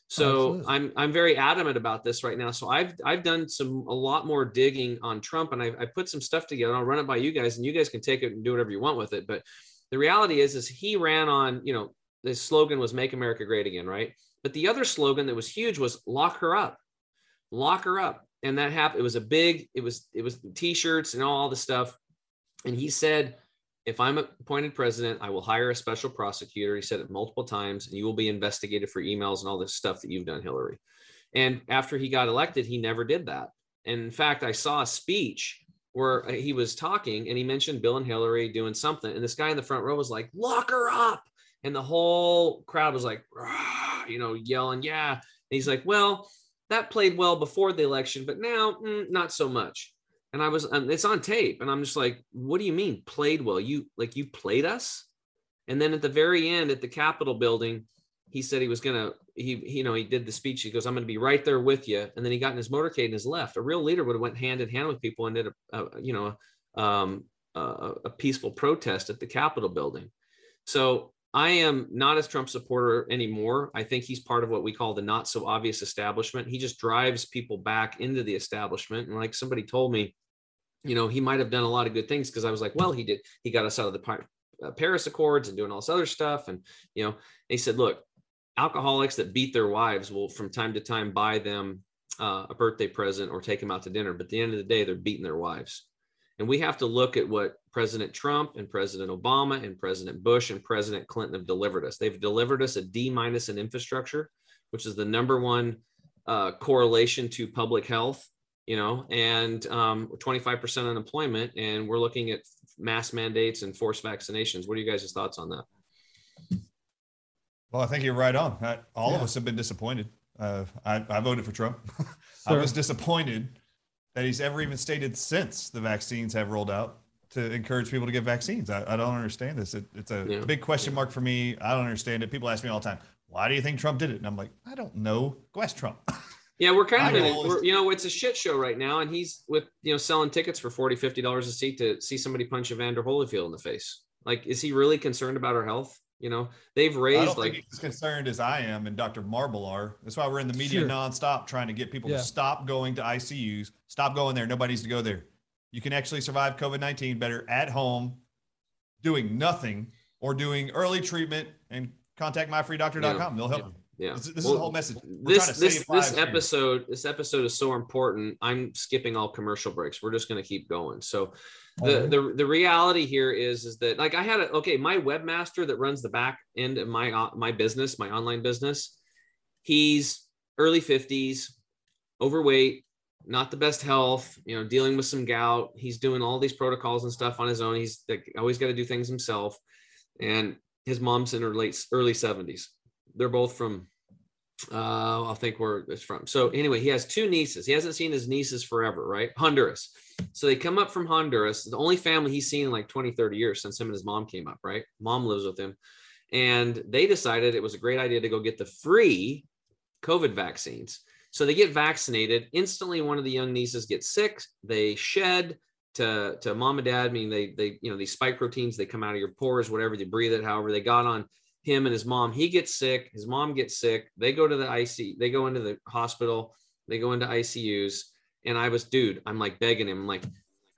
So 0.07 0.55
Absolutely. 0.59 0.65
i'm 0.67 0.91
i'm 0.97 1.11
very 1.13 1.37
adamant 1.37 1.77
about 1.77 2.03
this 2.03 2.23
right 2.23 2.37
now. 2.37 2.51
So 2.51 2.69
i've 2.69 2.93
i've 3.05 3.23
done 3.23 3.47
some 3.47 3.85
a 3.87 3.93
lot 3.93 4.27
more 4.27 4.43
digging 4.43 4.99
on 5.01 5.21
trump 5.21 5.53
and 5.53 5.63
i 5.63 5.71
i 5.79 5.85
put 5.85 6.09
some 6.09 6.19
stuff 6.19 6.47
together 6.47 6.75
i'll 6.75 6.83
run 6.83 6.99
it 6.99 7.07
by 7.07 7.15
you 7.15 7.31
guys 7.31 7.55
and 7.55 7.65
you 7.65 7.71
guys 7.71 7.87
can 7.87 8.01
take 8.01 8.21
it 8.21 8.33
and 8.33 8.43
do 8.43 8.51
whatever 8.51 8.71
you 8.71 8.81
want 8.81 8.97
with 8.97 9.13
it. 9.13 9.25
But 9.25 9.43
the 9.89 9.97
reality 9.97 10.41
is 10.41 10.55
is 10.55 10.67
he 10.67 10.97
ran 10.97 11.29
on 11.29 11.61
you 11.63 11.73
know 11.73 11.93
the 12.23 12.35
slogan 12.35 12.79
was 12.79 12.93
make 12.93 13.13
america 13.13 13.45
great 13.45 13.67
again 13.67 13.87
right? 13.87 14.13
But 14.43 14.53
the 14.53 14.67
other 14.67 14.83
slogan 14.83 15.27
that 15.27 15.35
was 15.35 15.47
huge 15.47 15.79
was 15.79 16.01
lock 16.05 16.39
her 16.39 16.55
up. 16.55 16.77
Lock 17.51 17.83
her 17.85 17.99
up 17.99 18.25
and 18.43 18.57
that 18.57 18.71
happened. 18.71 18.99
It 18.99 19.03
was 19.03 19.15
a 19.15 19.21
big, 19.21 19.67
it 19.73 19.83
was, 19.83 20.07
it 20.13 20.23
was 20.23 20.39
t-shirts 20.55 21.13
and 21.13 21.23
all 21.23 21.49
the 21.49 21.55
stuff. 21.55 21.97
And 22.65 22.75
he 22.75 22.89
said, 22.89 23.37
if 23.85 23.99
I'm 23.99 24.17
appointed 24.17 24.75
president, 24.75 25.19
I 25.21 25.31
will 25.31 25.41
hire 25.41 25.71
a 25.71 25.75
special 25.75 26.09
prosecutor. 26.09 26.75
He 26.75 26.81
said 26.81 26.99
it 26.99 27.09
multiple 27.09 27.43
times, 27.43 27.87
and 27.87 27.95
you 27.95 28.05
will 28.05 28.13
be 28.13 28.29
investigated 28.29 28.89
for 28.89 29.01
emails 29.01 29.39
and 29.39 29.49
all 29.49 29.57
this 29.57 29.73
stuff 29.73 30.01
that 30.01 30.11
you've 30.11 30.25
done, 30.25 30.43
Hillary. 30.43 30.77
And 31.33 31.61
after 31.67 31.97
he 31.97 32.09
got 32.09 32.27
elected, 32.27 32.65
he 32.65 32.77
never 32.77 33.03
did 33.03 33.25
that. 33.25 33.49
And 33.85 34.01
in 34.01 34.11
fact, 34.11 34.43
I 34.43 34.51
saw 34.51 34.81
a 34.81 34.85
speech 34.85 35.63
where 35.93 36.27
uh, 36.27 36.33
he 36.33 36.53
was 36.53 36.75
talking 36.75 37.27
and 37.27 37.37
he 37.37 37.43
mentioned 37.43 37.81
Bill 37.81 37.97
and 37.97 38.05
Hillary 38.05 38.49
doing 38.49 38.73
something. 38.73 39.11
And 39.11 39.23
this 39.23 39.35
guy 39.35 39.49
in 39.49 39.57
the 39.57 39.63
front 39.63 39.83
row 39.83 39.95
was 39.95 40.09
like, 40.09 40.29
lock 40.35 40.69
her 40.69 40.89
up. 40.89 41.23
And 41.63 41.75
the 41.75 41.81
whole 41.81 42.61
crowd 42.63 42.93
was 42.93 43.03
like, 43.03 43.23
you 44.07 44.19
know, 44.19 44.33
yelling, 44.33 44.83
yeah. 44.83 45.13
And 45.13 45.21
he's 45.49 45.67
like, 45.67 45.83
well, 45.85 46.29
that 46.71 46.89
played 46.89 47.17
well 47.17 47.35
before 47.35 47.73
the 47.73 47.83
election, 47.83 48.25
but 48.25 48.39
now 48.39 48.77
mm, 48.83 49.09
not 49.09 49.31
so 49.31 49.47
much. 49.47 49.93
And 50.33 50.41
I 50.41 50.47
was, 50.47 50.65
um, 50.71 50.89
it's 50.89 51.05
on 51.05 51.21
tape, 51.21 51.61
and 51.61 51.69
I'm 51.69 51.83
just 51.83 51.97
like, 51.97 52.23
what 52.31 52.59
do 52.59 52.65
you 52.65 52.71
mean 52.71 53.03
played 53.05 53.41
well? 53.41 53.59
You 53.59 53.87
like 53.97 54.15
you 54.15 54.27
played 54.27 54.65
us? 54.65 55.05
And 55.67 55.81
then 55.81 55.93
at 55.93 56.01
the 56.01 56.09
very 56.09 56.49
end, 56.49 56.71
at 56.71 56.81
the 56.81 56.87
Capitol 56.87 57.35
building, 57.35 57.85
he 58.29 58.41
said 58.41 58.61
he 58.61 58.69
was 58.69 58.79
gonna, 58.79 59.11
he, 59.35 59.57
he 59.57 59.77
you 59.79 59.83
know, 59.83 59.93
he 59.93 60.05
did 60.05 60.25
the 60.25 60.31
speech. 60.31 60.61
He 60.61 60.71
goes, 60.71 60.85
"I'm 60.85 60.93
gonna 60.93 61.05
be 61.05 61.17
right 61.17 61.43
there 61.43 61.59
with 61.59 61.89
you." 61.89 62.07
And 62.15 62.23
then 62.23 62.31
he 62.31 62.39
got 62.39 62.51
in 62.51 62.57
his 62.57 62.69
motorcade 62.69 63.05
and 63.05 63.13
his 63.13 63.25
left. 63.25 63.57
A 63.57 63.61
real 63.61 63.83
leader 63.83 64.05
would 64.05 64.15
have 64.15 64.21
went 64.21 64.37
hand 64.37 64.61
in 64.61 64.69
hand 64.69 64.87
with 64.87 65.01
people 65.01 65.27
and 65.27 65.35
did 65.35 65.47
a, 65.47 65.53
a 65.77 66.01
you 66.01 66.13
know, 66.13 66.35
um, 66.81 67.25
a, 67.55 67.91
a 68.05 68.09
peaceful 68.09 68.51
protest 68.51 69.09
at 69.09 69.19
the 69.19 69.27
Capitol 69.27 69.69
building. 69.69 70.09
So 70.65 71.11
I 71.33 71.49
am 71.49 71.87
not 71.91 72.17
a 72.17 72.23
Trump 72.23 72.49
supporter 72.49 73.07
anymore. 73.09 73.71
I 73.73 73.83
think 73.83 74.03
he's 74.03 74.19
part 74.19 74.43
of 74.43 74.49
what 74.49 74.63
we 74.63 74.73
call 74.73 74.93
the 74.93 75.01
not 75.01 75.27
so 75.27 75.47
obvious 75.47 75.81
establishment. 75.81 76.47
He 76.47 76.57
just 76.57 76.77
drives 76.77 77.25
people 77.25 77.57
back 77.57 78.01
into 78.01 78.21
the 78.21 78.35
establishment. 78.35 79.07
And 79.07 79.17
like 79.17 79.33
somebody 79.33 79.63
told 79.63 79.93
me, 79.93 80.13
you 80.83 80.95
know, 80.95 81.07
he 81.07 81.21
might 81.21 81.39
have 81.39 81.49
done 81.49 81.63
a 81.63 81.69
lot 81.69 81.87
of 81.87 81.93
good 81.93 82.09
things 82.09 82.29
because 82.29 82.43
I 82.43 82.51
was 82.51 82.59
like, 82.59 82.75
well, 82.75 82.91
he 82.91 83.03
did. 83.03 83.21
He 83.43 83.51
got 83.51 83.65
us 83.65 83.79
out 83.79 83.87
of 83.87 83.93
the 83.93 84.17
uh, 84.63 84.71
Paris 84.71 85.07
Accords 85.07 85.47
and 85.47 85.57
doing 85.57 85.71
all 85.71 85.79
this 85.79 85.89
other 85.89 86.05
stuff. 86.05 86.49
And, 86.49 86.65
you 86.95 87.05
know, 87.05 87.15
he 87.47 87.57
said, 87.57 87.77
look, 87.77 88.03
alcoholics 88.57 89.15
that 89.15 89.33
beat 89.33 89.53
their 89.53 89.67
wives 89.67 90.11
will 90.11 90.27
from 90.27 90.49
time 90.49 90.73
to 90.73 90.81
time 90.81 91.13
buy 91.13 91.39
them 91.39 91.83
uh, 92.19 92.45
a 92.49 92.55
birthday 92.55 92.87
present 92.87 93.31
or 93.31 93.39
take 93.39 93.61
them 93.61 93.71
out 93.71 93.83
to 93.83 93.89
dinner. 93.89 94.13
But 94.13 94.25
at 94.25 94.29
the 94.29 94.41
end 94.41 94.51
of 94.51 94.57
the 94.57 94.65
day, 94.65 94.83
they're 94.83 94.95
beating 94.95 95.23
their 95.23 95.37
wives. 95.37 95.87
And 96.41 96.49
we 96.49 96.57
have 96.57 96.79
to 96.79 96.87
look 96.87 97.17
at 97.17 97.29
what 97.29 97.57
President 97.71 98.15
Trump 98.15 98.55
and 98.55 98.67
President 98.67 99.11
Obama 99.11 99.63
and 99.63 99.77
President 99.77 100.23
Bush 100.23 100.49
and 100.49 100.63
President 100.63 101.05
Clinton 101.05 101.35
have 101.35 101.45
delivered 101.45 101.85
us. 101.85 101.99
They've 101.99 102.19
delivered 102.19 102.63
us 102.63 102.77
a 102.77 102.81
D 102.81 103.11
minus 103.11 103.47
in 103.47 103.59
infrastructure, 103.59 104.31
which 104.71 104.87
is 104.87 104.95
the 104.95 105.05
number 105.05 105.39
one 105.39 105.77
uh, 106.25 106.53
correlation 106.53 107.29
to 107.29 107.47
public 107.47 107.85
health, 107.85 108.27
you 108.65 108.75
know, 108.75 109.05
and 109.11 109.67
um, 109.67 110.09
25% 110.17 110.89
unemployment. 110.89 111.51
And 111.57 111.87
we're 111.87 111.99
looking 111.99 112.31
at 112.31 112.39
mass 112.79 113.13
mandates 113.13 113.61
and 113.61 113.77
forced 113.77 114.03
vaccinations. 114.03 114.67
What 114.67 114.77
are 114.77 114.81
you 114.81 114.91
guys' 114.91 115.11
thoughts 115.11 115.37
on 115.37 115.49
that? 115.49 116.57
Well, 117.71 117.83
I 117.83 117.85
think 117.85 118.03
you're 118.03 118.15
right 118.15 118.35
on. 118.35 118.57
I, 118.61 118.79
all 118.95 119.11
yeah. 119.11 119.17
of 119.17 119.21
us 119.21 119.35
have 119.35 119.45
been 119.45 119.55
disappointed. 119.55 120.09
Uh, 120.39 120.65
I, 120.83 121.05
I, 121.07 121.19
voted 121.19 121.45
for 121.45 121.51
Trump. 121.51 121.77
I 122.47 122.53
was 122.53 122.71
disappointed 122.71 123.59
that 124.13 124.25
he's 124.25 124.41
ever 124.41 124.61
even 124.61 124.77
stated 124.77 125.17
since 125.17 125.69
the 125.69 125.79
vaccines 125.79 126.33
have 126.33 126.51
rolled 126.51 126.71
out 126.71 126.99
to 127.31 127.51
encourage 127.51 127.89
people 127.89 128.05
to 128.05 128.11
get 128.11 128.23
vaccines. 128.23 128.69
I, 128.69 128.83
I 128.85 128.97
don't 128.97 129.15
understand 129.15 129.57
this. 129.57 129.73
It, 129.73 129.85
it's 129.95 130.11
a 130.11 130.25
yeah. 130.27 130.39
big 130.41 130.61
question 130.61 130.93
mark 130.93 131.11
for 131.11 131.21
me. 131.21 131.57
I 131.61 131.73
don't 131.73 131.85
understand 131.85 132.23
it. 132.23 132.31
People 132.31 132.49
ask 132.49 132.63
me 132.63 132.69
all 132.69 132.79
the 132.79 132.89
time, 132.89 132.99
why 133.27 133.47
do 133.47 133.55
you 133.55 133.61
think 133.61 133.79
Trump 133.79 133.99
did 133.99 134.11
it? 134.11 134.17
And 134.17 134.27
I'm 134.27 134.35
like, 134.35 134.49
I 134.65 134.75
don't 134.75 134.95
know. 134.95 135.37
Go 135.53 135.61
ask 135.61 135.75
Trump. 135.75 135.97
Yeah, 136.61 136.75
we're 136.75 136.85
kind 136.85 137.15
of 137.17 137.23
in 137.23 137.25
it. 137.25 137.63
you 137.63 137.73
know, 137.73 137.89
it's 137.89 138.05
a 138.05 138.09
shit 138.09 138.37
show 138.37 138.55
right 138.55 138.77
now. 138.77 138.99
And 138.99 139.09
he's 139.09 139.43
with, 139.47 139.63
you 139.81 139.93
know, 139.93 139.97
selling 139.97 140.29
tickets 140.29 140.59
for 140.59 140.69
40, 140.69 140.95
50 140.95 141.19
dollars 141.19 141.47
a 141.47 141.51
seat 141.51 141.79
to 141.79 141.99
see 141.99 142.19
somebody 142.19 142.45
punch 142.45 142.71
Evander 142.71 143.01
Holyfield 143.01 143.47
in 143.47 143.51
the 143.51 143.57
face. 143.57 144.03
Like, 144.25 144.45
is 144.45 144.61
he 144.61 144.71
really 144.71 144.99
concerned 144.99 145.37
about 145.37 145.55
our 145.55 145.65
health? 145.65 145.99
You 146.21 146.29
know, 146.29 146.49
they've 146.75 146.95
raised 146.95 147.37
like 147.37 147.65
as 147.71 147.79
concerned 147.79 148.27
as 148.27 148.39
I 148.39 148.59
am 148.59 148.87
and 148.87 148.95
Dr. 148.95 149.21
Marble 149.21 149.65
are. 149.65 149.97
That's 150.03 150.17
why 150.17 150.27
we're 150.27 150.39
in 150.39 150.47
the 150.47 150.57
media 150.57 150.81
sure. 150.81 150.89
nonstop 150.89 151.47
trying 151.47 151.67
to 151.67 151.73
get 151.73 151.91
people 151.91 152.09
yeah. 152.09 152.17
to 152.17 152.23
stop 152.23 152.67
going 152.67 152.95
to 152.95 153.01
ICUs, 153.01 153.71
stop 153.87 154.15
going 154.15 154.35
there. 154.35 154.45
Nobody 154.45 154.71
needs 154.71 154.83
to 154.83 154.89
go 154.89 155.01
there. 155.01 155.25
You 155.71 155.81
can 155.81 155.93
actually 155.93 156.21
survive 156.21 156.57
COVID 156.57 156.79
19 156.79 157.17
better 157.17 157.49
at 157.49 157.69
home, 157.69 158.17
doing 159.01 159.37
nothing 159.37 159.87
or 160.19 160.33
doing 160.33 160.69
early 160.71 161.01
treatment 161.01 161.47
and 161.69 161.91
contact 162.17 162.51
myfreedoctor.com. 162.51 163.03
Yeah. 163.03 163.37
They'll 163.37 163.47
help. 163.47 163.75
Yeah. 163.97 164.13
This, 164.13 164.27
this 164.27 164.45
Well, 164.45 164.53
is 164.53 164.57
the 164.57 164.59
whole 164.59 164.71
message. 164.71 164.97
We're 165.03 165.35
This 165.35 165.45
to 165.47 165.59
this 165.59 165.85
this 165.87 166.15
here. 166.15 166.27
episode 166.27 166.85
this 166.89 167.05
episode 167.05 167.45
is 167.45 167.57
so 167.57 167.73
important. 167.73 168.37
I'm 168.41 168.73
skipping 168.73 169.15
all 169.15 169.29
commercial 169.29 169.71
breaks. 169.71 170.01
We're 170.01 170.11
just 170.11 170.27
going 170.27 170.41
to 170.41 170.47
keep 170.47 170.67
going. 170.67 171.01
So 171.01 171.33
the 171.77 172.07
the 172.07 172.33
the 172.35 172.45
reality 172.45 173.05
here 173.05 173.31
is 173.31 173.65
is 173.65 173.77
that 173.77 173.97
like 173.97 174.13
I 174.13 174.21
had 174.21 174.39
a 174.39 174.51
okay, 174.51 174.77
my 174.77 174.97
webmaster 174.97 175.65
that 175.65 175.79
runs 175.79 176.01
the 176.01 176.09
back 176.09 176.39
end 176.57 176.77
of 176.77 176.87
my 176.87 177.11
uh, 177.11 177.29
my 177.35 177.51
business, 177.51 177.97
my 177.97 178.11
online 178.11 178.41
business, 178.41 178.97
he's 179.61 180.27
early 180.57 180.81
50s, 180.81 181.45
overweight, 182.21 182.85
not 183.25 183.51
the 183.51 183.57
best 183.57 183.81
health, 183.81 184.37
you 184.45 184.55
know, 184.55 184.67
dealing 184.67 184.97
with 184.97 185.05
some 185.05 185.25
gout. 185.25 185.71
He's 185.75 185.97
doing 185.97 186.21
all 186.21 186.39
these 186.39 186.53
protocols 186.53 187.03
and 187.03 187.11
stuff 187.11 187.39
on 187.39 187.47
his 187.47 187.61
own. 187.61 187.75
He's 187.75 188.03
like, 188.07 188.31
always 188.37 188.57
got 188.57 188.67
to 188.67 188.73
do 188.73 188.85
things 188.85 189.07
himself. 189.07 189.57
And 190.19 190.57
his 190.85 190.99
mom's 190.99 191.33
in 191.33 191.41
her 191.41 191.55
late 191.55 191.83
early 191.91 192.13
70s. 192.13 192.65
They're 193.15 193.29
both 193.29 193.57
from 193.57 193.87
uh 194.71 195.25
I'll 195.25 195.35
think 195.35 195.59
where 195.59 195.79
it's 195.87 196.03
from. 196.03 196.27
So 196.27 196.49
anyway, 196.49 196.79
he 196.79 196.89
has 196.89 197.05
two 197.05 197.29
nieces. 197.29 197.65
He 197.65 197.73
hasn't 197.73 197.95
seen 197.95 198.11
his 198.11 198.27
nieces 198.27 198.63
forever, 198.63 199.07
right? 199.07 199.31
Honduras. 199.35 199.91
So 200.33 200.47
they 200.47 200.55
come 200.55 200.77
up 200.77 200.91
from 200.91 201.05
Honduras. 201.05 201.63
The 201.63 201.77
only 201.77 201.97
family 201.97 202.31
he's 202.31 202.49
seen 202.49 202.65
in 202.65 202.71
like 202.71 202.87
20, 202.87 203.11
30 203.11 203.37
years 203.37 203.61
since 203.61 203.79
him 203.79 203.87
and 203.87 203.93
his 203.93 204.05
mom 204.05 204.25
came 204.25 204.47
up, 204.47 204.59
right? 204.63 204.83
Mom 204.99 205.25
lives 205.25 205.45
with 205.45 205.59
him. 205.59 205.75
And 206.31 206.81
they 206.87 207.07
decided 207.07 207.55
it 207.55 207.63
was 207.63 207.73
a 207.73 207.79
great 207.79 207.99
idea 207.99 208.21
to 208.21 208.29
go 208.29 208.39
get 208.39 208.57
the 208.57 208.65
free 208.65 209.45
COVID 210.03 210.33
vaccines. 210.33 211.01
So 211.31 211.45
they 211.45 211.53
get 211.53 211.73
vaccinated. 211.73 212.47
Instantly, 212.53 213.01
one 213.01 213.17
of 213.17 213.23
the 213.23 213.31
young 213.31 213.53
nieces 213.53 213.85
gets 213.85 214.09
sick. 214.09 214.41
They 214.63 214.95
shed 214.95 215.57
to, 215.95 216.37
to 216.41 216.55
mom 216.55 216.77
and 216.77 216.85
dad, 216.85 217.09
I 217.09 217.13
meaning 217.13 217.29
they, 217.29 217.51
they, 217.51 217.79
you 217.81 217.91
know, 217.91 217.97
these 217.97 218.13
spike 218.13 218.37
proteins, 218.37 218.77
they 218.77 218.85
come 218.85 219.03
out 219.03 219.13
of 219.13 219.19
your 219.19 219.33
pores, 219.33 219.69
whatever, 219.69 219.95
you 219.95 220.05
breathe 220.05 220.33
it, 220.33 220.43
however 220.43 220.71
they 220.71 220.81
got 220.81 221.05
on 221.05 221.25
him 221.63 221.85
and 221.85 221.93
his 221.93 222.05
mom. 222.05 222.31
He 222.31 222.49
gets 222.49 222.75
sick. 222.75 223.09
His 223.13 223.27
mom 223.27 223.53
gets 223.53 223.79
sick. 223.79 224.09
They 224.17 224.33
go 224.33 224.47
to 224.47 224.55
the 224.55 224.71
IC, 224.73 225.19
they 225.19 225.29
go 225.29 225.47
into 225.47 225.59
the 225.59 225.77
hospital, 225.87 226.55
they 226.87 226.99
go 226.99 227.13
into 227.13 227.27
ICUs. 227.27 228.01
And 228.45 228.57
I 228.57 228.69
was, 228.69 228.83
dude, 228.83 229.21
I'm 229.25 229.39
like 229.39 229.59
begging 229.59 229.87
him, 229.87 229.99
I'm 229.99 230.07
like, 230.07 230.23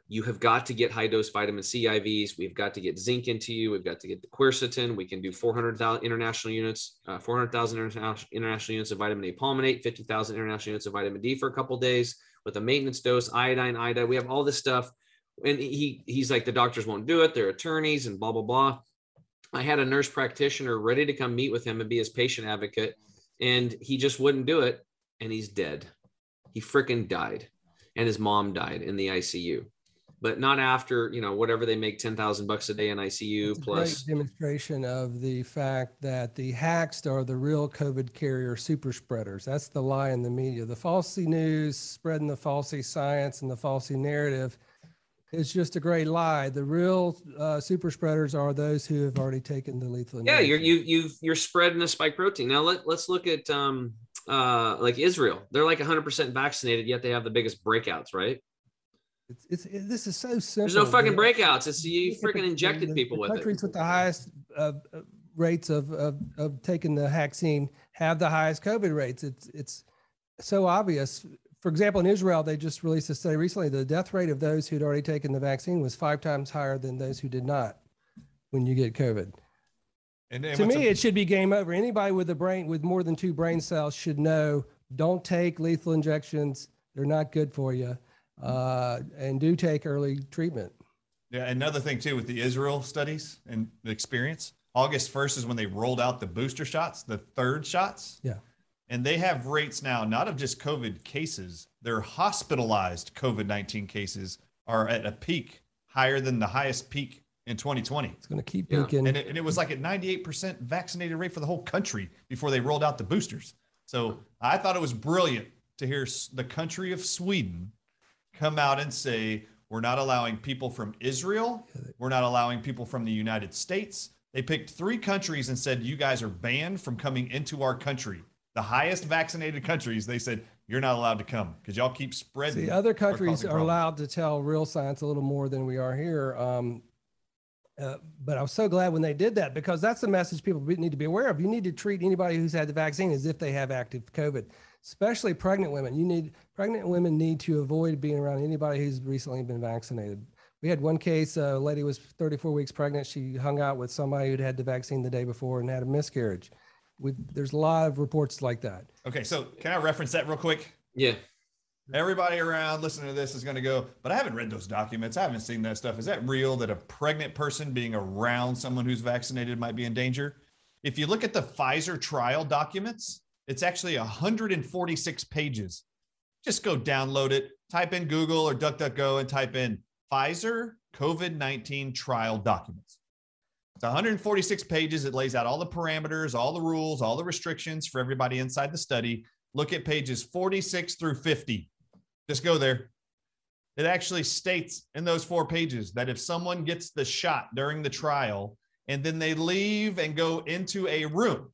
you 0.10 0.22
have 0.24 0.40
got 0.40 0.66
to 0.68 0.74
get 0.74 0.92
high 0.92 1.08
dose 1.08 1.30
vitamin 1.30 1.64
C 1.64 1.86
IVs. 1.86 2.38
We've 2.38 2.54
got 2.54 2.74
to 2.76 2.82
get 2.82 3.00
zinc 3.00 3.28
into 3.28 3.54
you. 3.54 3.72
We've 3.72 3.84
got 3.84 4.00
to 4.02 4.08
get 4.08 4.22
the 4.22 4.28
quercetin. 4.28 4.96
We 4.96 5.06
can 5.06 5.22
do 5.22 5.32
400,000 5.32 6.04
international 6.04 6.54
units, 6.54 7.00
uh, 7.08 7.18
400,000 7.18 7.80
international, 8.32 8.74
units 8.74 8.92
of 8.92 8.98
vitamin 8.98 9.26
A 9.26 9.32
palmitate, 9.32 9.82
50,000 9.82 10.36
international 10.36 10.72
units 10.74 10.86
of 10.86 10.94
vitamin 10.94 11.22
D 11.22 11.36
for 11.36 11.48
a 11.48 11.54
couple 11.54 11.78
days 11.78 12.18
with 12.46 12.58
a 12.58 12.62
maintenance 12.62 13.00
dose, 13.00 13.34
iodine, 13.34 13.76
iodine. 13.76 14.08
We 14.08 14.18
have 14.18 14.30
all 14.30 14.44
this 14.44 14.58
stuff. 14.58 14.92
And 15.44 15.58
he 15.58 16.04
he's 16.06 16.30
like, 16.30 16.46
the 16.46 16.52
doctors 16.52 16.86
won't 16.86 17.08
do 17.08 17.22
it. 17.22 17.34
They're 17.34 17.50
attorneys 17.50 18.06
and 18.06 18.20
blah, 18.20 18.34
blah, 18.34 18.44
blah. 18.44 18.80
I 19.52 19.62
had 19.62 19.80
a 19.80 19.86
nurse 19.86 20.10
practitioner 20.10 20.78
ready 20.78 21.06
to 21.06 21.14
come 21.14 21.34
meet 21.34 21.52
with 21.52 21.64
him 21.64 21.80
and 21.80 21.90
be 21.90 21.98
his 21.98 22.10
patient 22.10 22.48
advocate. 22.48 22.96
And 23.40 23.74
he 23.82 23.98
just 23.98 24.20
wouldn't 24.20 24.46
do 24.46 24.62
it. 24.62 24.86
And 25.22 25.32
he's 25.32 25.50
dead. 25.50 25.88
He 26.54 26.62
freaking 26.62 27.08
died. 27.08 27.48
And 27.96 28.08
his 28.08 28.20
mom 28.20 28.54
died 28.54 28.82
in 28.82 28.96
the 28.96 29.08
ICU 29.08 29.66
but 30.24 30.40
not 30.40 30.58
after 30.58 31.10
you 31.14 31.20
know 31.22 31.34
whatever 31.34 31.66
they 31.66 31.76
make 31.76 32.00
10,000 32.00 32.48
bucks 32.48 32.70
a 32.70 32.74
day 32.74 32.90
in 32.90 32.98
ICU 32.98 33.50
It's 33.50 33.60
a 33.60 33.62
plus 33.62 34.04
demonstration 34.04 34.86
of 34.86 35.20
the 35.20 35.44
fact 35.44 36.02
that 36.02 36.34
the 36.34 36.52
hacks 36.54 37.06
are 37.06 37.26
the 37.26 37.36
real 37.36 37.70
COVID 37.70 38.14
carrier 38.14 38.56
super 38.56 38.94
spreaders. 38.94 39.44
That's 39.44 39.68
the 39.68 39.82
lie 39.82 40.12
in 40.12 40.24
the 40.24 40.30
media. 40.30 40.66
The 40.66 40.76
falsy 40.76 41.28
news, 41.28 41.78
spreading 41.78 42.28
the 42.28 42.38
falsy 42.38 42.84
science 42.84 43.42
and 43.42 43.52
the 43.52 43.58
falsy 43.58 43.98
narrative 43.98 44.58
is 45.34 45.52
just 45.52 45.76
a 45.76 45.82
great 45.82 46.08
lie. 46.08 46.48
The 46.48 46.64
real 46.64 47.18
uh, 47.38 47.60
super 47.60 47.92
spreaders 47.92 48.34
are 48.34 48.54
those 48.54 48.86
who 48.86 49.04
have 49.04 49.20
already 49.20 49.42
taken 49.42 49.78
the 49.78 49.90
lethal. 49.90 50.24
yeah 50.24 50.40
you're 50.40 50.60
you 50.60 50.76
you've 50.76 51.18
you're 51.22 51.36
spreading 51.36 51.80
the 51.80 51.88
spike 51.88 52.16
protein 52.16 52.48
now 52.48 52.62
let, 52.62 52.88
let's 52.88 53.10
look 53.10 53.28
at 53.28 53.50
um 53.50 53.94
uh 54.28 54.78
like 54.80 54.98
Israel 55.00 55.42
they're 55.52 55.66
like 55.66 55.80
100% 55.80 56.34
vaccinated 56.34 56.88
yet 56.88 57.02
they 57.02 57.10
have 57.10 57.24
the 57.24 57.30
biggest 57.30 57.64
breakouts 57.64 58.14
right 58.14 58.40
It's, 59.30 59.46
it's, 59.50 59.66
it- 59.66 59.90
this 59.90 60.08
is 60.08 60.16
so 60.16 60.40
simple. 60.40 60.64
there's 60.64 60.76
no 60.76 60.86
fucking 60.86 61.14
breakouts 61.16 61.68
it's 61.68 61.84
you 61.84 62.16
freaking 62.24 62.48
injected 62.48 62.90
the- 62.90 62.94
people 62.94 63.18
the 63.18 63.22
with 63.22 63.32
it 63.32 63.34
countries 63.36 63.62
with 63.64 63.74
the 63.74 63.84
highest 63.84 64.30
uh, 64.58 64.74
uh, 64.94 65.00
rates 65.36 65.70
of, 65.70 65.92
of 65.92 66.20
of 66.38 66.62
taking 66.62 66.94
the 66.96 67.08
vaccine 67.08 67.68
have 67.94 68.18
the 68.20 68.30
highest 68.30 68.64
COVID 68.64 68.96
rates. 68.96 69.24
It's 69.24 69.48
it's 69.50 69.84
so 70.40 70.66
obvious. 70.68 71.26
For 71.62 71.70
example, 71.70 72.02
in 72.02 72.08
Israel, 72.08 72.44
they 72.44 72.58
just 72.58 72.84
released 72.84 73.10
a 73.10 73.16
study 73.16 73.36
recently. 73.36 73.70
The 73.70 73.86
death 73.86 74.14
rate 74.14 74.30
of 74.30 74.40
those 74.40 74.68
who'd 74.68 74.84
already 74.84 75.02
taken 75.02 75.32
the 75.32 75.40
vaccine 75.40 75.80
was 75.80 75.96
five 75.96 76.22
times 76.22 76.50
higher 76.52 76.78
than 76.78 76.98
those 76.98 77.20
who 77.20 77.30
did 77.30 77.46
not. 77.46 77.78
When 78.52 78.66
you 78.68 78.76
get 78.76 78.94
COVID, 78.94 79.32
And, 80.34 80.44
and 80.46 80.58
to 80.58 80.66
me, 80.66 80.88
a- 80.88 80.92
it 80.92 80.98
should 80.98 81.14
be 81.14 81.26
game 81.26 81.54
over. 81.54 81.72
Anybody 81.72 82.12
with 82.12 82.30
a 82.32 82.36
brain 82.36 82.66
with 82.66 82.84
more 82.84 83.04
than 83.04 83.16
two 83.16 83.34
brain 83.34 83.62
cells 83.62 83.94
should 83.94 84.20
know: 84.20 84.66
don't 84.96 85.24
take 85.24 85.60
lethal 85.60 85.94
injections. 85.94 86.70
They're 86.96 87.06
not 87.06 87.32
good 87.32 87.54
for 87.54 87.74
you, 87.74 87.98
uh, 88.42 89.02
and 89.18 89.40
do 89.40 89.56
take 89.56 89.86
early 89.86 90.20
treatment. 90.32 90.72
Yeah, 91.30 91.46
another 91.46 91.80
thing 91.80 92.00
too 92.00 92.16
with 92.16 92.28
the 92.28 92.42
Israel 92.42 92.82
studies 92.82 93.40
and 93.48 93.68
the 93.84 93.92
experience. 93.92 94.54
August 94.76 95.14
1st 95.14 95.38
is 95.38 95.46
when 95.46 95.56
they 95.56 95.68
rolled 95.68 96.02
out 96.02 96.20
the 96.20 96.26
booster 96.26 96.66
shots, 96.66 97.04
the 97.04 97.18
third 97.18 97.66
shots. 97.66 98.20
Yeah. 98.24 98.38
And 98.90 99.04
they 99.04 99.18
have 99.18 99.46
rates 99.46 99.84
now, 99.84 100.04
not 100.04 100.28
of 100.28 100.36
just 100.36 100.60
COVID 100.60 101.04
cases, 101.04 101.68
their 101.82 102.02
hospitalized 102.02 103.14
COVID 103.16 103.46
19 103.46 103.88
cases 103.88 104.40
are 104.68 104.88
at 104.88 105.06
a 105.06 105.12
peak 105.12 105.62
higher 105.86 106.20
than 106.20 106.40
the 106.40 106.48
highest 106.48 106.90
peak 106.90 107.23
in 107.48 107.58
2020. 107.58 108.10
It's 108.10 108.28
going 108.28 108.38
to 108.38 108.44
keep 108.44 108.72
Yeah. 108.72 108.84
peaking. 108.84 109.08
And 109.08 109.18
it, 109.18 109.28
and 109.28 109.38
it 109.38 109.44
was 109.44 109.58
like 109.58 109.72
a 109.72 109.78
98% 109.78 110.60
vaccinated 110.60 111.18
rate 111.18 111.34
for 111.34 111.40
the 111.40 111.46
whole 111.46 111.64
country 111.64 112.10
before 112.30 112.52
they 112.52 112.60
rolled 112.60 112.84
out 112.84 112.98
the 112.98 113.04
boosters. 113.04 113.56
So 113.86 114.20
I 114.42 114.58
thought 114.58 114.76
it 114.76 114.82
was 114.82 114.94
brilliant 114.94 115.48
to 115.78 115.88
hear 115.88 116.08
the 116.34 116.44
country 116.44 116.94
of 116.94 117.04
Sweden 117.04 117.72
come 118.34 118.58
out 118.58 118.80
and 118.80 118.94
say, 118.94 119.46
we're 119.70 119.82
not 119.82 119.98
allowing 119.98 120.38
people 120.38 120.70
from 120.70 120.94
Israel. 121.00 121.68
We're 121.98 122.10
not 122.10 122.24
allowing 122.24 122.62
people 122.62 122.86
from 122.86 123.04
the 123.04 123.12
United 123.12 123.54
States. 123.54 124.12
They 124.34 124.42
picked 124.42 124.72
three 124.72 124.98
countries 124.98 125.50
and 125.50 125.58
said, 125.58 125.84
you 125.84 125.96
guys 125.96 126.24
are 126.24 126.30
banned 126.30 126.80
from 126.82 126.96
coming 126.96 127.30
into 127.32 127.62
our 127.62 127.76
country. 127.76 128.24
The 128.56 128.62
highest 128.62 129.06
vaccinated 129.06 129.64
countries, 129.64 130.06
they 130.06 130.20
said, 130.20 130.46
you're 130.68 130.82
not 130.82 130.96
allowed 130.96 131.18
to 131.18 131.24
come 131.24 131.56
because 131.62 131.76
y'all 131.76 131.90
keep 131.90 132.14
spreading. 132.14 132.66
See, 132.66 132.70
other 132.72 132.94
countries 132.94 133.44
are 133.44 133.58
allowed 133.58 133.98
to 133.98 134.08
tell 134.08 134.42
real 134.42 134.66
science 134.66 135.02
a 135.02 135.06
little 135.06 135.24
more 135.24 135.50
than 135.50 135.66
we 135.66 135.78
are 135.78 135.96
here. 135.96 136.36
Um, 136.38 136.82
uh, 137.82 137.96
but 138.24 138.38
I 138.38 138.42
was 138.42 138.52
so 138.52 138.70
glad 138.70 138.94
when 138.94 139.02
they 139.02 139.14
did 139.14 139.34
that 139.36 139.54
because 139.54 139.82
that's 139.82 140.02
the 140.02 140.08
message 140.08 140.44
people 140.44 140.62
need 140.62 140.92
to 140.92 140.98
be 140.98 141.06
aware 141.06 141.28
of. 141.28 141.42
You 141.42 141.48
need 141.48 141.64
to 141.64 141.72
treat 141.72 142.04
anybody 142.04 142.38
who's 142.38 142.54
had 142.54 142.68
the 142.68 142.74
vaccine 142.74 143.12
as 143.12 143.26
if 143.26 143.40
they 143.40 143.52
have 143.52 143.72
active 143.72 144.04
COVID, 144.14 144.46
especially 144.84 145.34
pregnant 145.34 145.74
women. 145.74 145.96
You 145.96 146.06
need 146.06 146.34
pregnant 146.56 146.88
women 146.88 147.18
need 147.18 147.40
to 147.42 147.62
avoid 147.62 148.00
being 148.00 148.20
around 148.20 148.44
anybody 148.44 148.84
who's 148.84 149.02
recently 149.02 149.42
been 149.42 149.60
vaccinated. 149.60 150.24
We 150.62 150.70
had 150.70 150.80
one 150.80 150.98
case, 150.98 151.36
a 151.36 151.58
lady 151.58 151.84
was 151.84 151.98
34 151.98 152.52
weeks 152.52 152.72
pregnant. 152.72 153.08
She 153.08 153.36
hung 153.36 153.60
out 153.60 153.78
with 153.78 153.92
somebody 153.92 154.30
who'd 154.30 154.40
had 154.40 154.56
the 154.56 154.64
vaccine 154.64 155.02
the 155.02 155.10
day 155.10 155.24
before 155.26 155.60
and 155.60 155.70
had 155.70 155.84
a 155.84 155.86
miscarriage. 155.86 156.52
we 157.00 157.14
there's 157.34 157.54
a 157.54 157.58
lot 157.58 157.88
of 157.88 157.98
reports 157.98 158.42
like 158.42 158.62
that. 158.62 158.86
Okay, 159.08 159.24
so 159.24 159.46
can 159.60 159.72
I 159.72 159.78
reference 159.78 160.12
that 160.12 160.28
real 160.28 160.38
quick? 160.38 160.74
Yeah. 160.94 161.16
Mm-hmm. 161.90 161.96
Everybody 161.96 162.40
around 162.40 162.82
listening 162.82 163.08
to 163.10 163.14
this 163.14 163.36
is 163.36 163.44
going 163.44 163.56
to 163.58 163.62
go, 163.62 163.88
but 164.04 164.12
I 164.12 164.16
haven't 164.16 164.36
read 164.36 164.50
those 164.50 164.68
documents. 164.68 165.18
I 165.18 165.24
haven't 165.24 165.42
seen 165.42 165.62
that 165.64 165.78
stuff. 165.78 166.00
Is 166.00 166.06
that 166.06 166.26
real 166.26 166.56
that 166.58 166.70
a 166.70 166.76
pregnant 166.76 167.36
person 167.36 167.74
being 167.74 167.94
around 167.94 168.56
someone 168.56 168.86
who's 168.86 169.02
vaccinated 169.02 169.60
might 169.60 169.76
be 169.76 169.84
in 169.84 169.94
danger? 169.94 170.38
If 170.84 170.98
you 170.98 171.08
look 171.08 171.26
at 171.26 171.34
the 171.34 171.42
Pfizer 171.42 172.00
trial 172.00 172.46
documents, 172.46 173.22
it's 173.50 173.64
actually 173.64 173.98
146 173.98 175.24
pages. 175.26 175.84
Just 176.46 176.64
go 176.64 176.78
download 176.78 177.32
it, 177.32 177.52
type 177.70 177.94
in 177.94 178.06
Google 178.06 178.48
or 178.48 178.56
DuckDuckGo 178.56 179.20
and 179.20 179.28
type 179.28 179.56
in 179.56 179.80
Pfizer 180.12 180.74
COVID 180.96 181.36
19 181.36 181.92
trial 181.94 182.38
documents. 182.38 182.98
It's 183.76 183.84
146 183.84 184.64
pages. 184.66 185.04
It 185.04 185.14
lays 185.14 185.36
out 185.36 185.46
all 185.46 185.58
the 185.58 185.66
parameters, 185.66 186.34
all 186.34 186.54
the 186.54 186.62
rules, 186.62 187.02
all 187.02 187.18
the 187.18 187.24
restrictions 187.24 187.88
for 187.88 188.00
everybody 188.00 188.40
inside 188.40 188.72
the 188.72 188.78
study. 188.78 189.26
Look 189.54 189.74
at 189.74 189.84
pages 189.84 190.24
46 190.24 190.96
through 190.96 191.16
50. 191.16 191.70
Just 192.30 192.44
go 192.44 192.58
there. 192.58 192.90
It 193.76 193.86
actually 193.86 194.24
states 194.24 194.88
in 194.94 195.04
those 195.04 195.24
four 195.24 195.48
pages 195.48 195.94
that 195.94 196.10
if 196.10 196.20
someone 196.20 196.64
gets 196.64 196.92
the 196.92 197.06
shot 197.06 197.56
during 197.56 197.82
the 197.82 197.90
trial 197.90 198.58
and 198.88 199.04
then 199.04 199.20
they 199.20 199.34
leave 199.34 199.98
and 199.98 200.16
go 200.16 200.40
into 200.40 200.88
a 200.88 201.06
room 201.06 201.52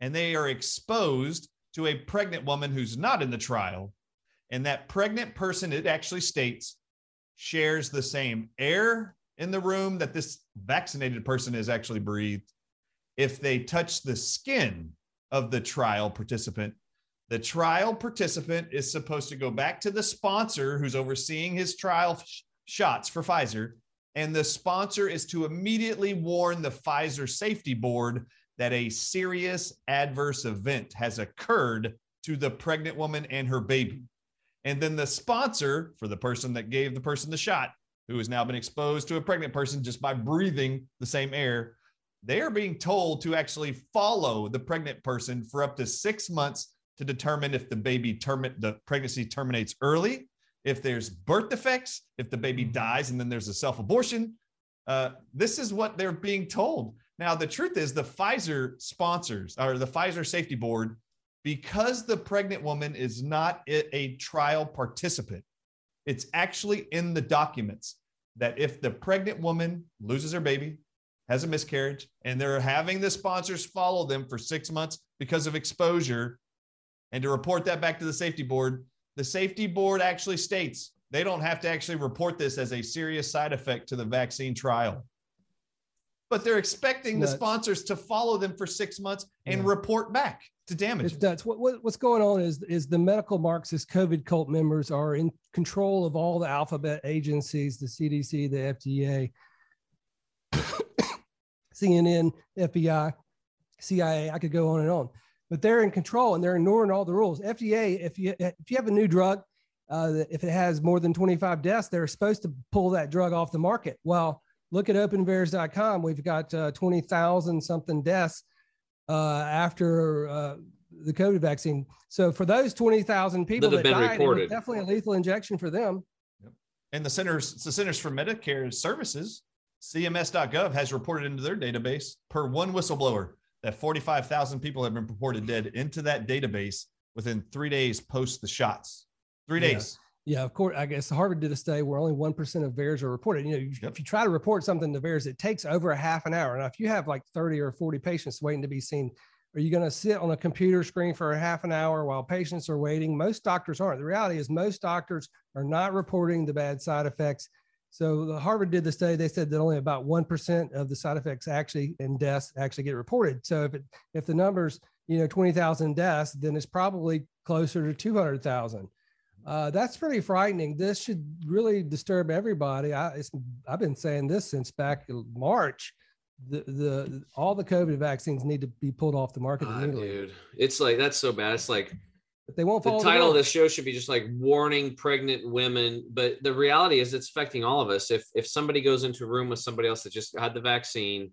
and 0.00 0.14
they 0.14 0.34
are 0.34 0.48
exposed 0.48 1.48
to 1.74 1.86
a 1.86 1.94
pregnant 1.94 2.44
woman 2.44 2.72
who's 2.72 2.96
not 2.96 3.22
in 3.22 3.30
the 3.30 3.38
trial, 3.38 3.92
and 4.50 4.66
that 4.66 4.88
pregnant 4.88 5.34
person, 5.34 5.72
it 5.72 5.86
actually 5.86 6.20
states, 6.20 6.76
shares 7.36 7.90
the 7.90 8.02
same 8.02 8.48
air 8.58 9.16
in 9.38 9.50
the 9.50 9.60
room 9.60 9.98
that 9.98 10.12
this 10.12 10.40
vaccinated 10.64 11.24
person 11.24 11.54
has 11.54 11.68
actually 11.68 12.00
breathed. 12.00 12.52
If 13.16 13.40
they 13.40 13.60
touch 13.60 14.02
the 14.02 14.16
skin 14.16 14.90
of 15.32 15.50
the 15.50 15.60
trial 15.60 16.10
participant, 16.10 16.74
the 17.30 17.38
trial 17.38 17.94
participant 17.94 18.68
is 18.70 18.90
supposed 18.90 19.28
to 19.30 19.36
go 19.36 19.50
back 19.50 19.80
to 19.80 19.90
the 19.90 20.02
sponsor 20.02 20.78
who's 20.78 20.94
overseeing 20.94 21.54
his 21.54 21.76
trial 21.76 22.20
sh- 22.24 22.42
shots 22.66 23.08
for 23.08 23.22
Pfizer. 23.22 23.72
And 24.14 24.34
the 24.34 24.44
sponsor 24.44 25.08
is 25.08 25.26
to 25.26 25.44
immediately 25.44 26.14
warn 26.14 26.62
the 26.62 26.70
Pfizer 26.70 27.28
safety 27.28 27.74
board 27.74 28.26
that 28.58 28.72
a 28.72 28.90
serious 28.90 29.72
adverse 29.88 30.44
event 30.44 30.92
has 30.94 31.18
occurred 31.18 31.94
to 32.24 32.36
the 32.36 32.50
pregnant 32.50 32.96
woman 32.96 33.26
and 33.30 33.48
her 33.48 33.60
baby. 33.60 34.02
And 34.64 34.80
then 34.80 34.96
the 34.96 35.06
sponsor 35.06 35.94
for 35.98 36.08
the 36.08 36.16
person 36.16 36.54
that 36.54 36.70
gave 36.70 36.94
the 36.94 37.00
person 37.00 37.30
the 37.30 37.36
shot, 37.36 37.70
who 38.08 38.18
has 38.18 38.28
now 38.28 38.44
been 38.44 38.54
exposed 38.54 39.08
to 39.08 39.16
a 39.16 39.20
pregnant 39.20 39.52
person 39.52 39.82
just 39.82 40.00
by 40.00 40.14
breathing 40.14 40.86
the 41.00 41.06
same 41.06 41.34
air, 41.34 41.76
they 42.22 42.40
are 42.40 42.50
being 42.50 42.78
told 42.78 43.20
to 43.22 43.34
actually 43.34 43.72
follow 43.92 44.48
the 44.48 44.58
pregnant 44.58 45.02
person 45.02 45.42
for 45.42 45.62
up 45.62 45.76
to 45.76 45.86
six 45.86 46.30
months 46.30 46.73
to 46.98 47.04
determine 47.04 47.54
if 47.54 47.68
the 47.68 47.76
baby 47.76 48.14
term- 48.14 48.54
the 48.58 48.78
pregnancy 48.86 49.24
terminates 49.24 49.74
early, 49.80 50.28
if 50.64 50.82
there's 50.82 51.10
birth 51.10 51.50
defects, 51.50 52.02
if 52.18 52.30
the 52.30 52.36
baby 52.36 52.64
dies 52.64 53.10
and 53.10 53.20
then 53.20 53.28
there's 53.28 53.48
a 53.48 53.54
self-abortion. 53.54 54.34
Uh, 54.86 55.10
this 55.32 55.58
is 55.58 55.72
what 55.72 55.96
they're 55.96 56.12
being 56.12 56.46
told. 56.46 56.94
Now, 57.18 57.34
the 57.34 57.46
truth 57.46 57.76
is, 57.76 57.92
the 57.92 58.02
Pfizer 58.02 58.80
sponsors 58.80 59.56
or 59.58 59.78
the 59.78 59.86
Pfizer 59.86 60.26
Safety 60.26 60.54
Board, 60.54 60.96
because 61.42 62.06
the 62.06 62.16
pregnant 62.16 62.62
woman 62.62 62.94
is 62.94 63.22
not 63.22 63.62
a 63.66 64.16
trial 64.16 64.64
participant, 64.64 65.44
it's 66.06 66.26
actually 66.34 66.86
in 66.92 67.14
the 67.14 67.20
documents 67.20 67.96
that 68.36 68.58
if 68.58 68.80
the 68.80 68.90
pregnant 68.90 69.40
woman 69.40 69.84
loses 70.00 70.32
her 70.32 70.40
baby, 70.40 70.76
has 71.28 71.44
a 71.44 71.46
miscarriage, 71.46 72.08
and 72.24 72.38
they're 72.40 72.60
having 72.60 73.00
the 73.00 73.10
sponsors 73.10 73.64
follow 73.64 74.04
them 74.04 74.26
for 74.26 74.36
six 74.36 74.70
months 74.70 74.98
because 75.18 75.46
of 75.46 75.54
exposure, 75.54 76.38
and 77.14 77.22
to 77.22 77.30
report 77.30 77.64
that 77.64 77.80
back 77.80 77.98
to 78.00 78.04
the 78.04 78.12
safety 78.12 78.42
board, 78.42 78.84
the 79.16 79.24
safety 79.24 79.66
board 79.66 80.02
actually 80.02 80.36
states 80.36 80.92
they 81.10 81.24
don't 81.24 81.40
have 81.40 81.60
to 81.60 81.68
actually 81.68 81.96
report 81.96 82.36
this 82.36 82.58
as 82.58 82.72
a 82.72 82.82
serious 82.82 83.30
side 83.30 83.54
effect 83.54 83.88
to 83.88 83.96
the 83.96 84.04
vaccine 84.04 84.54
trial 84.54 85.04
but 86.34 86.42
they're 86.42 86.58
expecting 86.58 87.20
the 87.20 87.28
sponsors 87.28 87.84
to 87.84 87.94
follow 87.94 88.36
them 88.36 88.56
for 88.56 88.66
six 88.66 88.98
months 88.98 89.26
and 89.46 89.62
yeah. 89.62 89.68
report 89.68 90.12
back 90.12 90.42
to 90.66 90.74
damage. 90.74 91.16
That's 91.18 91.44
what, 91.44 91.60
what, 91.60 91.84
what's 91.84 91.96
going 91.96 92.22
on 92.22 92.40
is 92.40 92.60
is 92.64 92.88
the 92.88 92.98
medical 92.98 93.38
Marxist 93.38 93.88
COVID 93.90 94.24
cult 94.24 94.48
members 94.48 94.90
are 94.90 95.14
in 95.14 95.30
control 95.52 96.04
of 96.04 96.16
all 96.16 96.40
the 96.40 96.48
alphabet 96.48 97.00
agencies, 97.04 97.78
the 97.78 97.86
CDC, 97.86 98.50
the 98.50 99.30
FDA, 100.56 100.70
CNN, 101.72 102.32
FBI, 102.58 103.12
CIA. 103.78 104.30
I 104.30 104.38
could 104.40 104.50
go 104.50 104.70
on 104.70 104.80
and 104.80 104.90
on, 104.90 105.08
but 105.50 105.62
they're 105.62 105.82
in 105.82 105.90
control 105.90 106.34
and 106.34 106.42
they're 106.42 106.56
ignoring 106.56 106.90
all 106.90 107.04
the 107.04 107.14
rules. 107.14 107.40
FDA, 107.40 108.00
if 108.00 108.18
you 108.18 108.34
if 108.38 108.70
you 108.70 108.76
have 108.76 108.88
a 108.88 108.90
new 108.90 109.08
drug, 109.08 109.42
uh, 109.90 110.24
if 110.30 110.44
it 110.44 110.50
has 110.50 110.82
more 110.82 111.00
than 111.00 111.12
25 111.12 111.62
deaths, 111.62 111.88
they're 111.88 112.06
supposed 112.06 112.42
to 112.42 112.52
pull 112.72 112.90
that 112.90 113.10
drug 113.10 113.32
off 113.32 113.52
the 113.52 113.58
market. 113.58 113.98
Well 114.04 114.42
look 114.74 114.88
at 114.88 114.96
openvaers.com. 114.96 116.02
We've 116.02 116.22
got 116.22 116.52
uh, 116.52 116.72
20,000 116.72 117.60
something 117.62 118.02
deaths 118.02 118.42
uh, 119.08 119.38
after 119.42 120.28
uh, 120.28 120.56
the 121.04 121.12
COVID 121.12 121.38
vaccine. 121.38 121.86
So 122.08 122.32
for 122.32 122.44
those 122.44 122.74
20,000 122.74 123.46
people 123.46 123.70
that, 123.70 123.84
that 123.84 123.90
died, 123.90 124.20
it 124.20 124.26
was 124.26 124.50
definitely 124.50 124.80
a 124.80 124.84
lethal 124.84 125.14
injection 125.14 125.56
for 125.56 125.70
them. 125.70 126.04
Yep. 126.42 126.52
And 126.92 127.06
the 127.06 127.10
Centers, 127.10 127.62
the 127.62 127.70
Centers 127.70 127.98
for 127.98 128.10
Medicare 128.10 128.74
Services, 128.74 129.42
CMS.gov 129.80 130.72
has 130.72 130.92
reported 130.92 131.26
into 131.26 131.42
their 131.42 131.56
database 131.56 132.16
per 132.28 132.48
one 132.48 132.72
whistleblower 132.72 133.34
that 133.64 133.74
45,000 133.74 134.60
people 134.60 134.84
have 134.84 134.92
been 134.92 135.06
reported 135.06 135.46
dead 135.46 135.68
into 135.68 136.02
that 136.02 136.28
database 136.28 136.84
within 137.16 137.42
three 137.50 137.70
days 137.70 137.98
post 137.98 138.42
the 138.42 138.46
shots. 138.46 139.06
Three 139.48 139.58
days. 139.58 139.98
Yeah, 140.26 140.42
of 140.42 140.52
course. 140.52 140.74
I 140.76 140.84
guess 140.84 141.08
Harvard 141.08 141.40
did 141.40 141.50
a 141.50 141.56
study 141.56 141.80
where 141.82 141.98
only 141.98 142.12
one 142.12 142.32
percent 142.34 142.64
of 142.64 142.72
VAERS 142.72 143.02
are 143.02 143.10
reported. 143.10 143.46
You 143.46 143.52
know, 143.52 143.70
yep. 143.82 143.92
if 143.92 143.98
you 143.98 144.04
try 144.04 144.22
to 144.22 144.30
report 144.30 144.64
something 144.64 144.92
to 144.92 145.00
VAERS, 145.00 145.26
it 145.26 145.38
takes 145.38 145.64
over 145.64 145.90
a 145.90 145.96
half 145.96 146.26
an 146.26 146.34
hour. 146.34 146.56
Now, 146.56 146.66
if 146.66 146.78
you 146.78 146.88
have 146.88 147.08
like 147.08 147.22
thirty 147.34 147.58
or 147.58 147.72
forty 147.72 147.98
patients 147.98 148.40
waiting 148.40 148.62
to 148.62 148.68
be 148.68 148.80
seen, 148.80 149.10
are 149.54 149.60
you 149.60 149.70
going 149.70 149.84
to 149.84 149.90
sit 149.90 150.18
on 150.18 150.30
a 150.30 150.36
computer 150.36 150.82
screen 150.82 151.14
for 151.14 151.32
a 151.32 151.38
half 151.38 151.64
an 151.64 151.72
hour 151.72 152.04
while 152.04 152.22
patients 152.22 152.68
are 152.68 152.78
waiting? 152.78 153.16
Most 153.16 153.44
doctors 153.44 153.80
aren't. 153.80 153.98
The 153.98 154.04
reality 154.04 154.38
is, 154.38 154.48
most 154.48 154.80
doctors 154.80 155.28
are 155.54 155.64
not 155.64 155.92
reporting 155.92 156.46
the 156.46 156.54
bad 156.54 156.80
side 156.80 157.06
effects. 157.06 157.48
So, 157.94 158.24
the 158.24 158.40
Harvard 158.40 158.72
did 158.72 158.82
the 158.82 158.90
study. 158.90 159.14
They 159.14 159.28
said 159.28 159.50
that 159.50 159.60
only 159.60 159.76
about 159.76 160.04
one 160.04 160.24
percent 160.24 160.72
of 160.72 160.88
the 160.88 160.96
side 160.96 161.16
effects 161.16 161.46
actually 161.46 161.94
and 162.00 162.18
deaths 162.18 162.52
actually 162.58 162.82
get 162.82 162.96
reported. 162.96 163.46
So, 163.46 163.62
if 163.62 163.74
it 163.74 163.84
if 164.14 164.26
the 164.26 164.34
numbers, 164.34 164.80
you 165.06 165.18
know, 165.18 165.28
twenty 165.28 165.52
thousand 165.52 165.94
deaths, 165.94 166.32
then 166.32 166.56
it's 166.56 166.66
probably 166.66 167.28
closer 167.44 167.86
to 167.86 167.94
two 167.94 168.14
hundred 168.14 168.42
thousand. 168.42 168.88
Uh, 169.46 169.70
that's 169.70 169.96
pretty 169.96 170.20
frightening. 170.20 170.76
This 170.76 171.00
should 171.00 171.24
really 171.46 171.84
disturb 171.84 172.32
everybody. 172.32 172.92
I, 172.92 173.22
have 173.68 173.78
been 173.78 173.94
saying 173.94 174.26
this 174.26 174.50
since 174.50 174.72
back 174.72 175.04
in 175.08 175.24
March. 175.32 175.94
The, 176.48 176.64
the 176.66 177.22
all 177.36 177.54
the 177.54 177.62
COVID 177.62 177.96
vaccines 177.98 178.44
need 178.44 178.60
to 178.62 178.66
be 178.66 178.90
pulled 178.90 179.14
off 179.14 179.34
the 179.34 179.40
market 179.40 179.68
ah, 179.70 179.78
immediately. 179.78 180.08
Dude, 180.08 180.32
it's 180.58 180.80
like 180.80 180.98
that's 180.98 181.16
so 181.16 181.30
bad. 181.30 181.54
It's 181.54 181.68
like 181.68 181.94
but 182.46 182.56
they 182.56 182.64
won't. 182.64 182.82
The 182.82 182.98
title 182.98 183.32
the 183.32 183.38
of 183.38 183.44
the 183.44 183.50
show 183.50 183.68
should 183.68 183.84
be 183.84 183.92
just 183.92 184.08
like 184.08 184.26
warning 184.32 184.94
pregnant 184.96 185.50
women, 185.50 186.04
but 186.10 186.42
the 186.42 186.52
reality 186.52 187.00
is 187.00 187.14
it's 187.14 187.30
affecting 187.30 187.64
all 187.64 187.80
of 187.80 187.88
us. 187.90 188.10
If 188.10 188.24
if 188.34 188.46
somebody 188.46 188.80
goes 188.80 189.04
into 189.04 189.24
a 189.24 189.26
room 189.26 189.48
with 189.48 189.60
somebody 189.60 189.88
else 189.88 190.02
that 190.02 190.12
just 190.12 190.38
had 190.38 190.54
the 190.54 190.60
vaccine, 190.60 191.32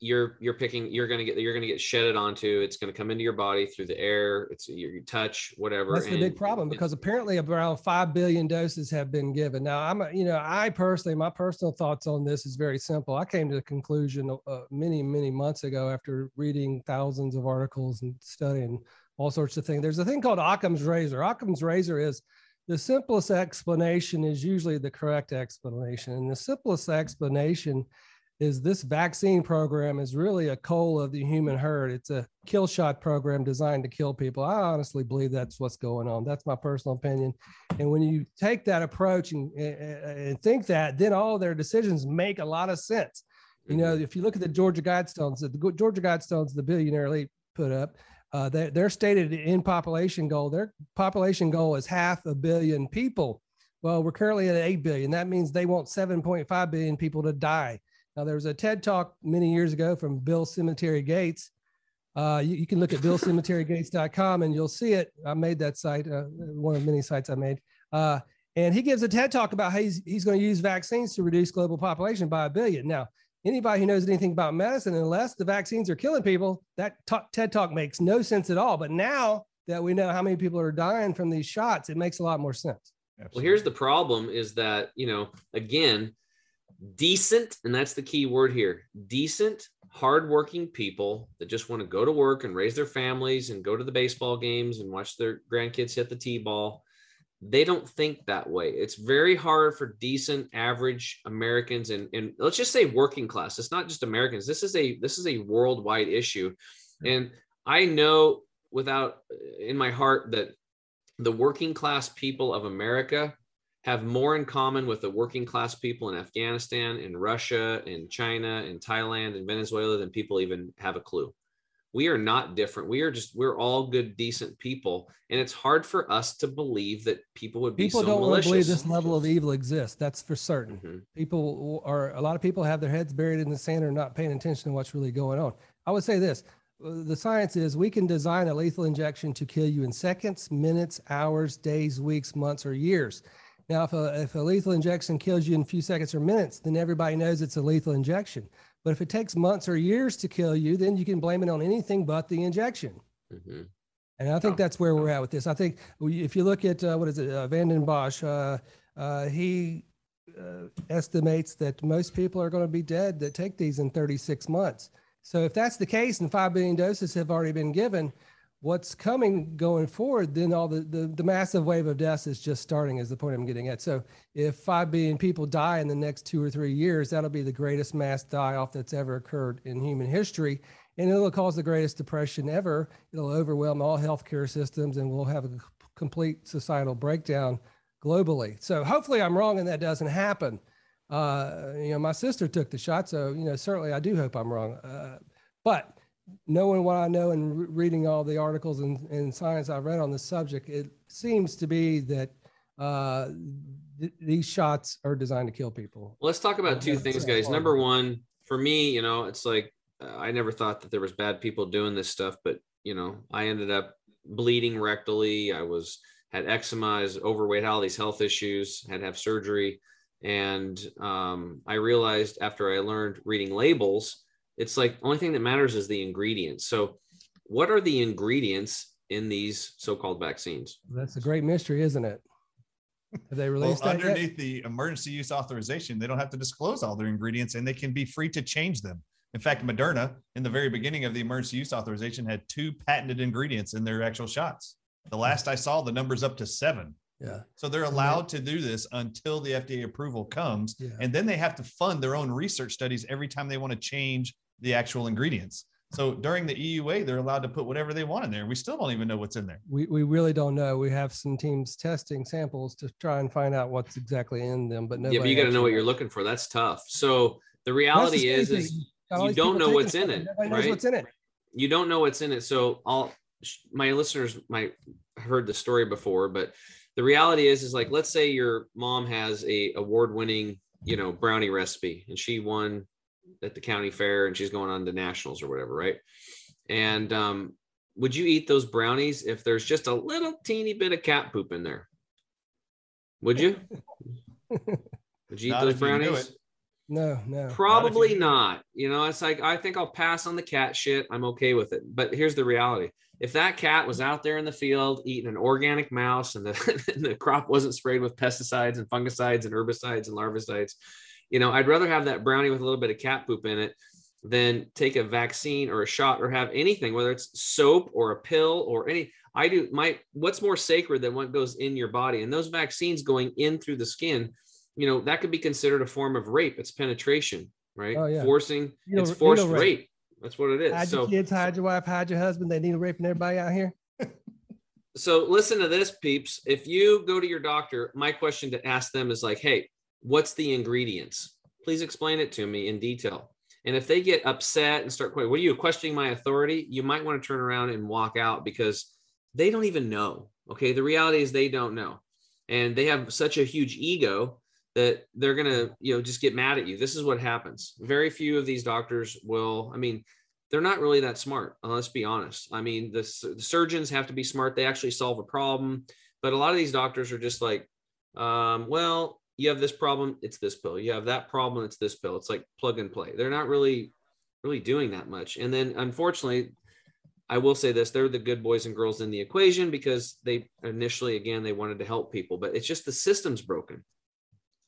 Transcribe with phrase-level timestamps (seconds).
[0.00, 3.24] you're you're picking you're gonna get you're gonna get shedded onto it's gonna come into
[3.24, 7.38] your body through the air it's your, touch whatever that's the big problem because apparently
[7.38, 11.30] around 5 billion doses have been given now i'm a, you know i personally my
[11.30, 15.30] personal thoughts on this is very simple i came to the conclusion uh, many many
[15.30, 18.78] months ago after reading thousands of articles and studying
[19.18, 22.22] all sorts of things there's a thing called occam's razor occam's razor is
[22.68, 27.84] the simplest explanation is usually the correct explanation and the simplest explanation
[28.38, 31.90] is this vaccine program is really a coal of the human herd.
[31.90, 34.44] It's a kill shot program designed to kill people.
[34.44, 36.24] I honestly believe that's what's going on.
[36.24, 37.32] That's my personal opinion.
[37.78, 42.38] And when you take that approach and, and think that, then all their decisions make
[42.38, 43.24] a lot of sense.
[43.68, 44.04] You know, mm-hmm.
[44.04, 47.96] if you look at the Georgia Guidestones, the Georgia Guidestones, the billionaire elite put up,
[48.32, 53.40] uh, their stated in population goal, their population goal is half a billion people.
[53.82, 55.10] Well, we're currently at 8 billion.
[55.10, 57.80] That means they want 7.5 billion people to die.
[58.16, 61.50] Now, there was a TED talk many years ago from Bill Cemetery Gates.
[62.16, 65.12] Uh, you, you, can look at billcemeterygates.com and you'll see it.
[65.26, 67.60] I made that site, uh, one of many sites I made.
[67.92, 68.20] Uh,
[68.56, 71.22] and he gives a TED talk about how he's, he's going to use vaccines to
[71.22, 72.88] reduce global population by a billion.
[72.88, 73.08] Now,
[73.46, 76.96] anybody who knows anything about medicine, unless the vaccines are killing people, that
[77.32, 78.76] TED talk makes no sense at all.
[78.76, 82.18] But now that we know how many people are dying from these shots, it makes
[82.18, 82.92] a lot more sense.
[83.18, 83.38] Absolutely.
[83.38, 86.14] Well, here's the problem is that, you know, again,
[86.96, 92.04] decent, and that's the key word here decent, hardworking people that just want to go
[92.04, 95.40] to work and raise their families and go to the baseball games and watch their
[95.50, 96.82] grandkids hit the T ball.
[97.42, 98.70] They don't think that way.
[98.70, 103.58] It's very hard for decent, average Americans and, and let's just say working class.
[103.58, 104.46] It's not just Americans.
[104.46, 106.54] This is a this is a worldwide issue.
[107.00, 107.06] Hmm.
[107.06, 107.30] And
[107.66, 110.48] I know without uh, in my heart that
[111.18, 113.34] the working class people of America
[113.84, 118.64] have more in common with the working class people in Afghanistan, in Russia, in China,
[118.64, 121.32] in Thailand, in Venezuela than people even have a clue.
[121.92, 122.88] We are not different.
[122.88, 127.04] We are just we're all good, decent people, and it's hard for us to believe
[127.04, 128.50] that people would be people so don't malicious.
[128.50, 129.96] believe this level of evil exists.
[129.96, 130.76] That's for certain.
[130.76, 130.98] Mm-hmm.
[131.14, 134.14] People are a lot of people have their heads buried in the sand or not
[134.14, 135.54] paying attention to what's really going on.
[135.86, 136.44] I would say this
[136.84, 140.50] uh, the science is we can design a lethal injection to kill you in seconds,
[140.50, 143.22] minutes, hours, days, weeks, months, or years.
[143.68, 146.60] Now, if a, if a lethal injection kills you in a few seconds or minutes,
[146.60, 148.48] then everybody knows it's a lethal injection.
[148.86, 151.48] But if it takes months or years to kill you, then you can blame it
[151.48, 153.00] on anything but the injection.
[153.34, 153.62] Mm-hmm.
[154.20, 154.56] And I think oh.
[154.56, 155.48] that's where we're at with this.
[155.48, 158.58] I think if you look at uh, what is it, uh, Vanden Bossche, uh,
[158.96, 159.86] uh, he
[160.38, 164.48] uh, estimates that most people are going to be dead that take these in 36
[164.48, 164.90] months.
[165.22, 168.12] So if that's the case and 5 billion doses have already been given,
[168.60, 172.62] what's coming going forward, then all the, the, the, massive wave of deaths is just
[172.62, 173.80] starting is the point I'm getting at.
[173.80, 174.02] So
[174.34, 177.52] if 5 billion people die in the next two or three years, that'll be the
[177.52, 180.60] greatest mass die off that's ever occurred in human history.
[180.98, 182.88] And it'll cause the greatest depression ever.
[183.12, 185.50] It'll overwhelm all healthcare systems and we'll have a
[185.94, 187.58] complete societal breakdown
[188.02, 188.56] globally.
[188.62, 190.58] So hopefully I'm wrong and that doesn't happen
[191.10, 194.34] uh, you know, my sister took the shot, so you know, certainly I do hope
[194.34, 194.74] I'm wrong.
[194.76, 195.18] Uh,
[195.64, 195.98] but
[196.46, 200.00] knowing what I know and re- reading all the articles and, and science I've read
[200.00, 202.30] on the subject, it seems to be that
[202.78, 203.28] uh,
[204.00, 206.16] th- these shots are designed to kill people.
[206.20, 207.48] Let's talk about two things, guys.
[207.48, 211.12] Number one, for me, you know, it's like uh, I never thought that there was
[211.12, 215.54] bad people doing this stuff, but you know, I ended up bleeding rectally.
[215.54, 215.98] I was
[216.32, 219.80] had eczema, was overweight, all these health issues, had to have surgery
[220.22, 224.24] and um, I realized after I learned reading labels,
[224.56, 226.66] it's like only thing that matters is the ingredients.
[226.66, 226.98] So,
[227.44, 230.78] what are the ingredients in these so-called vaccines?
[230.90, 232.20] That's a great mystery, isn't it?
[233.30, 234.38] Have they released well, underneath yet?
[234.38, 235.98] the emergency use authorization?
[235.98, 238.82] They don't have to disclose all their ingredients, and they can be free to change
[238.82, 239.02] them.
[239.34, 243.20] In fact, Moderna, in the very beginning of the emergency use authorization, had two patented
[243.20, 244.76] ingredients in their actual shots.
[245.10, 246.94] The last I saw, the number's up to seven.
[247.20, 247.40] Yeah.
[247.54, 250.74] So they're allowed to do this until the FDA approval comes.
[250.78, 250.90] Yeah.
[251.00, 253.78] And then they have to fund their own research studies every time they want to
[253.78, 255.66] change the actual ingredients.
[255.92, 258.44] So during the EUA, they're allowed to put whatever they want in there.
[258.46, 259.60] We still don't even know what's in there.
[259.68, 260.76] We, we really don't know.
[260.76, 264.88] We have some teams testing samples to try and find out what's exactly in them,
[264.88, 266.24] but yeah, but you got to know what you're looking for.
[266.24, 266.82] That's tough.
[266.88, 268.86] So the reality is, is
[269.16, 270.26] you don't know what's in it.
[270.38, 270.68] Right?
[270.68, 271.06] what's in it.
[271.54, 272.42] You don't know what's in it.
[272.42, 273.12] So all
[273.72, 274.72] my listeners might
[275.16, 276.52] have heard the story before, but
[276.96, 281.12] the reality is is like let's say your mom has a award winning you know
[281.12, 282.86] brownie recipe and she won
[283.42, 285.96] at the county fair and she's going on to nationals or whatever right?
[286.68, 287.52] And um,
[287.96, 291.52] would you eat those brownies if there's just a little teeny bit of cat poop
[291.52, 291.88] in there?
[293.22, 293.56] Would you?
[294.50, 296.32] Would you eat those brownies?
[296.88, 297.48] no no.
[297.48, 298.18] Probably not,
[298.54, 298.62] not.
[298.74, 301.06] You know it's like i think i'll pass on the cat shit.
[301.10, 301.82] I'm okay with it.
[301.86, 302.90] But here's the reality.
[303.18, 306.90] If that cat was out there in the field eating an organic mouse and the,
[306.94, 310.74] and the crop wasn't sprayed with pesticides and fungicides and herbicides and larvicides,
[311.30, 313.58] you know, I'd rather have that brownie with a little bit of cat poop in
[313.58, 313.74] it
[314.22, 318.20] than take a vaccine or a shot or have anything, whether it's soap or a
[318.20, 319.12] pill or any.
[319.34, 323.02] I do my what's more sacred than what goes in your body, and those vaccines
[323.02, 324.32] going in through the skin,
[324.76, 326.56] you know, that could be considered a form of rape.
[326.58, 327.96] It's penetration, right?
[327.96, 328.24] Oh, yeah.
[328.24, 329.60] Forcing, it's forced rape.
[329.60, 330.72] rape that's what it is.
[330.72, 332.50] Hide so, your kids, hide your wife, hide your husband.
[332.50, 333.74] They need raping everybody out here.
[334.96, 336.40] so listen to this, peeps.
[336.46, 339.68] If you go to your doctor, my question to ask them is like, hey,
[340.06, 341.36] what's the ingredients?
[341.64, 343.30] Please explain it to me in detail.
[343.64, 346.66] And if they get upset and start questioning, what are you questioning my authority?
[346.70, 348.92] You might want to turn around and walk out because
[349.34, 350.28] they don't even know.
[350.48, 350.72] Okay.
[350.72, 351.98] The reality is they don't know.
[352.48, 354.40] And they have such a huge ego
[354.76, 357.72] that they're going to you know just get mad at you this is what happens
[357.80, 360.04] very few of these doctors will i mean
[360.50, 364.06] they're not really that smart uh, let's be honest i mean the, the, surgeons have
[364.06, 365.86] to be smart they actually solve a problem
[366.20, 367.66] but a lot of these doctors are just like
[368.18, 371.96] um, well you have this problem it's this pill you have that problem it's this
[371.96, 373.92] pill it's like plug and play they're not really
[374.44, 376.52] really doing that much and then unfortunately
[377.28, 380.48] i will say this they're the good boys and girls in the equation because they
[380.62, 383.82] initially again they wanted to help people but it's just the system's broken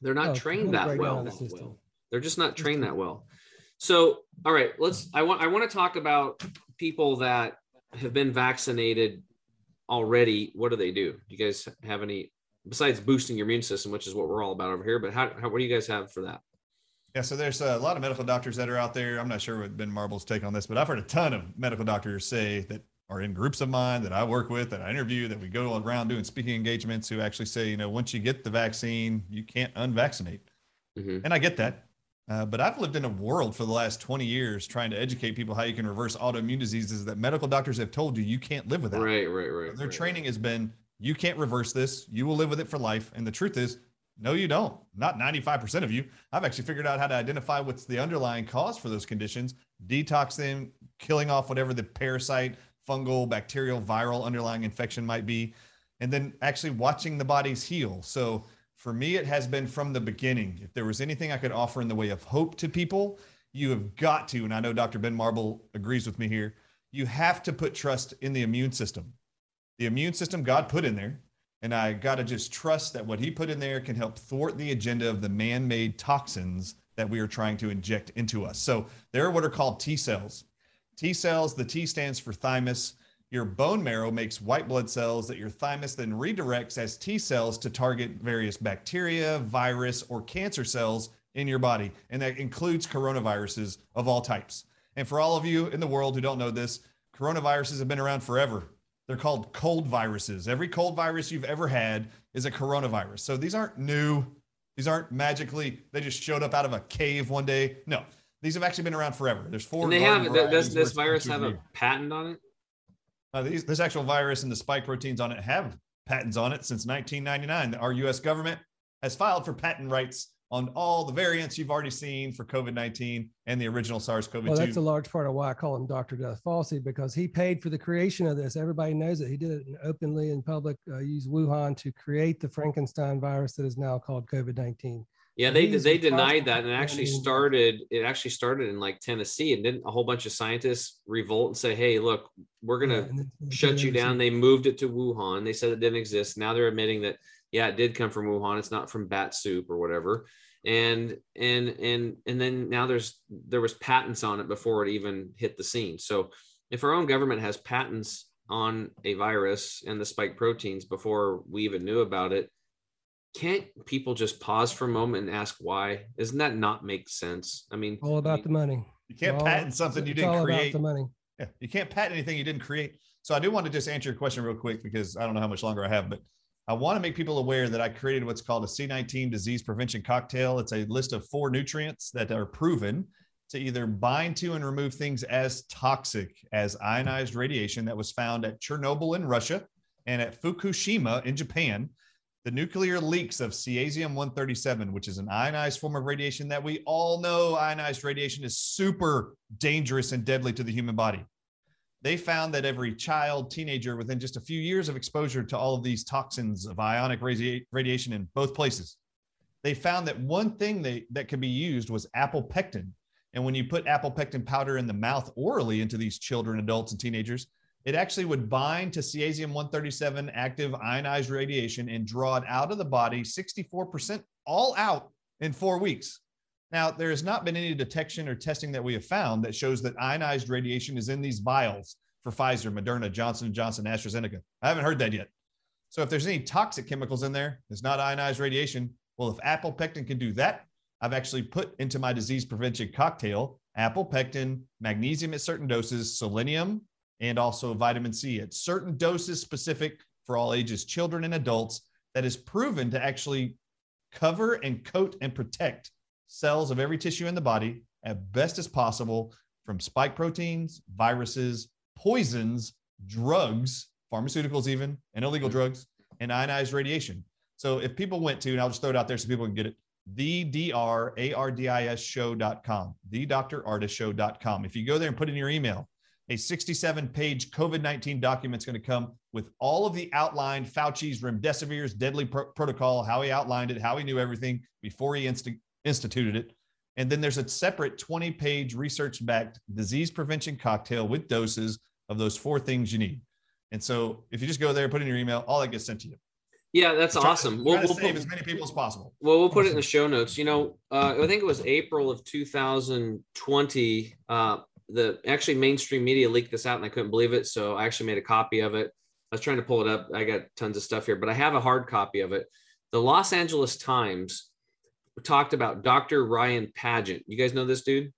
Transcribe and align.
they're 0.01 0.15
not 0.15 0.29
oh, 0.29 0.35
trained 0.35 0.75
that 0.75 0.97
well. 0.97 1.25
The 1.25 1.75
They're 2.11 2.21
just 2.21 2.39
not 2.39 2.57
trained 2.57 2.83
that 2.85 2.97
well. 2.97 3.27
So, 3.79 4.19
all 4.45 4.53
right, 4.53 4.71
let's. 4.79 5.09
I 5.13 5.23
want. 5.23 5.43
I 5.43 5.49
want 5.49 5.69
to 5.69 5.77
talk 5.77 5.97
about 5.97 6.43
people 6.79 7.17
that 7.17 7.59
have 7.95 8.13
been 8.13 8.33
vaccinated 8.33 9.23
already. 9.89 10.53
What 10.55 10.71
do 10.71 10.77
they 10.77 10.93
do? 10.93 11.13
Do 11.13 11.19
you 11.29 11.39
guys 11.39 11.69
have 11.85 12.03
any 12.03 12.33
besides 12.69 13.01
boosting 13.01 13.37
your 13.37 13.47
immune 13.47 13.63
system, 13.63 13.93
which 13.93 14.07
is 14.07 14.15
what 14.15 14.29
we're 14.29 14.43
all 14.43 14.53
about 14.53 14.71
over 14.71 14.85
here? 14.85 14.99
But 14.99 15.13
how, 15.13 15.31
how 15.41 15.49
what 15.49 15.59
do 15.59 15.65
you 15.65 15.75
guys 15.75 15.87
have 15.87 16.13
for 16.13 16.23
that? 16.23 16.43
Yeah, 17.15 17.23
so 17.23 17.37
there's 17.37 17.61
a 17.61 17.79
lot 17.79 17.97
of 17.97 18.03
medical 18.03 18.25
doctors 18.25 18.57
that 18.57 18.69
are 18.69 18.77
out 18.77 18.95
there. 18.95 19.19
I'm 19.19 19.29
not 19.29 19.41
sure 19.41 19.61
what 19.61 19.77
Ben 19.77 19.91
Marble's 19.91 20.25
take 20.25 20.45
on 20.45 20.53
this, 20.53 20.67
but 20.67 20.77
I've 20.77 20.87
heard 20.87 20.99
a 20.99 21.03
ton 21.03 21.33
of 21.33 21.43
medical 21.59 21.85
doctors 21.85 22.27
say 22.27 22.61
that 22.69 22.83
are 23.11 23.23
in 23.23 23.33
groups 23.33 23.61
of 23.61 23.71
mine 23.71 24.03
that 24.03 24.13
I 24.13 24.23
work 24.23 24.51
with, 24.51 24.69
that 24.71 24.83
I 24.83 24.91
interview, 24.91 25.29
that 25.29 25.41
we 25.41 25.49
go 25.49 25.77
around 25.79 26.09
doing 26.09 26.23
speaking 26.25 26.55
engagements 26.55 27.09
who 27.09 27.21
actually 27.21 27.47
say, 27.47 27.69
you 27.69 27.79
know, 27.79 27.89
once 27.89 28.13
you 28.13 28.21
get 28.21 28.45
the 28.45 28.51
vaccine, 28.51 29.25
you 29.31 29.43
can't 29.43 29.73
unvaccinate. 29.75 30.41
Mm-hmm. 30.99 31.21
And 31.25 31.33
I 31.33 31.39
get 31.39 31.57
that. 31.57 31.87
Uh, 32.31 32.45
but 32.45 32.61
I've 32.61 32.79
lived 32.79 32.95
in 32.95 33.07
a 33.07 33.09
world 33.09 33.57
for 33.57 33.65
the 33.65 33.73
last 33.73 34.03
20 34.03 34.25
years 34.25 34.67
trying 34.67 34.91
to 34.91 35.01
educate 35.01 35.33
people 35.33 35.55
how 35.55 35.63
you 35.63 35.73
can 35.73 35.87
reverse 35.87 36.15
autoimmune 36.17 36.59
diseases 36.59 37.05
that 37.07 37.17
medical 37.17 37.49
doctors 37.49 37.79
have 37.79 37.91
told 37.91 38.19
you 38.19 38.23
you 38.23 38.39
can't 38.39 38.69
live 38.69 38.83
without. 38.83 39.01
Right, 39.01 39.25
right, 39.25 39.49
right. 39.49 39.77
Their 39.77 39.87
right, 39.87 39.97
training 39.97 40.25
has 40.25 40.37
been 40.37 40.71
you 40.99 41.15
can't 41.15 41.39
reverse 41.39 41.73
this. 41.73 42.07
You 42.11 42.27
will 42.27 42.37
live 42.37 42.51
with 42.51 42.61
it 42.61 42.69
for 42.69 42.79
life. 42.79 43.11
And 43.15 43.27
the 43.27 43.31
truth 43.31 43.57
is, 43.57 43.79
No, 44.21 44.33
you 44.33 44.49
don't. 44.49 44.77
Not 44.97 45.19
95% 45.19 45.85
of 45.85 45.93
you. 45.93 46.05
I've 46.33 46.45
actually 46.45 46.65
figured 46.65 46.87
out 46.87 46.99
how 46.99 47.07
to 47.07 47.15
identify 47.15 47.61
what's 47.61 47.85
the 47.85 47.99
underlying 47.99 48.45
cause 48.45 48.77
for 48.77 48.89
those 48.89 49.07
conditions, 49.07 49.55
detox 49.87 50.37
them, 50.37 50.73
killing 50.99 51.31
off 51.31 51.49
whatever 51.49 51.73
the 51.73 51.85
parasite, 51.85 52.57
fungal, 52.89 53.29
bacterial, 53.29 53.81
viral 53.81 54.25
underlying 54.25 54.65
infection 54.65 55.07
might 55.07 55.27
be, 55.27 55.55
and 56.01 56.13
then 56.13 56.33
actually 56.43 56.71
watching 56.71 57.19
the 57.19 57.25
bodies 57.25 57.63
heal. 57.63 58.03
So 58.03 58.45
for 58.75 58.93
me, 58.93 59.17
it 59.17 59.27
has 59.27 59.47
been 59.47 59.67
from 59.67 59.93
the 59.93 60.01
beginning. 60.01 60.59
If 60.63 60.73
there 60.73 60.85
was 60.85 61.01
anything 61.01 61.31
I 61.31 61.37
could 61.37 61.53
offer 61.53 61.81
in 61.81 61.89
the 61.89 61.95
way 61.95 62.11
of 62.11 62.23
hope 62.23 62.57
to 62.57 62.69
people, 62.69 63.19
you 63.53 63.71
have 63.71 63.95
got 63.97 64.29
to, 64.29 64.45
and 64.45 64.55
I 64.55 64.61
know 64.61 64.73
Dr. 64.73 64.99
Ben 64.99 65.15
Marble 65.15 65.65
agrees 65.75 66.07
with 66.07 66.19
me 66.19 66.29
here, 66.29 66.55
you 66.93 67.07
have 67.07 67.43
to 67.43 67.53
put 67.53 67.75
trust 67.75 68.15
in 68.21 68.33
the 68.33 68.43
immune 68.43 68.73
system. 68.73 69.13
The 69.79 69.87
immune 69.87 70.13
system 70.13 70.43
God 70.43 70.69
put 70.69 70.85
in 70.85 70.95
there 70.95 71.21
and 71.63 71.75
I 71.75 71.93
got 71.93 72.17
to 72.17 72.25
just 72.25 72.53
trust 72.53 72.93
that 72.93 73.05
what 73.05 73.19
he 73.19 73.31
put 73.31 73.51
in 73.51 73.59
there 73.59 73.81
can 73.81 73.97
help 73.97 74.17
thwart 74.17 74.57
the 74.57 74.71
agenda 74.71 75.11
of 75.11 75.21
the 75.21 75.29
man 75.29 75.67
made 75.67 75.99
toxins 75.99 76.77
that 76.97 77.09
we 77.09 77.19
are 77.19 77.27
trying 77.27 77.57
to 77.59 77.71
inject 77.71 78.11
into 78.17 78.45
us. 78.45 78.59
So 78.59 78.87
there 79.13 79.27
are 79.27 79.31
what 79.31 79.45
are 79.45 79.51
called 79.51 79.81
T 79.81 79.97
cells. 79.97 80.45
T 80.97 81.13
cells, 81.13 81.55
the 81.55 81.65
T 81.65 81.87
stands 81.87 82.19
for 82.19 82.33
thymus. 82.33 82.95
Your 83.31 83.45
bone 83.45 83.83
marrow 83.83 84.11
makes 84.11 84.41
white 84.41 84.69
blood 84.69 84.89
cells 84.89 85.29
that 85.29 85.37
your 85.37 85.51
thymus 85.51 85.95
then 85.95 86.13
redirects 86.13 86.79
as 86.79 86.97
T 86.97 87.19
cells 87.19 87.59
to 87.59 87.71
target 87.71 88.13
various 88.23 88.57
bacteria, 88.57 89.39
virus, 89.41 90.03
or 90.09 90.23
cancer 90.23 90.65
cells 90.65 91.11
in 91.35 91.47
your 91.47 91.59
body. 91.59 91.93
And 92.11 92.23
that 92.23 92.39
includes 92.39 92.87
coronaviruses 92.87 93.79
of 93.95 94.09
all 94.09 94.21
types. 94.21 94.65
And 94.97 95.07
for 95.07 95.21
all 95.21 95.37
of 95.37 95.45
you 95.45 95.67
in 95.69 95.81
the 95.81 95.87
world 95.87 96.15
who 96.15 96.21
don't 96.21 96.39
know 96.39 96.51
this, 96.51 96.81
coronaviruses 97.17 97.79
have 97.81 97.89
been 97.89 98.01
around 98.01 98.23
forever. 98.23 98.69
They're 99.09 99.17
called 99.17 99.53
cold 99.55 99.87
viruses. 99.87 100.49
Every 100.49 100.69
cold 100.69 100.95
virus 100.95 101.33
you've 101.33 101.45
ever 101.45 101.67
had 101.67 102.09
is 102.35 102.45
a 102.45 102.51
coronavirus. 102.51 103.21
So 103.21 103.37
these 103.39 103.55
aren't 103.55 103.79
new. 103.79 104.25
These 104.77 104.87
aren't 104.87 105.11
magically, 105.11 105.81
they 105.93 106.01
just 106.01 106.23
showed 106.23 106.43
up 106.43 106.55
out 106.55 106.65
of 106.65 106.75
a 106.75 106.81
cave 106.81 107.31
one 107.31 107.47
day. 107.47 107.79
No, 107.87 108.05
these 108.43 108.55
have 108.55 108.63
actually 108.63 108.85
been 108.85 108.95
around 108.95 109.15
forever. 109.15 109.45
There's 109.49 109.65
four. 109.65 109.85
And 109.85 109.93
they 109.93 110.01
have, 110.01 110.33
does 110.33 110.73
this 110.73 110.93
virus 110.93 111.27
have 111.27 111.43
a 111.43 111.59
patent 111.73 112.13
on 112.13 112.27
it? 112.33 112.41
Uh, 113.35 113.43
these, 113.43 113.65
this 113.65 113.81
actual 113.81 114.05
virus 114.05 114.43
and 114.43 114.53
the 114.53 114.57
spike 114.57 114.85
proteins 114.85 115.21
on 115.21 115.33
it 115.33 115.43
have 115.43 115.77
patents 116.07 116.37
on 116.37 116.53
it 116.53 116.65
since 116.65 116.87
1999. 116.87 117.81
Our 117.81 117.93
US 117.93 118.21
government 118.21 118.61
has 119.03 119.17
filed 119.17 119.45
for 119.45 119.53
patent 119.53 119.91
rights 119.91 120.29
on 120.51 120.69
all 120.75 121.05
the 121.05 121.13
variants 121.13 121.59
you've 121.59 121.71
already 121.71 121.91
seen 121.91 122.33
for 122.33 122.45
COVID 122.45 122.73
19 122.73 123.29
and 123.47 123.61
the 123.61 123.69
original 123.69 124.01
SARS 124.01 124.27
CoV 124.27 124.45
2. 124.45 124.51
Well, 124.51 124.59
that's 124.59 124.77
a 124.77 124.81
large 124.81 125.11
part 125.11 125.27
of 125.27 125.35
why 125.35 125.51
I 125.51 125.55
call 125.55 125.77
him 125.77 125.87
Dr. 125.87 126.17
Death 126.17 126.41
Fauci 126.45 126.83
because 126.83 127.15
he 127.15 127.29
paid 127.29 127.63
for 127.63 127.69
the 127.69 127.79
creation 127.79 128.27
of 128.27 128.37
this. 128.37 128.57
Everybody 128.57 128.95
knows 128.95 129.21
it. 129.21 129.29
He 129.29 129.37
did 129.37 129.51
it 129.51 129.67
openly 129.83 130.31
in 130.31 130.43
public, 130.43 130.77
uh, 130.91 130.99
used 130.99 131.29
Wuhan 131.29 131.77
to 131.79 131.93
create 131.93 132.41
the 132.41 132.49
Frankenstein 132.49 133.21
virus 133.21 133.55
that 133.55 133.67
is 133.67 133.77
now 133.77 133.99
called 133.99 134.27
COVID 134.27 134.57
19. 134.57 135.05
Yeah, 135.37 135.51
they 135.51 135.67
they 135.67 135.99
denied 135.99 136.47
that 136.47 136.65
and 136.65 136.69
it 136.69 136.73
actually 136.73 137.07
started. 137.07 137.83
It 137.93 138.03
actually 138.03 138.33
started 138.33 138.71
in 138.71 138.81
like 138.81 138.99
Tennessee, 138.99 139.53
and 139.53 139.63
didn't 139.63 139.85
a 139.87 139.91
whole 139.91 140.03
bunch 140.03 140.27
of 140.27 140.33
scientists 140.33 141.01
revolt 141.07 141.51
and 141.51 141.57
say, 141.57 141.77
"Hey, 141.77 142.01
look, 142.01 142.29
we're 142.61 142.81
gonna 142.81 143.09
yeah, 143.15 143.23
shut 143.49 143.81
you 143.81 143.93
down." 143.93 144.19
They 144.19 144.31
moved 144.31 144.67
it 144.67 144.79
to 144.79 144.89
Wuhan. 144.89 145.45
They 145.45 145.53
said 145.53 145.71
it 145.71 145.79
didn't 145.79 146.01
exist. 146.01 146.39
Now 146.39 146.55
they're 146.55 146.67
admitting 146.67 147.03
that 147.03 147.19
yeah, 147.53 147.69
it 147.69 147.77
did 147.77 147.95
come 147.95 148.11
from 148.11 148.27
Wuhan. 148.27 148.59
It's 148.59 148.71
not 148.71 148.91
from 148.91 149.09
bat 149.09 149.35
soup 149.35 149.71
or 149.71 149.79
whatever. 149.79 150.27
And 150.65 151.19
and 151.37 151.69
and 151.69 152.17
and 152.27 152.41
then 152.41 152.69
now 152.69 152.87
there's 152.87 153.21
there 153.31 153.61
was 153.61 153.75
patents 153.75 154.25
on 154.25 154.41
it 154.41 154.49
before 154.49 154.85
it 154.85 154.91
even 154.91 155.31
hit 155.37 155.57
the 155.57 155.65
scene. 155.65 155.99
So 155.99 156.31
if 156.71 156.85
our 156.85 156.93
own 156.93 157.07
government 157.07 157.41
has 157.41 157.57
patents 157.57 158.29
on 158.51 158.91
a 159.05 159.15
virus 159.15 159.83
and 159.87 160.01
the 160.01 160.05
spike 160.05 160.37
proteins 160.37 160.85
before 160.85 161.43
we 161.49 161.65
even 161.65 161.85
knew 161.85 162.01
about 162.01 162.33
it 162.33 162.51
can't 163.37 163.67
people 163.85 164.15
just 164.15 164.41
pause 164.41 164.73
for 164.73 164.87
a 164.87 164.89
moment 164.89 165.29
and 165.29 165.37
ask 165.37 165.57
why? 165.61 166.07
Doesn't 166.19 166.39
that 166.39 166.57
not 166.57 166.85
make 166.85 167.09
sense? 167.09 167.67
I 167.71 167.77
mean 167.77 167.99
all 168.03 168.19
about 168.19 168.43
the 168.43 168.49
money. 168.49 168.85
You 169.09 169.17
can't 169.17 169.37
all, 169.37 169.45
patent 169.45 169.75
something 169.75 170.07
you 170.07 170.15
didn't 170.15 170.43
create. 170.45 170.73
the 170.73 170.79
money. 170.79 171.07
Yeah, 171.39 171.47
you 171.61 171.69
can't 171.69 171.89
patent 171.89 172.15
anything 172.15 172.37
you 172.37 172.45
didn't 172.45 172.63
create. 172.63 172.95
So 173.23 173.35
i 173.35 173.39
do 173.39 173.51
want 173.51 173.67
to 173.67 173.73
just 173.73 173.89
answer 173.89 174.09
your 174.09 174.19
question 174.19 174.43
real 174.43 174.57
quick 174.57 174.83
because 174.83 175.17
i 175.17 175.25
don't 175.25 175.35
know 175.35 175.41
how 175.41 175.49
much 175.49 175.63
longer 175.63 175.85
i 175.85 175.89
have 175.89 176.09
but 176.09 176.21
I 176.69 176.75
want 176.75 176.97
to 176.97 177.01
make 177.01 177.17
people 177.17 177.39
aware 177.39 177.67
that 177.71 177.81
I 177.81 177.89
created 177.89 178.27
what's 178.27 178.43
called 178.43 178.63
a 178.63 178.67
C19 178.67 179.31
disease 179.31 179.63
prevention 179.63 180.03
cocktail. 180.03 180.59
It's 180.59 180.75
a 180.75 180.85
list 180.85 181.15
of 181.15 181.27
four 181.27 181.49
nutrients 181.49 182.11
that 182.11 182.31
are 182.31 182.45
proven 182.45 183.07
to 183.49 183.59
either 183.59 183.87
bind 183.87 184.37
to 184.37 184.53
and 184.53 184.63
remove 184.63 184.93
things 184.93 185.23
as 185.23 185.63
toxic 185.69 186.37
as 186.53 186.77
ionized 186.83 187.35
radiation 187.35 187.87
that 187.87 187.97
was 187.97 188.13
found 188.13 188.45
at 188.45 188.61
Chernobyl 188.61 189.17
in 189.17 189.25
Russia 189.25 189.65
and 190.07 190.21
at 190.21 190.43
Fukushima 190.43 191.25
in 191.25 191.37
Japan. 191.37 191.89
The 192.45 192.51
nuclear 192.51 193.01
leaks 193.01 193.41
of 193.41 193.53
cesium 193.53 194.15
137, 194.15 194.93
which 194.93 195.09
is 195.09 195.17
an 195.17 195.31
ionized 195.31 195.81
form 195.81 195.97
of 195.97 196.05
radiation 196.05 196.49
that 196.49 196.63
we 196.63 196.83
all 196.85 197.23
know 197.23 197.55
ionized 197.55 198.05
radiation 198.05 198.45
is 198.45 198.59
super 198.59 199.37
dangerous 199.57 200.13
and 200.13 200.23
deadly 200.23 200.53
to 200.53 200.63
the 200.63 200.73
human 200.73 200.97
body 200.97 201.25
they 202.03 202.17
found 202.17 202.55
that 202.55 202.65
every 202.65 202.95
child, 202.95 203.51
teenager, 203.51 203.97
within 203.97 204.21
just 204.21 204.37
a 204.37 204.41
few 204.41 204.61
years 204.61 204.89
of 204.89 204.97
exposure 204.97 205.43
to 205.43 205.59
all 205.59 205.75
of 205.75 205.83
these 205.83 206.05
toxins 206.05 206.67
of 206.67 206.79
ionic 206.79 207.21
radi- 207.21 207.65
radiation 207.73 208.13
in 208.13 208.29
both 208.35 208.55
places, 208.55 208.97
they 209.65 209.75
found 209.75 210.07
that 210.07 210.21
one 210.21 210.53
thing 210.57 210.81
they, 210.81 211.05
that 211.11 211.29
could 211.29 211.41
be 211.41 211.49
used 211.49 211.91
was 211.91 212.07
apple 212.15 212.43
pectin. 212.43 212.93
And 213.35 213.45
when 213.45 213.55
you 213.55 213.65
put 213.65 213.87
apple 213.87 214.11
pectin 214.11 214.43
powder 214.43 214.79
in 214.79 214.87
the 214.87 214.93
mouth 214.93 215.31
orally 215.35 215.81
into 215.81 215.97
these 215.97 216.19
children, 216.19 216.61
adults, 216.61 216.93
and 216.93 217.01
teenagers, 217.01 217.49
it 217.85 217.95
actually 217.95 218.27
would 218.27 218.49
bind 218.49 218.93
to 218.93 219.01
cesium 219.01 219.53
137 219.53 220.31
active 220.31 220.75
ionized 220.75 221.31
radiation 221.31 221.89
and 221.89 222.07
draw 222.07 222.37
it 222.37 222.45
out 222.47 222.71
of 222.71 222.79
the 222.79 222.85
body 222.85 223.23
64% 223.23 224.23
all 224.47 224.75
out 224.77 225.11
in 225.41 225.53
four 225.53 225.79
weeks. 225.79 226.21
Now, 226.71 226.91
there 226.91 227.11
has 227.11 227.23
not 227.23 227.45
been 227.45 227.57
any 227.57 227.75
detection 227.75 228.29
or 228.29 228.35
testing 228.35 228.73
that 228.73 228.85
we 228.85 228.93
have 228.93 229.05
found 229.05 229.43
that 229.45 229.55
shows 229.55 229.83
that 229.83 229.95
ionized 230.01 230.51
radiation 230.51 230.99
is 230.99 231.09
in 231.09 231.23
these 231.23 231.39
vials 231.39 231.97
for 232.23 232.31
Pfizer, 232.31 232.73
Moderna, 232.73 233.11
Johnson 233.11 233.53
Johnson, 233.55 233.87
AstraZeneca. 233.87 234.41
I 234.61 234.69
haven't 234.69 234.85
heard 234.85 234.99
that 234.99 235.13
yet. 235.13 235.29
So 235.89 236.03
if 236.03 236.11
there's 236.11 236.27
any 236.27 236.41
toxic 236.41 236.87
chemicals 236.87 237.23
in 237.23 237.33
there, 237.33 237.61
it's 237.71 237.83
not 237.83 238.01
ionized 238.01 238.39
radiation. 238.39 238.91
Well, 239.17 239.31
if 239.31 239.39
apple 239.43 239.73
pectin 239.73 240.05
can 240.05 240.19
do 240.19 240.33
that, 240.33 240.67
I've 241.01 241.15
actually 241.15 241.43
put 241.43 241.75
into 241.79 241.99
my 241.99 242.13
disease 242.13 242.45
prevention 242.45 242.91
cocktail 242.95 243.61
apple 243.77 244.05
pectin, 244.05 244.63
magnesium 244.81 245.33
at 245.33 245.41
certain 245.41 245.69
doses, 245.69 246.19
selenium, 246.19 246.83
and 247.21 247.39
also 247.39 247.73
vitamin 247.75 248.13
C 248.13 248.41
at 248.41 248.53
certain 248.53 248.97
doses 248.97 249.41
specific 249.41 250.01
for 250.27 250.37
all 250.37 250.53
ages, 250.53 250.85
children 250.85 251.25
and 251.25 251.35
adults, 251.35 251.83
that 252.15 252.25
is 252.25 252.37
proven 252.37 252.91
to 252.91 253.03
actually 253.03 253.57
cover 254.13 254.55
and 254.55 254.85
coat 254.85 255.17
and 255.21 255.35
protect 255.35 255.91
cells 256.29 256.71
of 256.71 256.79
every 256.79 256.97
tissue 256.97 257.27
in 257.27 257.35
the 257.35 257.41
body 257.41 257.83
as 258.05 258.17
best 258.31 258.59
as 258.59 258.69
possible 258.69 259.35
from 259.67 259.81
spike 259.81 260.15
proteins, 260.15 260.81
viruses, 260.97 261.69
poisons, 261.97 262.75
drugs, 263.07 263.89
pharmaceuticals, 264.13 264.69
even, 264.69 264.97
and 265.15 265.25
illegal 265.25 265.49
mm-hmm. 265.49 265.59
drugs, 265.59 265.87
and 266.21 266.33
ionized 266.33 266.73
radiation. 266.73 267.25
So 267.57 267.79
if 267.79 267.97
people 267.97 268.21
went 268.21 268.41
to, 268.43 268.53
and 268.53 268.61
I'll 268.61 268.69
just 268.69 268.81
throw 268.81 268.91
it 268.91 268.97
out 268.97 269.09
there 269.09 269.19
so 269.19 269.29
people 269.29 269.47
can 269.47 269.55
get 269.55 269.67
it, 269.67 269.77
the 270.15 270.45
D-R-A-R-D-I-S 270.45 272.01
show.com, 272.01 272.95
the 273.11 273.87
show.com. 273.89 274.65
If 274.65 274.77
you 274.77 274.87
go 274.87 274.99
there 274.99 275.09
and 275.09 275.17
put 275.17 275.29
in 275.29 275.35
your 275.35 275.51
email, 275.51 275.89
a 276.31 276.37
67 276.37 277.09
page 277.09 277.51
COVID 277.51 277.83
19 277.83 278.21
document 278.21 278.63
is 278.63 278.67
going 278.67 278.81
to 278.81 278.87
come 278.87 279.13
with 279.33 279.51
all 279.59 279.87
of 279.87 279.95
the 279.95 280.11
outlined 280.13 280.67
Fauci's 280.67 281.23
remdesivir's 281.23 281.95
deadly 281.95 282.25
pro- 282.25 282.47
protocol, 282.53 283.03
how 283.03 283.23
he 283.23 283.31
outlined 283.31 283.71
it, 283.71 283.81
how 283.81 283.97
he 283.97 284.05
knew 284.05 284.19
everything 284.19 284.61
before 284.83 285.15
he 285.17 285.27
inst- 285.27 285.49
instituted 285.89 286.37
it. 286.37 286.53
And 286.97 287.09
then 287.09 287.21
there's 287.21 287.39
a 287.39 287.49
separate 287.49 287.99
20 287.99 288.33
page 288.33 288.75
research 288.75 289.25
backed 289.25 289.61
disease 289.75 290.11
prevention 290.11 290.57
cocktail 290.57 291.07
with 291.07 291.29
doses 291.29 291.79
of 292.09 292.19
those 292.19 292.37
four 292.37 292.59
things 292.59 292.93
you 292.93 292.99
need. 292.99 293.21
And 293.73 293.83
so 293.83 294.25
if 294.31 294.41
you 294.41 294.47
just 294.47 294.61
go 294.61 294.73
there, 294.73 294.89
put 294.89 295.03
in 295.03 295.09
your 295.09 295.17
email, 295.17 295.45
all 295.47 295.61
that 295.61 295.71
gets 295.71 295.87
sent 295.87 296.01
to 296.03 296.09
you. 296.09 296.17
Yeah, 296.73 296.95
that's 296.95 297.17
awesome. 297.17 297.59
To, 297.59 297.65
we'll, 297.65 297.79
we'll 297.79 297.95
save 297.95 298.15
put, 298.15 298.17
as 298.17 298.27
many 298.27 298.43
people 298.43 298.65
as 298.65 298.71
possible. 298.71 299.15
Well, 299.21 299.39
we'll 299.39 299.49
put 299.49 299.67
it 299.67 299.71
in 299.71 299.77
the 299.77 299.83
show 299.83 300.07
notes. 300.07 300.37
You 300.37 300.45
know, 300.45 300.77
uh, 300.91 301.15
I 301.19 301.27
think 301.27 301.43
it 301.43 301.47
was 301.47 301.65
April 301.65 302.11
of 302.11 302.23
2020. 302.25 304.15
Uh, 304.29 304.59
the 304.91 305.19
actually 305.27 305.55
mainstream 305.55 306.05
media 306.05 306.29
leaked 306.29 306.51
this 306.51 306.67
out, 306.67 306.77
and 306.77 306.85
I 306.85 306.89
couldn't 306.89 307.11
believe 307.11 307.33
it. 307.33 307.47
So 307.47 307.75
I 307.77 307.87
actually 307.87 308.07
made 308.07 308.19
a 308.19 308.23
copy 308.23 308.61
of 308.61 308.75
it. 308.75 308.91
I 309.31 309.35
was 309.35 309.41
trying 309.41 309.57
to 309.57 309.63
pull 309.63 309.81
it 309.83 309.89
up. 309.89 310.09
I 310.15 310.25
got 310.25 310.43
tons 310.57 310.77
of 310.77 310.83
stuff 310.83 311.07
here, 311.07 311.17
but 311.17 311.29
I 311.29 311.35
have 311.35 311.55
a 311.55 311.61
hard 311.61 311.87
copy 311.87 312.21
of 312.21 312.33
it. 312.33 312.47
The 312.93 313.01
Los 313.01 313.33
Angeles 313.33 313.77
Times 313.77 314.51
talked 315.25 315.53
about 315.53 315.83
Dr. 315.83 316.25
Ryan 316.25 316.73
Padgett. 316.77 317.25
You 317.27 317.37
guys 317.37 317.55
know 317.55 317.65
this 317.65 317.83
dude? 317.83 318.13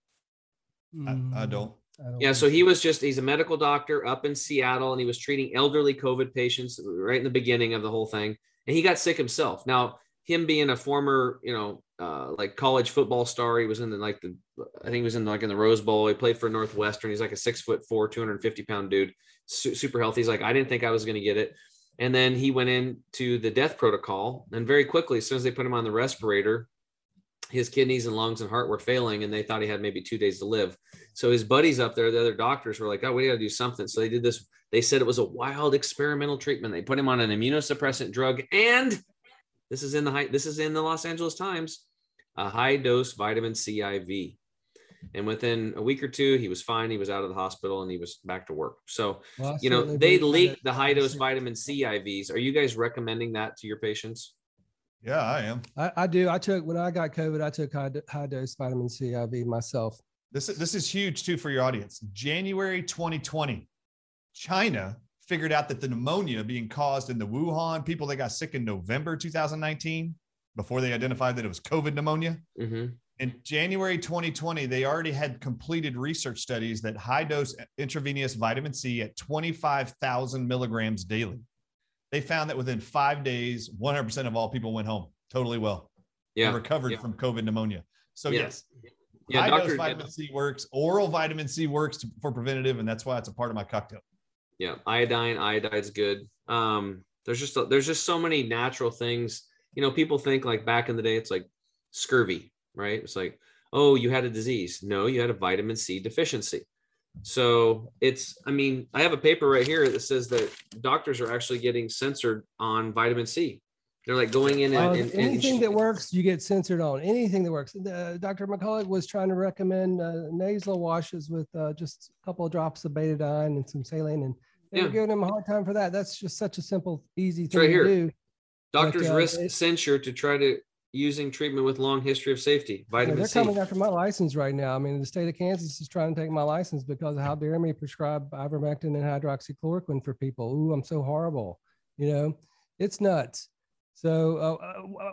I, 1.06 1.12
I, 1.12 1.46
don't. 1.46 1.72
I 2.00 2.10
don't. 2.10 2.20
Yeah, 2.20 2.32
so 2.32 2.48
he 2.48 2.62
was 2.62 2.80
just, 2.80 3.00
he's 3.00 3.18
a 3.18 3.22
medical 3.22 3.56
doctor 3.56 4.06
up 4.06 4.24
in 4.24 4.34
Seattle 4.34 4.92
and 4.92 5.00
he 5.00 5.06
was 5.06 5.18
treating 5.18 5.54
elderly 5.54 5.94
COVID 5.94 6.34
patients 6.34 6.80
right 6.84 7.18
in 7.18 7.24
the 7.24 7.30
beginning 7.30 7.74
of 7.74 7.82
the 7.82 7.90
whole 7.90 8.06
thing. 8.06 8.36
And 8.66 8.76
he 8.76 8.82
got 8.82 8.98
sick 8.98 9.16
himself. 9.16 9.66
Now, 9.66 9.98
him 10.24 10.46
being 10.46 10.70
a 10.70 10.76
former, 10.76 11.40
you 11.42 11.52
know, 11.52 11.82
uh, 11.98 12.32
like 12.38 12.56
college 12.56 12.90
football 12.90 13.24
star, 13.24 13.58
he 13.58 13.66
was 13.66 13.80
in 13.80 13.90
the 13.90 13.96
like 13.96 14.20
the, 14.20 14.36
I 14.80 14.84
think 14.84 14.96
he 14.96 15.02
was 15.02 15.16
in 15.16 15.24
like 15.24 15.42
in 15.42 15.48
the 15.48 15.56
Rose 15.56 15.80
Bowl. 15.80 16.06
He 16.06 16.14
played 16.14 16.38
for 16.38 16.48
Northwestern. 16.48 17.10
He's 17.10 17.20
like 17.20 17.32
a 17.32 17.36
six 17.36 17.60
foot 17.62 17.84
four, 17.88 18.08
250 18.08 18.62
pound 18.64 18.90
dude, 18.90 19.12
su- 19.46 19.74
super 19.74 20.00
healthy. 20.00 20.20
He's 20.20 20.28
like, 20.28 20.42
I 20.42 20.52
didn't 20.52 20.68
think 20.68 20.84
I 20.84 20.90
was 20.90 21.04
going 21.04 21.16
to 21.16 21.20
get 21.20 21.36
it. 21.36 21.54
And 21.98 22.14
then 22.14 22.34
he 22.34 22.50
went 22.50 22.70
into 22.70 23.38
the 23.38 23.50
death 23.50 23.76
protocol. 23.76 24.46
And 24.52 24.66
very 24.66 24.84
quickly, 24.84 25.18
as 25.18 25.26
soon 25.26 25.36
as 25.36 25.44
they 25.44 25.50
put 25.50 25.66
him 25.66 25.74
on 25.74 25.84
the 25.84 25.90
respirator, 25.90 26.68
his 27.50 27.68
kidneys 27.68 28.06
and 28.06 28.16
lungs 28.16 28.40
and 28.40 28.50
heart 28.50 28.68
were 28.68 28.78
failing, 28.78 29.24
and 29.24 29.32
they 29.32 29.42
thought 29.42 29.62
he 29.62 29.68
had 29.68 29.82
maybe 29.82 30.00
two 30.00 30.18
days 30.18 30.38
to 30.38 30.44
live. 30.44 30.76
So 31.14 31.30
his 31.30 31.44
buddies 31.44 31.80
up 31.80 31.94
there, 31.94 32.10
the 32.10 32.20
other 32.20 32.34
doctors, 32.34 32.80
were 32.80 32.88
like, 32.88 33.04
"Oh, 33.04 33.12
we 33.12 33.26
got 33.26 33.32
to 33.32 33.38
do 33.38 33.48
something." 33.48 33.88
So 33.88 34.00
they 34.00 34.08
did 34.08 34.22
this. 34.22 34.46
They 34.72 34.80
said 34.80 35.00
it 35.00 35.06
was 35.06 35.18
a 35.18 35.24
wild 35.24 35.74
experimental 35.74 36.38
treatment. 36.38 36.72
They 36.72 36.82
put 36.82 36.98
him 36.98 37.08
on 37.08 37.20
an 37.20 37.30
immunosuppressant 37.30 38.12
drug, 38.12 38.42
and 38.52 39.00
this 39.70 39.82
is 39.82 39.94
in 39.94 40.04
the 40.04 40.10
high, 40.10 40.26
this 40.26 40.46
is 40.46 40.58
in 40.58 40.74
the 40.74 40.82
Los 40.82 41.04
Angeles 41.04 41.34
Times, 41.34 41.84
a 42.36 42.48
high 42.48 42.76
dose 42.76 43.12
vitamin 43.12 43.54
C 43.54 43.80
IV. 43.80 44.32
And 45.14 45.26
within 45.26 45.72
a 45.76 45.82
week 45.82 46.02
or 46.02 46.08
two, 46.08 46.36
he 46.36 46.48
was 46.48 46.62
fine. 46.62 46.90
He 46.90 46.98
was 46.98 47.08
out 47.08 47.22
of 47.22 47.30
the 47.30 47.34
hospital 47.34 47.82
and 47.82 47.90
he 47.90 47.96
was 47.96 48.18
back 48.24 48.46
to 48.48 48.52
work. 48.52 48.76
So, 48.86 49.22
Well, 49.38 49.58
you 49.62 49.70
know, 49.70 49.82
they 49.82 50.18
believe 50.18 50.50
leak 50.50 50.60
the 50.62 50.74
high 50.74 50.92
dose 50.92 51.14
vitamin 51.14 51.56
C 51.56 51.82
IVs. 51.82 52.30
Are 52.30 52.38
you 52.38 52.52
guys 52.52 52.76
recommending 52.76 53.32
that 53.32 53.56
to 53.58 53.66
your 53.66 53.78
patients? 53.78 54.34
Yeah, 55.02 55.20
I 55.20 55.40
am. 55.42 55.62
I, 55.76 55.92
I 55.96 56.06
do. 56.06 56.28
I 56.28 56.38
took 56.38 56.64
when 56.64 56.76
I 56.76 56.90
got 56.90 57.12
COVID. 57.12 57.42
I 57.42 57.50
took 57.50 57.72
high, 57.72 57.90
high 58.08 58.26
dose 58.26 58.54
vitamin 58.54 58.88
C 58.88 59.14
IV 59.14 59.46
myself. 59.46 59.98
This 60.32 60.48
is 60.48 60.58
this 60.58 60.74
is 60.74 60.88
huge 60.88 61.24
too 61.24 61.36
for 61.36 61.50
your 61.50 61.62
audience. 61.62 62.00
January 62.12 62.82
2020, 62.82 63.66
China 64.34 64.96
figured 65.26 65.52
out 65.52 65.68
that 65.68 65.80
the 65.80 65.88
pneumonia 65.88 66.44
being 66.44 66.68
caused 66.68 67.08
in 67.08 67.18
the 67.18 67.26
Wuhan 67.26 67.84
people 67.84 68.06
that 68.08 68.16
got 68.16 68.32
sick 68.32 68.54
in 68.54 68.64
November 68.64 69.16
2019, 69.16 70.14
before 70.56 70.80
they 70.80 70.92
identified 70.92 71.36
that 71.36 71.44
it 71.44 71.48
was 71.48 71.60
COVID 71.60 71.94
pneumonia. 71.94 72.36
hmm 72.58 72.86
In 73.18 73.34
January 73.42 73.96
2020, 73.96 74.66
they 74.66 74.84
already 74.84 75.12
had 75.12 75.40
completed 75.40 75.96
research 75.96 76.40
studies 76.40 76.80
that 76.82 76.96
high 76.96 77.24
dose 77.24 77.54
intravenous 77.78 78.34
vitamin 78.34 78.72
C 78.72 79.02
at 79.02 79.16
25,000 79.16 80.46
milligrams 80.46 81.04
daily. 81.04 81.40
They 82.12 82.20
found 82.20 82.50
that 82.50 82.56
within 82.56 82.80
five 82.80 83.22
days, 83.22 83.70
100% 83.70 84.26
of 84.26 84.34
all 84.36 84.48
people 84.48 84.72
went 84.72 84.88
home 84.88 85.06
totally 85.32 85.58
well 85.58 85.90
Yeah. 86.34 86.46
and 86.46 86.54
recovered 86.56 86.92
yeah. 86.92 86.98
from 86.98 87.14
COVID 87.14 87.44
pneumonia. 87.44 87.84
So, 88.14 88.30
Yeah. 88.30 88.40
yes, 88.40 88.64
Yeah. 89.28 89.40
high 89.42 89.50
Doctor, 89.50 89.68
dose 89.68 89.76
vitamin 89.76 90.10
C 90.10 90.28
works. 90.32 90.66
Oral 90.72 91.08
vitamin 91.08 91.46
C 91.46 91.66
works 91.68 91.98
to, 91.98 92.08
for 92.20 92.32
preventative, 92.32 92.78
and 92.80 92.88
that's 92.88 93.06
why 93.06 93.16
it's 93.18 93.28
a 93.28 93.32
part 93.34 93.50
of 93.50 93.54
my 93.54 93.64
cocktail. 93.64 94.00
yeah 94.58 94.74
iodine 94.86 95.38
iodine's 95.38 95.88
good 95.88 96.28
um 96.48 97.02
there's 97.24 97.40
just 97.40 97.56
there's 97.70 97.86
just 97.86 98.04
so 98.04 98.18
many 98.18 98.42
natural 98.42 98.90
things 98.90 99.44
you 99.74 99.80
know 99.80 99.90
people 99.90 100.18
think 100.18 100.44
like 100.44 100.66
back 100.66 100.90
in 100.90 100.96
the 100.96 101.02
day 101.02 101.16
it's 101.16 101.30
like 101.30 101.46
scurvy 101.92 102.52
right 102.74 103.02
it's 103.02 103.16
like 103.16 103.40
oh 103.72 103.94
you 103.94 104.10
had 104.10 104.24
a 104.24 104.28
disease 104.28 104.82
no 104.82 105.06
you 105.06 105.18
had 105.18 105.30
a 105.30 105.40
vitamin 105.48 105.74
c 105.76 105.98
deficiency 105.98 106.60
so 107.22 107.92
it's 108.00 108.36
i 108.46 108.50
mean 108.50 108.86
i 108.94 109.02
have 109.02 109.12
a 109.12 109.16
paper 109.16 109.48
right 109.48 109.66
here 109.66 109.88
that 109.88 110.00
says 110.00 110.28
that 110.28 110.50
doctors 110.80 111.20
are 111.20 111.32
actually 111.32 111.58
getting 111.58 111.88
censored 111.88 112.44
on 112.58 112.92
vitamin 112.92 113.26
c 113.26 113.60
they're 114.06 114.16
like 114.16 114.32
going 114.32 114.60
in 114.60 114.74
Uh, 114.74 114.92
and, 114.92 115.00
and, 115.00 115.10
and 115.12 115.20
anything 115.20 115.60
that 115.60 115.70
works, 115.72 116.10
you 116.10 116.22
get 116.22 116.40
censored 116.42 116.80
on. 116.80 117.00
Anything 117.02 117.44
that 117.44 117.52
works. 117.52 117.76
Uh, 117.76 118.16
Dr. 118.18 118.46
McCullough 118.46 118.86
was 118.86 119.06
trying 119.06 119.28
to 119.28 119.34
recommend 119.34 120.00
uh, 120.00 120.22
nasal 120.32 120.80
washes 120.80 121.28
with 121.28 121.46
uh, 121.54 121.74
just 121.74 122.10
a 122.10 122.24
couple 122.24 122.46
of 122.46 122.50
drops 122.50 122.86
of 122.86 122.92
betadine 122.92 123.56
and 123.56 123.68
some 123.68 123.84
saline, 123.84 124.22
and 124.22 124.34
they 124.72 124.80
were 124.80 124.86
Yeah. 124.86 124.92
giving 124.92 125.10
him 125.10 125.22
a 125.22 125.26
hard 125.26 125.44
time 125.44 125.66
for 125.66 125.74
that. 125.74 125.92
That's 125.92 126.18
just 126.18 126.38
such 126.38 126.56
a 126.56 126.62
simple, 126.62 127.04
easy 127.18 127.46
thing 127.46 127.60
right 127.60 127.66
to 127.66 127.72
here. 127.72 127.84
do. 127.84 128.10
doctors 128.72 129.02
but, 129.08 129.12
uh, 129.12 129.16
risk 129.16 129.38
it- 129.38 129.52
censure 129.52 129.98
to 129.98 130.12
try 130.14 130.38
to 130.38 130.58
using 130.92 131.30
treatment 131.30 131.64
with 131.64 131.78
long 131.78 132.00
history 132.00 132.32
of 132.32 132.40
safety 132.40 132.78
Yeah, 132.78 132.98
vitamin 132.98 133.18
they're 133.18 133.28
c 133.28 133.40
coming 133.40 133.58
after 133.58 133.74
my 133.74 133.86
license 133.86 134.34
right 134.34 134.54
now. 134.54 134.74
I 134.74 134.78
mean, 134.78 134.98
the 134.98 135.06
state 135.06 135.28
of 135.28 135.36
Kansas 135.36 135.80
is 135.80 135.88
trying 135.88 136.14
to 136.14 136.20
take 136.20 136.30
my 136.30 136.42
license 136.42 136.82
because 136.82 137.16
of 137.16 137.22
how 137.22 137.34
dare 137.34 137.58
me 137.58 137.72
prescribe 137.72 138.30
ivermectin 138.32 138.94
and 138.96 139.04
hydroxychloroquine 139.04 140.04
for 140.04 140.14
people. 140.14 140.52
Ooh, 140.54 140.72
I'm 140.72 140.82
so 140.82 141.02
horrible. 141.02 141.60
You 141.96 142.12
know, 142.12 142.38
it's 142.78 143.00
nuts. 143.00 143.48
So 143.94 144.38
uh, 144.38 144.64
uh, 144.64 145.08
uh, 145.08 145.12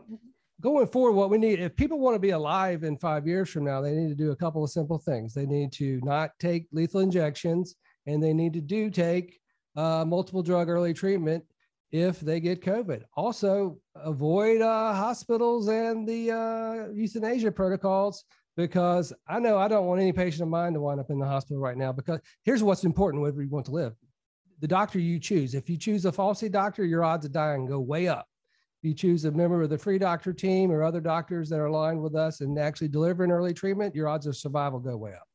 going 0.62 0.88
forward, 0.88 1.12
what 1.14 1.30
we 1.30 1.38
need, 1.38 1.60
if 1.60 1.76
people 1.76 2.00
want 2.00 2.16
to 2.16 2.20
be 2.20 2.32
alive 2.32 2.84
in 2.84 2.98
five 2.98 3.28
years 3.28 3.50
from 3.50 3.66
now, 3.66 3.82
they 3.82 3.92
need 3.94 4.10
to 4.10 4.16
do 4.16 4.32
a 4.32 4.36
couple 4.36 4.64
of 4.64 4.72
simple 4.72 4.98
things. 4.98 5.34
They 5.34 5.46
need 5.46 5.72
to 5.74 6.00
not 6.04 6.32
take 6.40 6.68
lethal 6.72 7.02
injections, 7.02 7.76
and 8.08 8.24
they 8.24 8.34
need 8.34 8.54
to 8.54 8.62
do 8.62 8.90
take 8.90 9.40
uh, 9.76 10.06
multiple 10.06 10.42
drug 10.42 10.70
early 10.70 10.94
treatment 10.94 11.44
if 11.92 12.20
they 12.20 12.40
get 12.40 12.62
COVID. 12.62 13.04
Also, 13.16 13.78
avoid 13.96 14.62
uh, 14.62 14.94
hospitals 14.94 15.68
and 15.68 16.08
the 16.08 16.32
uh, 16.32 16.92
euthanasia 16.94 17.52
protocols 17.52 18.26
because 18.56 19.14
I 19.28 19.40
know 19.40 19.58
I 19.58 19.68
don't 19.68 19.86
want 19.86 20.02
any 20.02 20.12
patient 20.12 20.42
of 20.42 20.50
mine 20.50 20.74
to 20.74 20.82
wind 20.82 21.00
up 21.00 21.10
in 21.10 21.20
the 21.20 21.26
hospital 21.26 21.62
right 21.62 21.78
now. 21.78 21.92
Because 21.92 22.20
here's 22.44 22.64
what's 22.64 22.84
important 22.84 23.22
whether 23.22 23.42
you 23.42 23.50
want 23.50 23.68
to 23.68 23.72
live 23.72 23.94
the 24.60 24.68
doctor 24.68 25.00
you 25.00 25.20
choose. 25.20 25.54
If 25.54 25.70
you 25.70 25.78
choose 25.78 26.06
a 26.06 26.12
falsy 26.12 26.52
doctor, 26.52 26.84
your 26.84 27.04
odds 27.04 27.26
of 27.26 27.32
dying 27.32 27.66
go 27.66 27.80
way 27.80 28.08
up. 28.08 28.28
If 28.82 28.90
you 28.90 28.94
choose 28.94 29.26
a 29.26 29.32
member 29.32 29.62
of 29.62 29.70
the 29.70 29.78
free 29.78 29.98
doctor 29.98 30.34
team 30.34 30.72
or 30.72 30.84
other 30.84 31.02
doctors 31.02 31.50
that 31.50 31.60
are 31.60 31.66
aligned 31.66 32.02
with 32.02 32.16
us 32.16 32.42
and 32.42 32.58
actually 32.60 32.90
deliver 32.90 33.24
an 33.24 33.32
early 33.32 33.54
treatment, 33.54 33.96
your 33.96 34.08
odds 34.08 34.28
of 34.28 34.36
survival 34.36 34.80
go 34.80 34.98
way 34.98 35.14
up. 35.14 35.27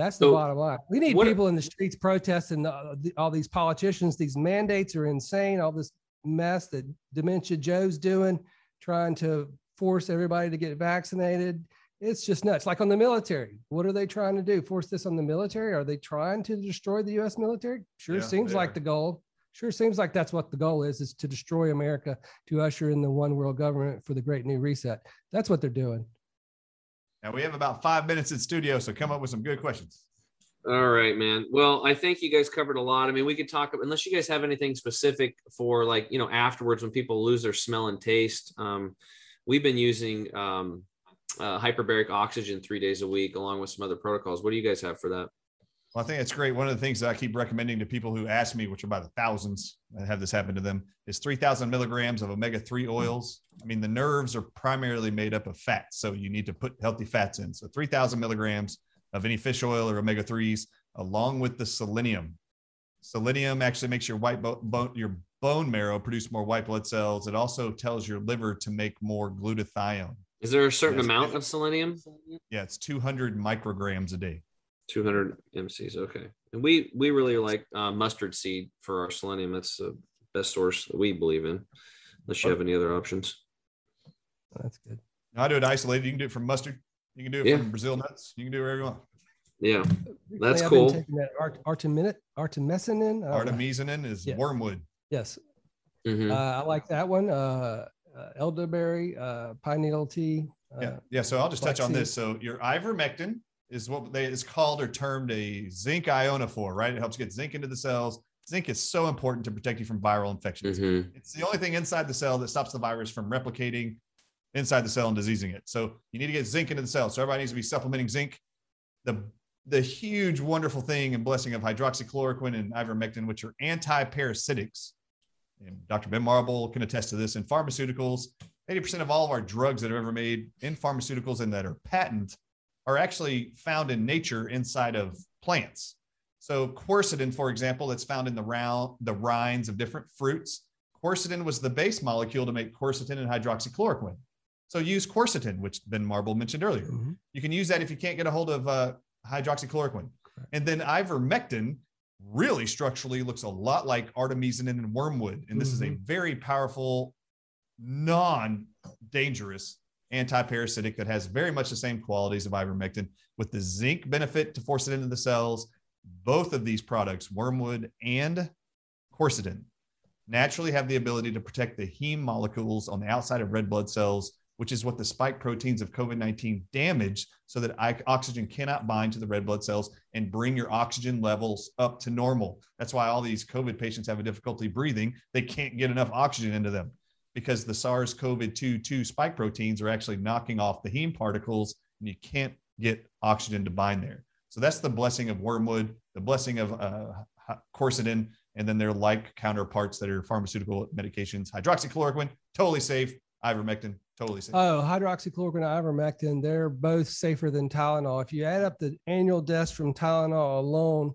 That's 0.00 0.16
the 0.16 0.24
So, 0.26 0.32
bottom 0.32 0.56
line. 0.56 0.78
We 0.88 0.98
need 0.98 1.14
what- 1.14 1.26
people 1.26 1.48
in 1.48 1.54
the 1.54 1.62
streets 1.62 1.94
protesting 1.96 2.64
uh, 2.64 2.94
the, 3.00 3.12
all 3.18 3.30
these 3.30 3.48
politicians. 3.48 4.16
These 4.16 4.36
mandates 4.36 4.96
are 4.96 5.06
insane. 5.06 5.60
All 5.60 5.72
this 5.72 5.92
mess 6.24 6.68
that 6.68 6.84
Dementia 7.12 7.58
Joe's 7.58 7.98
doing, 7.98 8.38
trying 8.80 9.14
to 9.16 9.52
force 9.76 10.08
everybody 10.08 10.48
to 10.50 10.56
get 10.56 10.76
vaccinated. 10.78 11.62
It's 12.00 12.24
just 12.24 12.46
nuts. 12.46 12.64
Like 12.64 12.80
on 12.80 12.88
the 12.88 12.96
military, 12.96 13.58
what 13.68 13.84
are 13.84 13.92
they 13.92 14.06
trying 14.06 14.36
to 14.36 14.42
do? 14.42 14.62
Force 14.62 14.86
this 14.86 15.04
on 15.04 15.16
the 15.16 15.22
military? 15.22 15.74
Are 15.74 15.84
they 15.84 15.98
trying 15.98 16.42
to 16.44 16.56
destroy 16.56 17.02
the 17.02 17.12
U.S. 17.12 17.36
military? 17.36 17.82
Sure 17.98 18.16
Yeah, 18.16 18.22
seems 18.22 18.54
like 18.54 18.70
are. 18.70 18.74
the 18.74 18.80
goal. 18.80 19.22
Sure 19.52 19.70
seems 19.70 19.98
like 19.98 20.14
that's 20.14 20.32
what 20.32 20.50
the 20.50 20.56
goal 20.56 20.82
is: 20.82 21.02
is 21.02 21.12
to 21.14 21.28
destroy 21.28 21.72
America 21.72 22.16
to 22.48 22.62
usher 22.62 22.88
in 22.88 23.02
the 23.02 23.10
one 23.10 23.34
world 23.36 23.58
government 23.58 24.02
for 24.02 24.14
the 24.14 24.22
great 24.22 24.46
new 24.46 24.60
reset. 24.60 25.04
That's 25.32 25.50
what 25.50 25.60
they're 25.60 25.68
doing. 25.68 26.06
Now 27.22 27.32
we 27.32 27.42
have 27.42 27.54
about 27.54 27.82
five 27.82 28.06
minutes 28.06 28.32
in 28.32 28.38
studio, 28.38 28.78
so 28.78 28.92
come 28.92 29.10
up 29.10 29.20
with 29.20 29.30
some 29.30 29.42
good 29.42 29.60
questions. 29.60 30.04
All 30.66 30.88
right, 30.88 31.16
man. 31.16 31.46
Well, 31.50 31.86
I 31.86 31.94
think 31.94 32.20
you 32.20 32.30
guys 32.30 32.50
covered 32.50 32.76
a 32.76 32.82
lot. 32.82 33.08
I 33.08 33.12
mean, 33.12 33.24
we 33.24 33.34
could 33.34 33.48
talk 33.48 33.74
unless 33.80 34.04
you 34.04 34.12
guys 34.12 34.28
have 34.28 34.44
anything 34.44 34.74
specific 34.74 35.36
for 35.56 35.84
like, 35.84 36.08
you 36.10 36.18
know, 36.18 36.28
afterwards 36.30 36.82
when 36.82 36.90
people 36.90 37.24
lose 37.24 37.42
their 37.42 37.54
smell 37.54 37.88
and 37.88 38.00
taste. 38.00 38.52
Um, 38.58 38.94
we've 39.46 39.62
been 39.62 39.78
using 39.78 40.34
um, 40.34 40.82
uh, 41.38 41.58
hyperbaric 41.58 42.10
oxygen 42.10 42.60
three 42.60 42.78
days 42.78 43.00
a 43.00 43.08
week, 43.08 43.36
along 43.36 43.60
with 43.60 43.70
some 43.70 43.84
other 43.84 43.96
protocols. 43.96 44.42
What 44.42 44.50
do 44.50 44.56
you 44.56 44.62
guys 44.62 44.82
have 44.82 45.00
for 45.00 45.08
that? 45.10 45.28
Well, 45.94 46.04
I 46.04 46.06
think 46.06 46.18
that's 46.18 46.32
great. 46.32 46.54
One 46.54 46.68
of 46.68 46.74
the 46.74 46.80
things 46.80 47.00
that 47.00 47.10
I 47.10 47.14
keep 47.14 47.34
recommending 47.34 47.80
to 47.80 47.86
people 47.86 48.14
who 48.14 48.28
ask 48.28 48.54
me, 48.54 48.68
which 48.68 48.84
are 48.84 48.88
by 48.88 49.00
the 49.00 49.10
thousands 49.16 49.78
that 49.92 50.06
have 50.06 50.20
this 50.20 50.30
happen 50.30 50.54
to 50.54 50.60
them, 50.60 50.84
is 51.08 51.18
3,000 51.18 51.68
milligrams 51.68 52.22
of 52.22 52.30
omega 52.30 52.60
3 52.60 52.84
mm-hmm. 52.84 52.92
oils. 52.92 53.40
I 53.60 53.66
mean, 53.66 53.80
the 53.80 53.88
nerves 53.88 54.36
are 54.36 54.42
primarily 54.42 55.10
made 55.10 55.34
up 55.34 55.48
of 55.48 55.56
fat. 55.56 55.86
So 55.90 56.12
you 56.12 56.30
need 56.30 56.46
to 56.46 56.54
put 56.54 56.76
healthy 56.80 57.04
fats 57.04 57.40
in. 57.40 57.52
So 57.52 57.66
3,000 57.66 58.20
milligrams 58.20 58.78
of 59.12 59.24
any 59.24 59.36
fish 59.36 59.64
oil 59.64 59.90
or 59.90 59.98
omega 59.98 60.22
3s, 60.22 60.66
along 60.94 61.40
with 61.40 61.58
the 61.58 61.66
selenium. 61.66 62.38
Selenium 63.00 63.60
actually 63.60 63.88
makes 63.88 64.06
your 64.06 64.18
white 64.18 64.40
bo- 64.40 64.60
bone, 64.62 64.92
your 64.94 65.16
bone 65.42 65.68
marrow 65.68 65.98
produce 65.98 66.30
more 66.30 66.44
white 66.44 66.66
blood 66.66 66.86
cells. 66.86 67.26
It 67.26 67.34
also 67.34 67.72
tells 67.72 68.06
your 68.06 68.20
liver 68.20 68.54
to 68.54 68.70
make 68.70 68.94
more 69.02 69.30
glutathione. 69.32 70.14
Is 70.40 70.52
there 70.52 70.66
a 70.66 70.72
certain 70.72 70.98
Yes. 70.98 71.06
amount 71.06 71.34
of 71.34 71.44
selenium? 71.44 72.00
Yeah, 72.50 72.62
it's 72.62 72.78
200 72.78 73.36
micrograms 73.36 74.14
a 74.14 74.16
day. 74.16 74.42
200 74.90 75.36
MCs. 75.56 75.96
Okay. 75.96 76.26
And 76.52 76.62
we 76.62 76.90
we 76.94 77.10
really 77.10 77.36
like 77.38 77.64
uh, 77.74 77.90
mustard 77.92 78.34
seed 78.34 78.70
for 78.82 79.02
our 79.04 79.10
selenium. 79.10 79.52
That's 79.52 79.76
the 79.76 79.96
best 80.34 80.52
source 80.52 80.86
that 80.86 80.98
we 80.98 81.12
believe 81.12 81.44
in. 81.44 81.64
Unless 82.26 82.44
you 82.44 82.50
have 82.50 82.60
any 82.60 82.74
other 82.74 82.94
options. 82.96 83.36
That's 84.60 84.78
good. 84.78 84.98
Now, 85.34 85.44
I 85.44 85.48
do 85.48 85.56
it 85.56 85.64
isolated. 85.64 86.04
You 86.06 86.12
can 86.12 86.18
do 86.18 86.24
it 86.26 86.32
from 86.32 86.44
mustard. 86.44 86.80
You 87.14 87.22
can 87.24 87.32
do 87.32 87.40
it 87.40 87.46
Yeah. 87.46 87.58
from 87.58 87.70
Brazil 87.70 87.96
nuts. 87.96 88.34
You 88.36 88.44
can 88.44 88.52
do 88.52 88.58
it 88.58 88.62
wherever 88.62 88.78
you 88.78 88.84
want. 88.84 88.98
Yeah. 89.60 89.84
That's 90.40 90.62
I've 90.62 90.68
cool. 90.70 90.90
taking 90.90 91.14
that 91.16 91.30
art, 91.38 91.58
artemin- 91.66 92.14
artemisinin. 92.38 93.24
I. 93.30 93.44
Artemisinin 93.44 94.04
is 94.04 94.26
Yeah. 94.26 94.36
wormwood. 94.36 94.80
Yes, 95.10 95.38
Mhm. 96.06 96.30
uh, 96.30 96.62
I 96.62 96.66
like 96.66 96.86
that 96.88 97.08
one. 97.08 97.28
Uh, 97.30 97.88
uh, 98.16 98.30
elderberry, 98.36 99.16
uh, 99.16 99.54
pine 99.62 99.80
needle 99.82 100.06
tea. 100.06 100.46
Uh, 100.74 100.78
Yeah. 100.82 101.00
Yeah. 101.10 101.22
So 101.22 101.38
I'll 101.38 101.48
just 101.48 101.62
touch 101.62 101.80
on 101.80 101.90
flaxseed. 101.92 101.96
this. 102.02 102.14
So 102.14 102.38
your 102.40 102.58
ivermectin 102.58 103.40
is 103.70 103.88
what 103.88 104.12
they 104.12 104.24
is 104.24 104.42
called 104.42 104.82
or 104.82 104.88
termed 104.88 105.30
a 105.30 105.68
zinc 105.70 106.06
ionophore, 106.06 106.74
right? 106.74 106.92
It 106.92 106.98
helps 106.98 107.16
get 107.16 107.32
zinc 107.32 107.54
into 107.54 107.68
the 107.68 107.76
cells. 107.76 108.20
Zinc 108.48 108.68
is 108.68 108.82
so 108.82 109.08
important 109.08 109.44
to 109.44 109.50
protect 109.50 109.78
you 109.78 109.86
from 109.86 110.00
viral 110.00 110.30
infections. 110.32 110.78
Mhm. 110.78 111.14
It's 111.14 111.32
the 111.32 111.46
only 111.46 111.58
thing 111.58 111.74
inside 111.74 112.08
the 112.08 112.14
cell 112.14 112.36
that 112.38 112.48
stops 112.48 112.72
the 112.72 112.78
virus 112.78 113.10
from 113.10 113.30
replicating 113.30 113.96
inside 114.54 114.80
the 114.80 114.88
cell 114.88 115.06
and 115.06 115.16
diseasing 115.16 115.52
it. 115.52 115.62
So 115.68 116.00
you 116.10 116.18
need 116.18 116.26
to 116.26 116.32
get 116.32 116.46
zinc 116.46 116.70
into 116.70 116.82
the 116.82 116.88
cell. 116.88 117.08
So 117.10 117.22
everybody 117.22 117.42
needs 117.42 117.52
to 117.52 117.56
be 117.56 117.62
supplementing 117.62 118.08
zinc. 118.08 118.40
The 119.04 119.22
the 119.66 119.80
huge, 119.80 120.40
wonderful 120.40 120.80
thing 120.80 121.14
and 121.14 121.22
blessing 121.22 121.54
of 121.54 121.62
hydroxychloroquine 121.62 122.58
and 122.58 122.72
ivermectin, 122.72 123.26
which 123.26 123.44
are 123.44 123.54
anti-parasitics. 123.60 124.92
And 125.64 125.86
Dr. 125.86 126.08
Ben 126.08 126.22
Marble 126.22 126.70
can 126.70 126.82
attest 126.82 127.10
to 127.10 127.16
this 127.16 127.36
in 127.36 127.44
pharmaceuticals. 127.44 128.28
80% 128.68 129.02
of 129.02 129.10
all 129.10 129.26
of 129.26 129.30
our 129.30 129.42
drugs 129.42 129.82
that 129.82 129.92
are 129.92 129.98
ever 129.98 130.12
made 130.12 130.50
in 130.62 130.74
pharmaceuticals 130.74 131.40
and 131.40 131.52
that 131.52 131.66
are 131.66 131.74
patent 131.84 132.36
are 132.90 132.98
actually 132.98 133.52
found 133.56 133.90
in 133.90 134.04
nature 134.04 134.48
inside 134.48 134.96
of 134.96 135.16
plants. 135.42 135.96
So 136.40 136.68
quercetin, 136.68 137.32
for 137.32 137.48
example, 137.50 137.86
that's 137.86 138.02
found 138.04 138.26
in 138.26 138.34
the 138.34 138.42
round 138.42 138.96
the 139.00 139.12
rinds 139.14 139.68
of 139.68 139.76
different 139.78 140.06
fruits. 140.16 140.66
Quercetin 141.02 141.44
was 141.44 141.60
the 141.60 141.70
base 141.70 142.02
molecule 142.02 142.44
to 142.46 142.52
make 142.52 142.74
quercetin 142.74 143.18
and 143.18 143.28
hydroxychloroquine. 143.30 144.16
So 144.68 144.78
use 144.78 145.06
quercetin, 145.06 145.58
which 145.58 145.80
Ben 145.88 146.04
Marble 146.04 146.34
mentioned 146.34 146.64
earlier. 146.64 146.86
Mhm. 146.86 147.16
You 147.32 147.40
can 147.40 147.52
use 147.52 147.68
that 147.68 147.80
if 147.82 147.90
you 147.90 147.96
can't 147.96 148.16
get 148.16 148.26
a 148.26 148.30
hold 148.30 148.50
of 148.50 148.66
uh, 148.68 148.94
hydroxychloroquine. 149.26 150.08
And 150.52 150.66
then 150.66 150.80
ivermectin 150.80 151.76
really 152.24 152.66
structurally 152.66 153.22
looks 153.22 153.42
a 153.44 153.48
lot 153.48 153.86
like 153.86 154.12
artemisinin 154.14 154.70
and 154.70 154.92
wormwood. 154.92 155.44
And 155.48 155.60
this 155.60 155.72
is 155.72 155.80
a 155.82 155.86
Mhm. 155.86 156.00
very 156.00 156.36
powerful, 156.36 157.14
non 157.78 158.66
dangerous 159.10 159.78
anti-parasitic 160.10 160.96
that 160.96 161.06
has 161.06 161.26
very 161.26 161.50
much 161.50 161.70
the 161.70 161.76
same 161.76 162.00
qualities 162.00 162.46
of 162.46 162.52
ivermectin 162.52 163.08
with 163.38 163.50
the 163.50 163.60
zinc 163.60 164.08
benefit 164.10 164.54
to 164.54 164.60
force 164.60 164.88
it 164.88 164.94
into 164.94 165.06
the 165.06 165.16
cells. 165.16 165.68
Both 166.24 166.52
of 166.52 166.64
these 166.64 166.82
products, 166.82 167.30
wormwood 167.30 167.90
and 168.02 168.50
quercetin, 169.12 169.62
naturally 170.28 170.72
have 170.72 170.88
the 170.88 170.96
ability 170.96 171.32
to 171.32 171.40
protect 171.40 171.76
the 171.76 171.86
heme 171.86 172.20
molecules 172.20 172.88
on 172.88 173.00
the 173.00 173.06
outside 173.06 173.40
of 173.40 173.52
red 173.52 173.68
blood 173.68 173.90
cells, 173.90 174.32
which 174.56 174.72
is 174.72 174.84
what 174.84 174.98
the 174.98 175.04
spike 175.04 175.40
proteins 175.40 175.82
of 175.82 175.92
COVID 175.92 176.16
19 176.16 176.64
damage 176.72 177.26
so 177.46 177.60
that 177.60 178.02
oxygen 178.06 178.46
cannot 178.46 178.86
bind 178.86 179.12
to 179.12 179.18
the 179.18 179.26
red 179.26 179.44
blood 179.44 179.64
cells 179.64 179.90
and 180.14 180.30
bring 180.30 180.56
your 180.56 180.70
oxygen 180.72 181.20
levels 181.20 181.70
up 181.78 181.98
to 182.00 182.10
normal. 182.10 182.60
That's 182.78 182.94
why 182.94 183.08
all 183.08 183.20
these 183.20 183.44
COVID 183.44 183.78
patients 183.78 184.06
have 184.06 184.20
a 184.20 184.24
difficulty 184.24 184.68
breathing. 184.68 185.14
They 185.34 185.42
can't 185.42 185.76
get 185.76 185.90
enough 185.90 186.10
oxygen 186.12 186.54
into 186.54 186.70
them 186.70 186.92
because 187.34 187.64
the 187.64 187.74
SARS 187.74 188.14
CoV 188.14 188.52
2 188.54 188.78
2 188.78 189.04
spike 189.04 189.36
proteins 189.36 189.80
are 189.80 189.88
actually 189.88 190.16
knocking 190.16 190.60
off 190.60 190.82
the 190.82 190.90
heme 190.90 191.16
particles 191.16 191.76
and 192.00 192.08
you 192.08 192.14
can't 192.22 192.54
get 192.80 193.08
oxygen 193.22 193.64
to 193.64 193.70
bind 193.70 194.02
there. 194.02 194.24
So 194.48 194.60
that's 194.60 194.80
the 194.80 194.90
blessing 194.90 195.30
of 195.30 195.40
wormwood, 195.40 195.94
the 196.14 196.20
blessing 196.20 196.58
of 196.58 196.80
uh, 196.80 197.12
quercetin, 197.74 198.28
and 198.56 198.68
then 198.68 198.78
their 198.78 198.92
like 198.92 199.34
counterparts 199.36 199.98
that 199.98 200.10
are 200.10 200.22
pharmaceutical 200.22 200.88
medications. 200.94 201.50
Hydroxychloroquine, 201.52 202.30
totally 202.54 202.80
safe. 202.80 203.14
Ivermectin, 203.44 203.94
totally 204.18 204.40
safe. 204.40 204.54
Oh, 204.54 204.84
hydroxychloroquine, 204.84 205.62
ivermectin, 205.62 206.42
they're 206.42 206.68
both 206.68 207.08
safer 207.08 207.50
than 207.50 207.70
Tylenol. 207.70 208.22
If 208.22 208.32
you 208.32 208.44
add 208.44 208.64
up 208.64 208.78
the 208.78 208.96
annual 209.06 209.40
deaths 209.40 209.70
from 209.70 209.94
Tylenol 209.94 210.58
alone, 210.58 211.14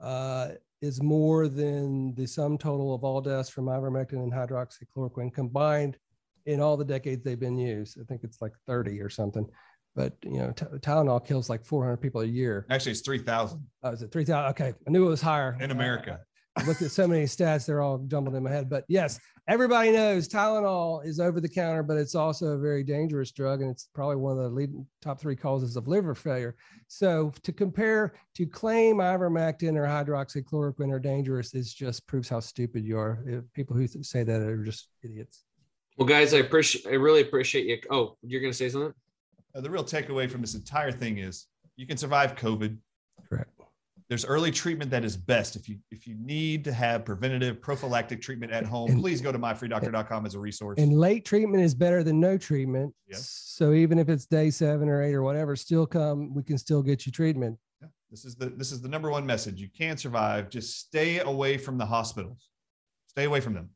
uh, 0.00 0.50
is 0.80 1.02
more 1.02 1.48
than 1.48 2.14
the 2.14 2.26
sum 2.26 2.56
total 2.56 2.94
of 2.94 3.04
all 3.04 3.20
deaths 3.20 3.48
from 3.48 3.66
ivermectin 3.66 4.22
and 4.22 4.32
hydroxychloroquine 4.32 5.32
combined 5.32 5.96
in 6.46 6.60
all 6.60 6.76
the 6.76 6.84
decades 6.84 7.24
they've 7.24 7.40
been 7.40 7.58
used. 7.58 7.98
I 8.00 8.04
think 8.04 8.22
it's 8.24 8.40
like 8.40 8.52
30 8.66 9.00
or 9.00 9.10
something. 9.10 9.46
But 9.96 10.16
you 10.22 10.38
know, 10.38 10.52
Ty- 10.52 10.66
Tylenol 10.78 11.26
kills 11.26 11.50
like 11.50 11.64
400 11.64 11.96
people 11.96 12.20
a 12.20 12.26
year. 12.26 12.66
Actually, 12.70 12.92
it's 12.92 13.00
3,000 13.00 13.66
Oh, 13.82 13.90
is 13.90 14.02
it 14.02 14.12
3,000? 14.12 14.50
Okay, 14.50 14.74
I 14.86 14.90
knew 14.90 15.06
it 15.06 15.10
was 15.10 15.22
higher 15.22 15.56
in 15.60 15.70
America. 15.70 16.20
I 16.58 16.64
looked 16.64 16.82
at 16.82 16.90
so 16.90 17.06
many 17.06 17.24
stats, 17.24 17.66
they're 17.66 17.80
all 17.80 17.98
jumbled 17.98 18.34
in 18.34 18.42
my 18.42 18.50
head. 18.50 18.68
But 18.68 18.84
yes, 18.88 19.20
everybody 19.46 19.92
knows 19.92 20.28
Tylenol 20.28 21.06
is 21.06 21.20
over 21.20 21.40
the 21.40 21.48
counter, 21.48 21.84
but 21.84 21.96
it's 21.96 22.16
also 22.16 22.48
a 22.48 22.58
very 22.58 22.82
dangerous 22.82 23.30
drug. 23.30 23.62
And 23.62 23.70
it's 23.70 23.88
probably 23.94 24.16
one 24.16 24.36
of 24.36 24.42
the 24.42 24.48
leading 24.48 24.84
top 25.00 25.20
three 25.20 25.36
causes 25.36 25.76
of 25.76 25.86
liver 25.86 26.16
failure. 26.16 26.56
So 26.88 27.32
to 27.44 27.52
compare, 27.52 28.14
to 28.34 28.46
claim 28.46 28.96
ivermectin 28.96 29.76
or 29.76 29.84
hydroxychloroquine 29.84 30.92
are 30.92 30.98
dangerous 30.98 31.54
is 31.54 31.72
just 31.72 32.06
proves 32.08 32.28
how 32.28 32.40
stupid 32.40 32.84
you 32.84 32.98
are. 32.98 33.44
People 33.54 33.76
who 33.76 33.86
say 33.86 34.24
that 34.24 34.40
are 34.40 34.64
just 34.64 34.88
idiots. 35.04 35.44
Well, 35.96 36.08
guys, 36.08 36.34
I 36.34 36.38
appreciate. 36.38 36.86
I 36.86 36.94
really 36.94 37.22
appreciate 37.22 37.66
you. 37.66 37.78
Oh, 37.90 38.16
you're 38.22 38.40
gonna 38.40 38.52
say 38.52 38.68
something? 38.68 38.94
Uh, 39.54 39.60
the 39.60 39.70
real 39.70 39.84
takeaway 39.84 40.30
from 40.30 40.40
this 40.40 40.54
entire 40.54 40.92
thing 40.92 41.18
is 41.18 41.46
you 41.76 41.86
can 41.86 41.96
survive 41.96 42.34
COVID. 42.34 42.76
There's 44.08 44.24
early 44.24 44.50
treatment 44.50 44.90
that 44.90 45.04
is 45.04 45.16
best. 45.16 45.54
If 45.54 45.68
you 45.68 45.78
if 45.90 46.06
you 46.06 46.14
need 46.18 46.64
to 46.64 46.72
have 46.72 47.04
preventative 47.04 47.60
prophylactic 47.60 48.22
treatment 48.22 48.52
at 48.52 48.64
home, 48.64 48.90
And- 48.90 49.00
please 49.00 49.20
go 49.20 49.30
to 49.32 49.38
myfreedoctor.com 49.38 50.24
as 50.24 50.34
a 50.34 50.38
resource. 50.40 50.78
And 50.78 50.98
late 50.98 51.26
treatment 51.26 51.62
is 51.62 51.74
better 51.74 52.02
than 52.02 52.18
no 52.18 52.38
treatment. 52.38 52.94
Yes. 53.06 53.28
So 53.28 53.72
even 53.74 53.98
if 53.98 54.08
it's 54.08 54.24
day 54.24 54.50
seven 54.50 54.88
or 54.88 55.02
eight 55.02 55.14
or 55.14 55.22
whatever, 55.22 55.56
still 55.56 55.86
come, 55.86 56.32
we 56.34 56.42
can 56.42 56.56
still 56.56 56.82
get 56.82 57.04
you 57.04 57.12
treatment. 57.12 57.58
Yeah. 57.82 57.88
This 58.10 58.24
is 58.24 58.34
the 58.34 58.46
this 58.46 58.72
is 58.72 58.80
the 58.80 58.88
number 58.88 59.10
one 59.10 59.26
message. 59.26 59.60
You 59.60 59.68
can 59.76 59.98
survive. 59.98 60.48
Just 60.48 60.78
stay 60.78 61.18
away 61.20 61.58
from 61.58 61.76
the 61.76 61.86
hospitals. 61.86 62.48
Stay 63.08 63.24
away 63.24 63.40
from 63.40 63.52
them. 63.52 63.68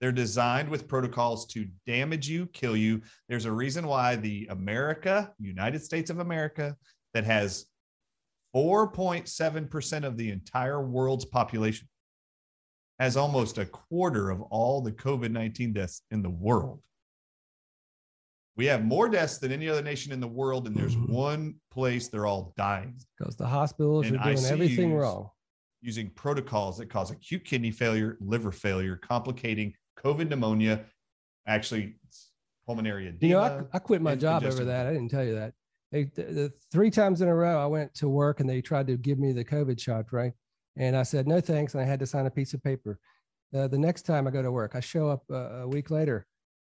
They're 0.00 0.12
designed 0.12 0.68
with 0.68 0.86
protocols 0.88 1.46
to 1.48 1.66
damage 1.84 2.28
you, 2.28 2.46
kill 2.46 2.76
you. 2.76 3.02
There's 3.28 3.44
a 3.44 3.52
reason 3.52 3.86
why 3.86 4.16
the 4.16 4.46
America, 4.50 5.32
United 5.38 5.82
States 5.82 6.10
of 6.10 6.20
America, 6.20 6.76
that 7.12 7.24
has 7.24 7.66
4.7% 8.54 10.04
of 10.04 10.16
the 10.16 10.30
entire 10.30 10.82
world's 10.84 11.24
population 11.24 11.88
has 12.98 13.16
almost 13.16 13.58
a 13.58 13.64
quarter 13.66 14.30
of 14.30 14.42
all 14.42 14.82
the 14.82 14.92
COVID 14.92 15.30
19 15.30 15.72
deaths 15.72 16.02
in 16.10 16.22
the 16.22 16.30
world. 16.30 16.82
We 18.56 18.66
have 18.66 18.84
more 18.84 19.08
deaths 19.08 19.38
than 19.38 19.52
any 19.52 19.68
other 19.68 19.82
nation 19.82 20.12
in 20.12 20.20
the 20.20 20.28
world, 20.28 20.66
and 20.66 20.76
there's 20.76 20.96
Mhm. 20.96 21.08
one 21.08 21.54
place 21.70 22.08
they're 22.08 22.26
all 22.26 22.52
dying 22.58 22.98
Because 23.16 23.36
the 23.36 23.46
hospitals 23.46 24.06
And 24.06 24.16
are 24.16 24.24
doing 24.34 24.44
everything 24.44 24.94
wrong. 24.94 25.30
using 25.80 26.10
protocols 26.10 26.76
that 26.76 26.90
cause 26.90 27.10
acute 27.10 27.44
kidney 27.44 27.70
failure, 27.70 28.18
liver 28.20 28.52
failure, 28.52 28.96
complicating 28.96 29.74
COVID 29.96 30.28
pneumonia, 30.28 30.84
actually 31.46 31.98
pulmonary 32.66 33.08
edema. 33.08 33.26
You 33.28 33.34
know, 33.34 33.68
I, 33.72 33.76
I 33.76 33.78
quit 33.78 34.02
my 34.02 34.14
job 34.14 34.44
over 34.44 34.64
that. 34.66 34.86
I 34.86 34.92
didn't 34.92 35.08
tell 35.10 35.24
you 35.24 35.36
that. 35.36 35.54
They, 35.92 36.04
the, 36.04 36.22
the 36.22 36.52
three 36.70 36.90
times 36.90 37.20
in 37.20 37.28
a 37.28 37.34
row, 37.34 37.60
I 37.60 37.66
went 37.66 37.94
to 37.94 38.08
work 38.08 38.40
and 38.40 38.48
they 38.48 38.60
tried 38.60 38.86
to 38.86 38.96
give 38.96 39.18
me 39.18 39.32
the 39.32 39.44
COVID 39.44 39.80
shot, 39.80 40.12
right? 40.12 40.32
And 40.76 40.96
I 40.96 41.02
said, 41.02 41.26
no, 41.26 41.40
thanks. 41.40 41.74
And 41.74 41.82
I 41.82 41.86
had 41.86 42.00
to 42.00 42.06
sign 42.06 42.26
a 42.26 42.30
piece 42.30 42.54
of 42.54 42.62
paper. 42.62 42.98
Uh, 43.54 43.66
the 43.66 43.78
next 43.78 44.02
time 44.02 44.26
I 44.26 44.30
go 44.30 44.42
to 44.42 44.52
work, 44.52 44.76
I 44.76 44.80
show 44.80 45.08
up 45.08 45.24
uh, 45.30 45.62
a 45.62 45.68
week 45.68 45.90
later. 45.90 46.26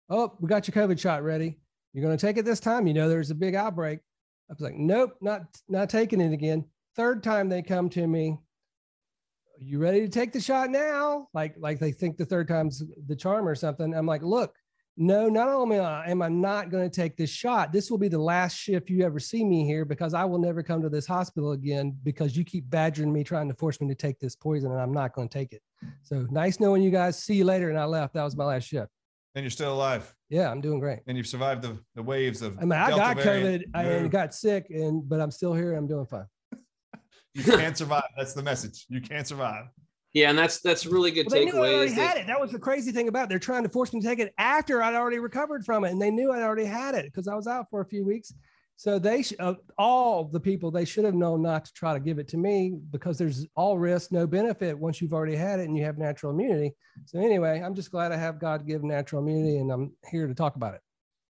Oh, 0.10 0.36
we 0.40 0.48
got 0.48 0.68
your 0.68 0.88
COVID 0.88 1.00
shot 1.00 1.24
ready. 1.24 1.60
You're 1.94 2.04
going 2.04 2.18
to 2.18 2.26
take 2.26 2.38
it 2.38 2.46
this 2.46 2.62
time. 2.62 2.88
You 2.88 2.94
know, 2.94 3.10
there's 3.10 3.32
a 3.32 3.36
big 3.36 3.54
outbreak. 3.54 4.00
I 4.50 4.54
was 4.54 4.62
like, 4.62 4.76
nope, 4.76 5.16
not, 5.22 5.44
not 5.68 5.90
taking 5.90 6.22
it 6.22 6.32
again. 6.34 6.66
Third 6.96 7.24
time 7.24 7.50
they 7.50 7.62
come 7.62 7.90
to 7.90 8.08
me, 8.08 8.38
you 9.60 9.80
ready 9.80 10.02
to 10.02 10.10
take 10.10 10.34
the 10.34 10.42
shot 10.42 10.70
now? 10.70 11.28
Like, 11.34 11.56
like 11.60 11.80
they 11.80 11.92
think 11.92 12.18
the 12.18 12.26
third 12.26 12.48
time's 12.48 12.84
the 13.08 13.16
charm 13.16 13.48
or 13.48 13.56
something. 13.56 13.94
I'm 13.94 14.06
like, 14.06 14.24
look, 14.24 14.56
no, 14.98 15.30
not 15.30 15.48
only 15.48 15.80
am 15.80 16.22
I 16.22 16.28
not 16.28 16.70
going 16.70 16.90
to 16.90 16.94
take 16.94 17.16
this 17.16 17.30
shot, 17.30 17.72
this 17.72 17.90
will 17.90 17.98
be 17.98 18.10
the 18.10 18.20
last 18.20 18.56
shift 18.58 18.90
you 18.90 19.04
ever 19.06 19.20
see 19.20 19.44
me 19.44 19.66
here 19.66 19.86
because 19.86 20.14
I 20.14 20.26
will 20.26 20.38
never 20.40 20.62
come 20.62 20.82
to 20.82 20.90
this 20.90 21.08
hospital 21.08 21.54
again 21.54 21.98
because 22.04 22.36
you 22.36 22.44
keep 22.44 22.70
badgering 22.70 23.12
me, 23.12 23.24
trying 23.24 23.48
to 23.48 23.54
force 23.56 23.80
me 23.80 23.88
to 23.88 23.96
take 23.96 24.20
this 24.20 24.36
poison, 24.36 24.72
and 24.72 24.82
I'm 24.82 24.94
not 24.94 25.14
going 25.14 25.30
to 25.30 25.38
take 25.38 25.54
it. 25.54 25.62
So 26.04 26.28
nice 26.30 26.60
knowing 26.60 26.84
you 26.84 26.92
guys. 26.92 27.18
See 27.24 27.36
you 27.36 27.46
later. 27.46 27.70
And 27.70 27.80
I 27.80 27.86
left. 27.86 28.14
That 28.14 28.24
was 28.24 28.36
my 28.36 28.46
last 28.46 28.68
shift. 28.68 28.90
And 29.34 29.44
you're 29.44 29.50
still 29.50 29.74
alive, 29.74 30.14
Yeah, 30.30 30.52
I'm 30.52 30.60
doing 30.60 30.80
great. 30.80 31.00
and 31.08 31.16
you've 31.16 31.28
survived 31.28 31.62
the, 31.62 31.78
the 31.96 32.04
waves 32.04 32.42
of. 32.42 32.58
I 32.58 32.62
mean, 32.62 32.74
I 32.74 32.90
Delta 32.90 33.16
got. 33.16 33.18
COVID 33.18 33.64
I, 33.74 34.08
got 34.10 34.34
sick, 34.34 34.68
and 34.70 35.08
but 35.08 35.22
I'm 35.22 35.32
still 35.32 35.54
here. 35.54 35.74
I'm 35.74 35.88
doing 35.88 36.06
fine. 36.06 36.26
You 37.34 37.44
can't 37.44 37.78
survive. 37.78 38.04
That's 38.18 38.34
the 38.34 38.44
message. 38.44 38.86
You 38.90 39.00
can't 39.00 39.26
survive. 39.26 39.68
Yeah, 40.14 40.30
and 40.30 40.38
that's 40.38 40.60
that's 40.60 40.86
really 40.86 41.12
good 41.12 41.28
Well, 41.30 41.40
they 41.40 41.46
knew 41.46 41.54
I 41.58 41.74
already 41.74 41.92
is 41.92 41.96
that- 41.96 42.08
had 42.10 42.18
it. 42.18 42.28
That 42.28 42.40
was 42.42 42.52
the 42.52 42.60
crazy 42.60 42.92
thing 42.92 43.08
about 43.08 43.24
it. 43.26 43.30
They're 43.30 43.40
trying 43.40 43.64
to 43.64 43.70
force 43.70 43.94
me 43.94 44.02
to 44.02 44.08
take 44.08 44.20
it 44.20 44.34
after 44.38 44.84
I'd 44.84 44.96
already 44.96 45.20
recovered 45.20 45.64
from 45.66 45.86
it, 45.86 45.92
and 45.92 46.02
they 46.02 46.12
knew 46.12 46.32
I'd 46.32 46.42
already 46.44 46.66
had 46.66 46.96
it 46.96 47.06
because 47.06 47.28
I 47.28 47.36
was 47.36 47.48
out 47.48 47.68
for 47.70 47.82
a 47.82 47.86
few 47.86 48.06
weeks. 48.06 48.34
So 48.76 48.98
they, 48.98 49.22
sh- 49.22 49.34
uh, 49.40 49.54
all 49.78 50.24
the 50.24 50.40
people, 50.40 50.72
they 50.72 50.86
should 50.86 51.06
have 51.06 51.14
known 51.14 51.44
not 51.44 51.66
to 51.66 51.74
try 51.74 51.94
to 51.94 52.00
give 52.00 52.18
it 52.18 52.28
to 52.30 52.38
me 52.38 52.80
because 52.90 53.16
there's 53.18 53.46
all 53.56 53.78
risk, 53.78 54.12
no 54.12 54.26
benefit 54.26 54.76
once 54.78 55.00
you've 55.00 55.14
already 55.14 55.36
had 55.36 55.60
it 55.60 55.68
and 55.68 55.78
you 55.78 55.84
have 55.84 56.00
natural 56.00 56.32
immunity. 56.32 56.74
So 57.06 57.20
anyway, 57.20 57.62
I'm 57.64 57.76
just 57.76 57.92
glad 57.92 58.12
I 58.12 58.18
have 58.18 58.40
God-given 58.40 58.88
natural 58.88 59.22
immunity, 59.22 59.58
and 59.60 59.72
I'm 59.72 59.94
here 60.10 60.26
to 60.28 60.34
talk 60.34 60.56
about 60.56 60.74
it. 60.74 60.82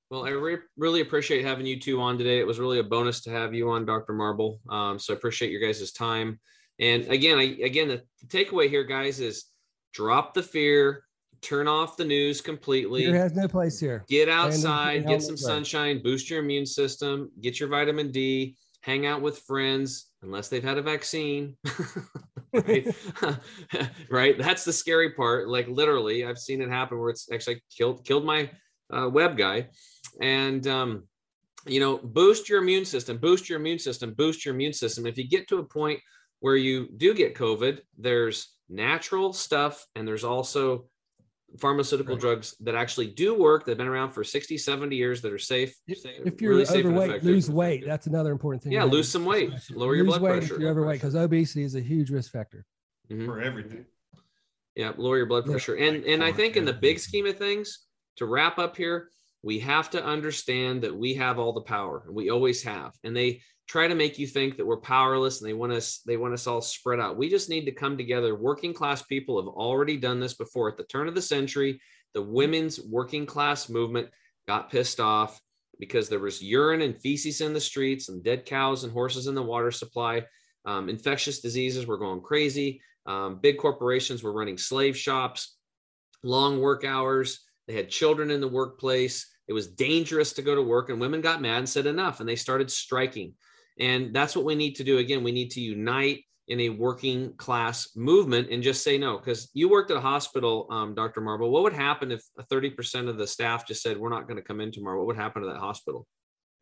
Well, 0.09 0.26
I 0.26 0.30
re- 0.30 0.57
really 0.78 1.01
appreciate 1.01 1.43
having 1.43 1.65
you 1.65 1.80
two 1.80 1.99
on 1.99 2.17
today. 2.17 2.39
It 2.39 2.47
was 2.47 2.59
really 2.59 2.80
a 2.80 2.84
bonus 2.84 3.19
to 3.21 3.32
have 3.32 3.53
you 3.53 3.69
on, 3.71 3.86
Dr. 3.86 4.13
Marble. 4.13 4.61
Um, 4.69 4.97
so 4.97 5.13
I 5.13 5.17
appreciate 5.17 5.51
your 5.51 5.59
guys' 5.61 5.91
time. 5.91 6.39
And 6.80 7.07
again, 7.07 7.38
I 7.38 7.57
again 7.63 7.88
the, 7.88 8.03
the 8.21 8.28
takeaway 8.28 8.69
here, 8.69 8.84
guys, 8.84 9.19
is 9.19 9.45
drop 9.93 10.34
the 10.34 10.43
fear, 10.43 11.03
turn 11.41 11.67
off 11.67 11.97
the 11.97 12.05
news 12.05 12.41
completely. 12.41 13.05
Fear 13.05 13.15
has 13.15 13.36
no 13.36 13.47
place 13.47 13.80
here. 13.80 14.03
get 14.07 14.30
outside, 14.30 15.05
get 15.05 15.21
some 15.21 15.38
sunshine, 15.38 16.01
boost 16.01 16.30
your 16.30 16.39
immune 16.39 16.65
system, 16.65 17.32
get 17.41 17.59
your 17.59 17.69
vitamin 17.69 18.11
D, 18.11 18.55
hang 18.82 19.05
out 19.05 19.21
with 19.21 19.39
friends, 19.39 20.07
unless 20.24 20.49
they've 20.49 20.63
had 20.63 20.78
a 20.78 20.82
vaccine. 20.82 21.55
right? 22.53 22.88
right? 24.09 24.38
That's 24.38 24.65
the 24.65 24.74
scary 24.74 25.11
part. 25.11 25.47
Like 25.47 25.67
literally, 25.67 26.26
I've 26.26 26.39
seen 26.39 26.61
it 26.61 26.69
happen 26.69 26.97
where 26.99 27.09
it's 27.09 27.32
actually 27.32 27.61
killed 27.76 28.05
killed 28.05 28.26
my 28.26 28.49
uh, 28.91 29.09
web 29.09 29.38
guy. 29.38 29.67
And 30.21 30.65
um, 30.67 31.07
you 31.65 31.80
know, 31.80 31.97
boost 31.97 32.49
your 32.49 32.61
immune 32.61 32.86
system, 32.86 33.17
boost 33.17 33.49
your 33.49 33.59
immune 33.59 33.80
system, 33.80 34.13
boost 34.13 34.45
your 34.45 34.53
immune 34.53 34.74
system. 34.74 35.05
If 35.05 35.17
you 35.17 35.28
get 35.28 35.47
to 35.49 35.59
a 35.59 35.63
point 35.63 35.99
where 36.44 36.58
you 36.58 36.89
do 36.98 37.14
get 37.14 37.36
COVID, 37.36 37.80
there's 37.98 38.50
natural 38.68 39.32
stuff 39.32 39.88
and 39.96 40.06
there's 40.06 40.26
also 40.26 40.89
pharmaceutical 41.58 42.16
Right. 42.16 42.22
drugs 42.22 42.54
that 42.60 42.76
actually 42.76 43.08
do 43.08 43.34
work. 43.34 43.66
They've 43.66 43.78
been 43.78 43.88
around 43.88 44.12
for 44.12 44.26
60, 44.26 44.58
70 44.58 44.94
years 44.98 45.22
that 45.22 45.32
are 45.32 45.38
safe. 45.39 45.74
If, 45.88 46.00
safe- 46.00 46.20
if 46.26 46.41
you're 46.41 46.52
really 46.52 46.66
safe 46.66 46.86
overweight, 46.86 47.10
effective. 47.12 47.30
lose 47.30 47.50
weight. 47.50 47.86
That's 47.86 48.08
another 48.08 48.34
important 48.34 48.62
thing. 48.62 48.74
Yeah, 48.74 48.84
lose 48.84 49.08
some 49.08 49.24
weight, 49.24 49.52
discussion. 49.52 49.78
lower 49.78 49.96
your 49.96 50.04
blood 50.04 50.22
weight 50.22 50.32
pressure. 50.39 50.56
If 50.56 50.60
you're 50.60 50.72
overweight, 50.72 51.00
because 51.00 51.16
obesity 51.16 51.64
is 51.64 51.76
a 51.76 51.80
huge 51.82 52.10
risk 52.12 52.30
factor. 52.32 52.66
Mhm. 53.10 53.26
for 53.26 53.39
everything. 53.41 53.86
Yeah, 54.76 54.91
lower 54.98 55.16
your 55.18 55.26
blood 55.28 55.46
Yeah. 55.46 55.52
pressure. 55.54 55.76
And 55.76 56.04
and 56.04 56.22
I 56.24 56.34
think 56.34 56.58
in 56.58 56.66
the 56.66 56.74
big 56.74 57.00
scheme 57.00 57.26
of 57.26 57.38
things, 57.38 57.86
to 58.18 58.26
wrap 58.26 58.60
up 58.60 58.76
here, 58.76 59.10
we 59.44 59.60
have 59.60 59.89
to 59.91 60.04
understand 60.04 60.82
that 60.82 60.96
we 60.96 61.14
have 61.16 61.38
all 61.38 61.54
the 61.54 61.62
power. 61.62 62.04
and 62.08 62.16
We 62.16 62.30
always 62.30 62.64
have. 62.64 62.94
And 63.04 63.16
they 63.16 63.41
try 63.68 63.88
to 63.88 63.96
make 63.96 64.18
you 64.18 64.26
think 64.26 64.58
that 64.58 64.66
we're 64.66 64.78
powerless 64.78 65.41
and 65.41 65.50
they 65.50 65.54
want 65.54 65.74
us 65.74 66.02
they 66.06 66.18
want 66.18 66.34
us 66.34 66.48
all 66.48 66.62
spread 66.62 67.00
out. 67.00 67.18
We 67.18 67.30
just 67.30 67.50
need 67.50 67.66
to 67.66 67.72
come 67.72 67.98
together. 67.98 68.36
Working 68.36 68.74
class 68.74 69.04
people 69.04 69.39
have 69.39 69.48
already 69.48 69.98
done 69.98 70.20
this 70.20 70.34
before. 70.34 70.70
At 70.70 70.78
the 70.78 70.86
turn 70.86 71.08
of 71.08 71.16
the 71.16 71.22
century, 71.22 71.82
the 72.14 72.22
women's 72.22 72.80
working 72.80 73.26
class 73.26 73.70
movement 73.70 74.10
got 74.48 74.72
pissed 74.72 75.00
off 75.00 75.39
because 75.80 76.08
there 76.08 76.20
was 76.20 76.41
urine 76.41 76.82
and 76.82 77.00
feces 77.02 77.41
in 77.41 77.54
the 77.54 77.60
streets 77.60 78.10
and 78.10 78.24
dead 78.24 78.46
cows 78.46 78.84
and 78.84 78.94
horses 78.94 79.28
in 79.28 79.36
the 79.36 79.44
water 79.44 79.72
supply. 79.72 80.24
Um, 80.66 80.88
infectious 80.88 81.41
diseases 81.41 81.86
were 81.86 81.98
going 81.98 82.22
crazy. 82.22 82.82
Um, 83.06 83.39
big 83.41 83.58
corporations 83.58 84.24
were 84.24 84.32
running 84.32 84.58
slave 84.58 84.96
shops, 84.96 85.58
long 86.24 86.62
work 86.62 86.86
hours. 86.86 87.41
They 87.68 87.74
had 87.74 87.89
children 87.89 88.32
in 88.32 88.39
the 88.39 88.48
workplace. 88.48 89.33
It 89.48 89.54
was 89.54 89.68
dangerous 89.68 90.34
to 90.34 90.41
go 90.41 90.56
to 90.56 90.62
work, 90.62 90.89
and 90.89 91.00
women 91.00 91.22
got 91.22 91.41
mad 91.41 91.60
and 91.60 91.70
said 91.70 91.86
enough, 91.86 92.20
and 92.20 92.30
they 92.30 92.36
started 92.36 92.72
striking. 92.72 93.34
And 93.80 94.14
that's 94.14 94.36
what 94.36 94.46
we 94.46 94.56
need 94.56 94.76
to 94.76 94.84
do. 94.84 95.00
Again, 95.00 95.24
we 95.24 95.32
need 95.32 95.52
to 95.52 95.62
unite 95.62 96.24
in 96.48 96.60
a 96.62 96.70
working 96.70 97.34
class 97.38 97.96
movement 97.96 98.50
and 98.52 98.62
just 98.62 98.84
say 98.84 98.98
no. 98.98 99.18
Because 99.18 99.50
you 99.54 99.70
worked 99.70 99.91
at 99.91 99.98
a 99.98 100.02
hospital, 100.02 100.68
um, 100.70 100.94
Dr. 100.94 101.22
Marble. 101.22 101.52
What 101.52 101.64
would 101.64 101.74
happen 101.74 102.12
if 102.12 102.24
30% 102.52 103.08
of 103.08 103.18
the 103.18 103.28
staff 103.28 103.68
just 103.68 103.82
said, 103.82 103.98
We're 103.98 104.10
not 104.10 104.28
going 104.28 104.38
to 104.38 104.44
come 104.44 104.62
in 104.62 104.72
tomorrow? 104.72 104.98
What 104.98 105.08
would 105.08 105.16
happen 105.16 105.41
to 105.41 105.50
that 105.50 105.60
hospital? 105.60 106.06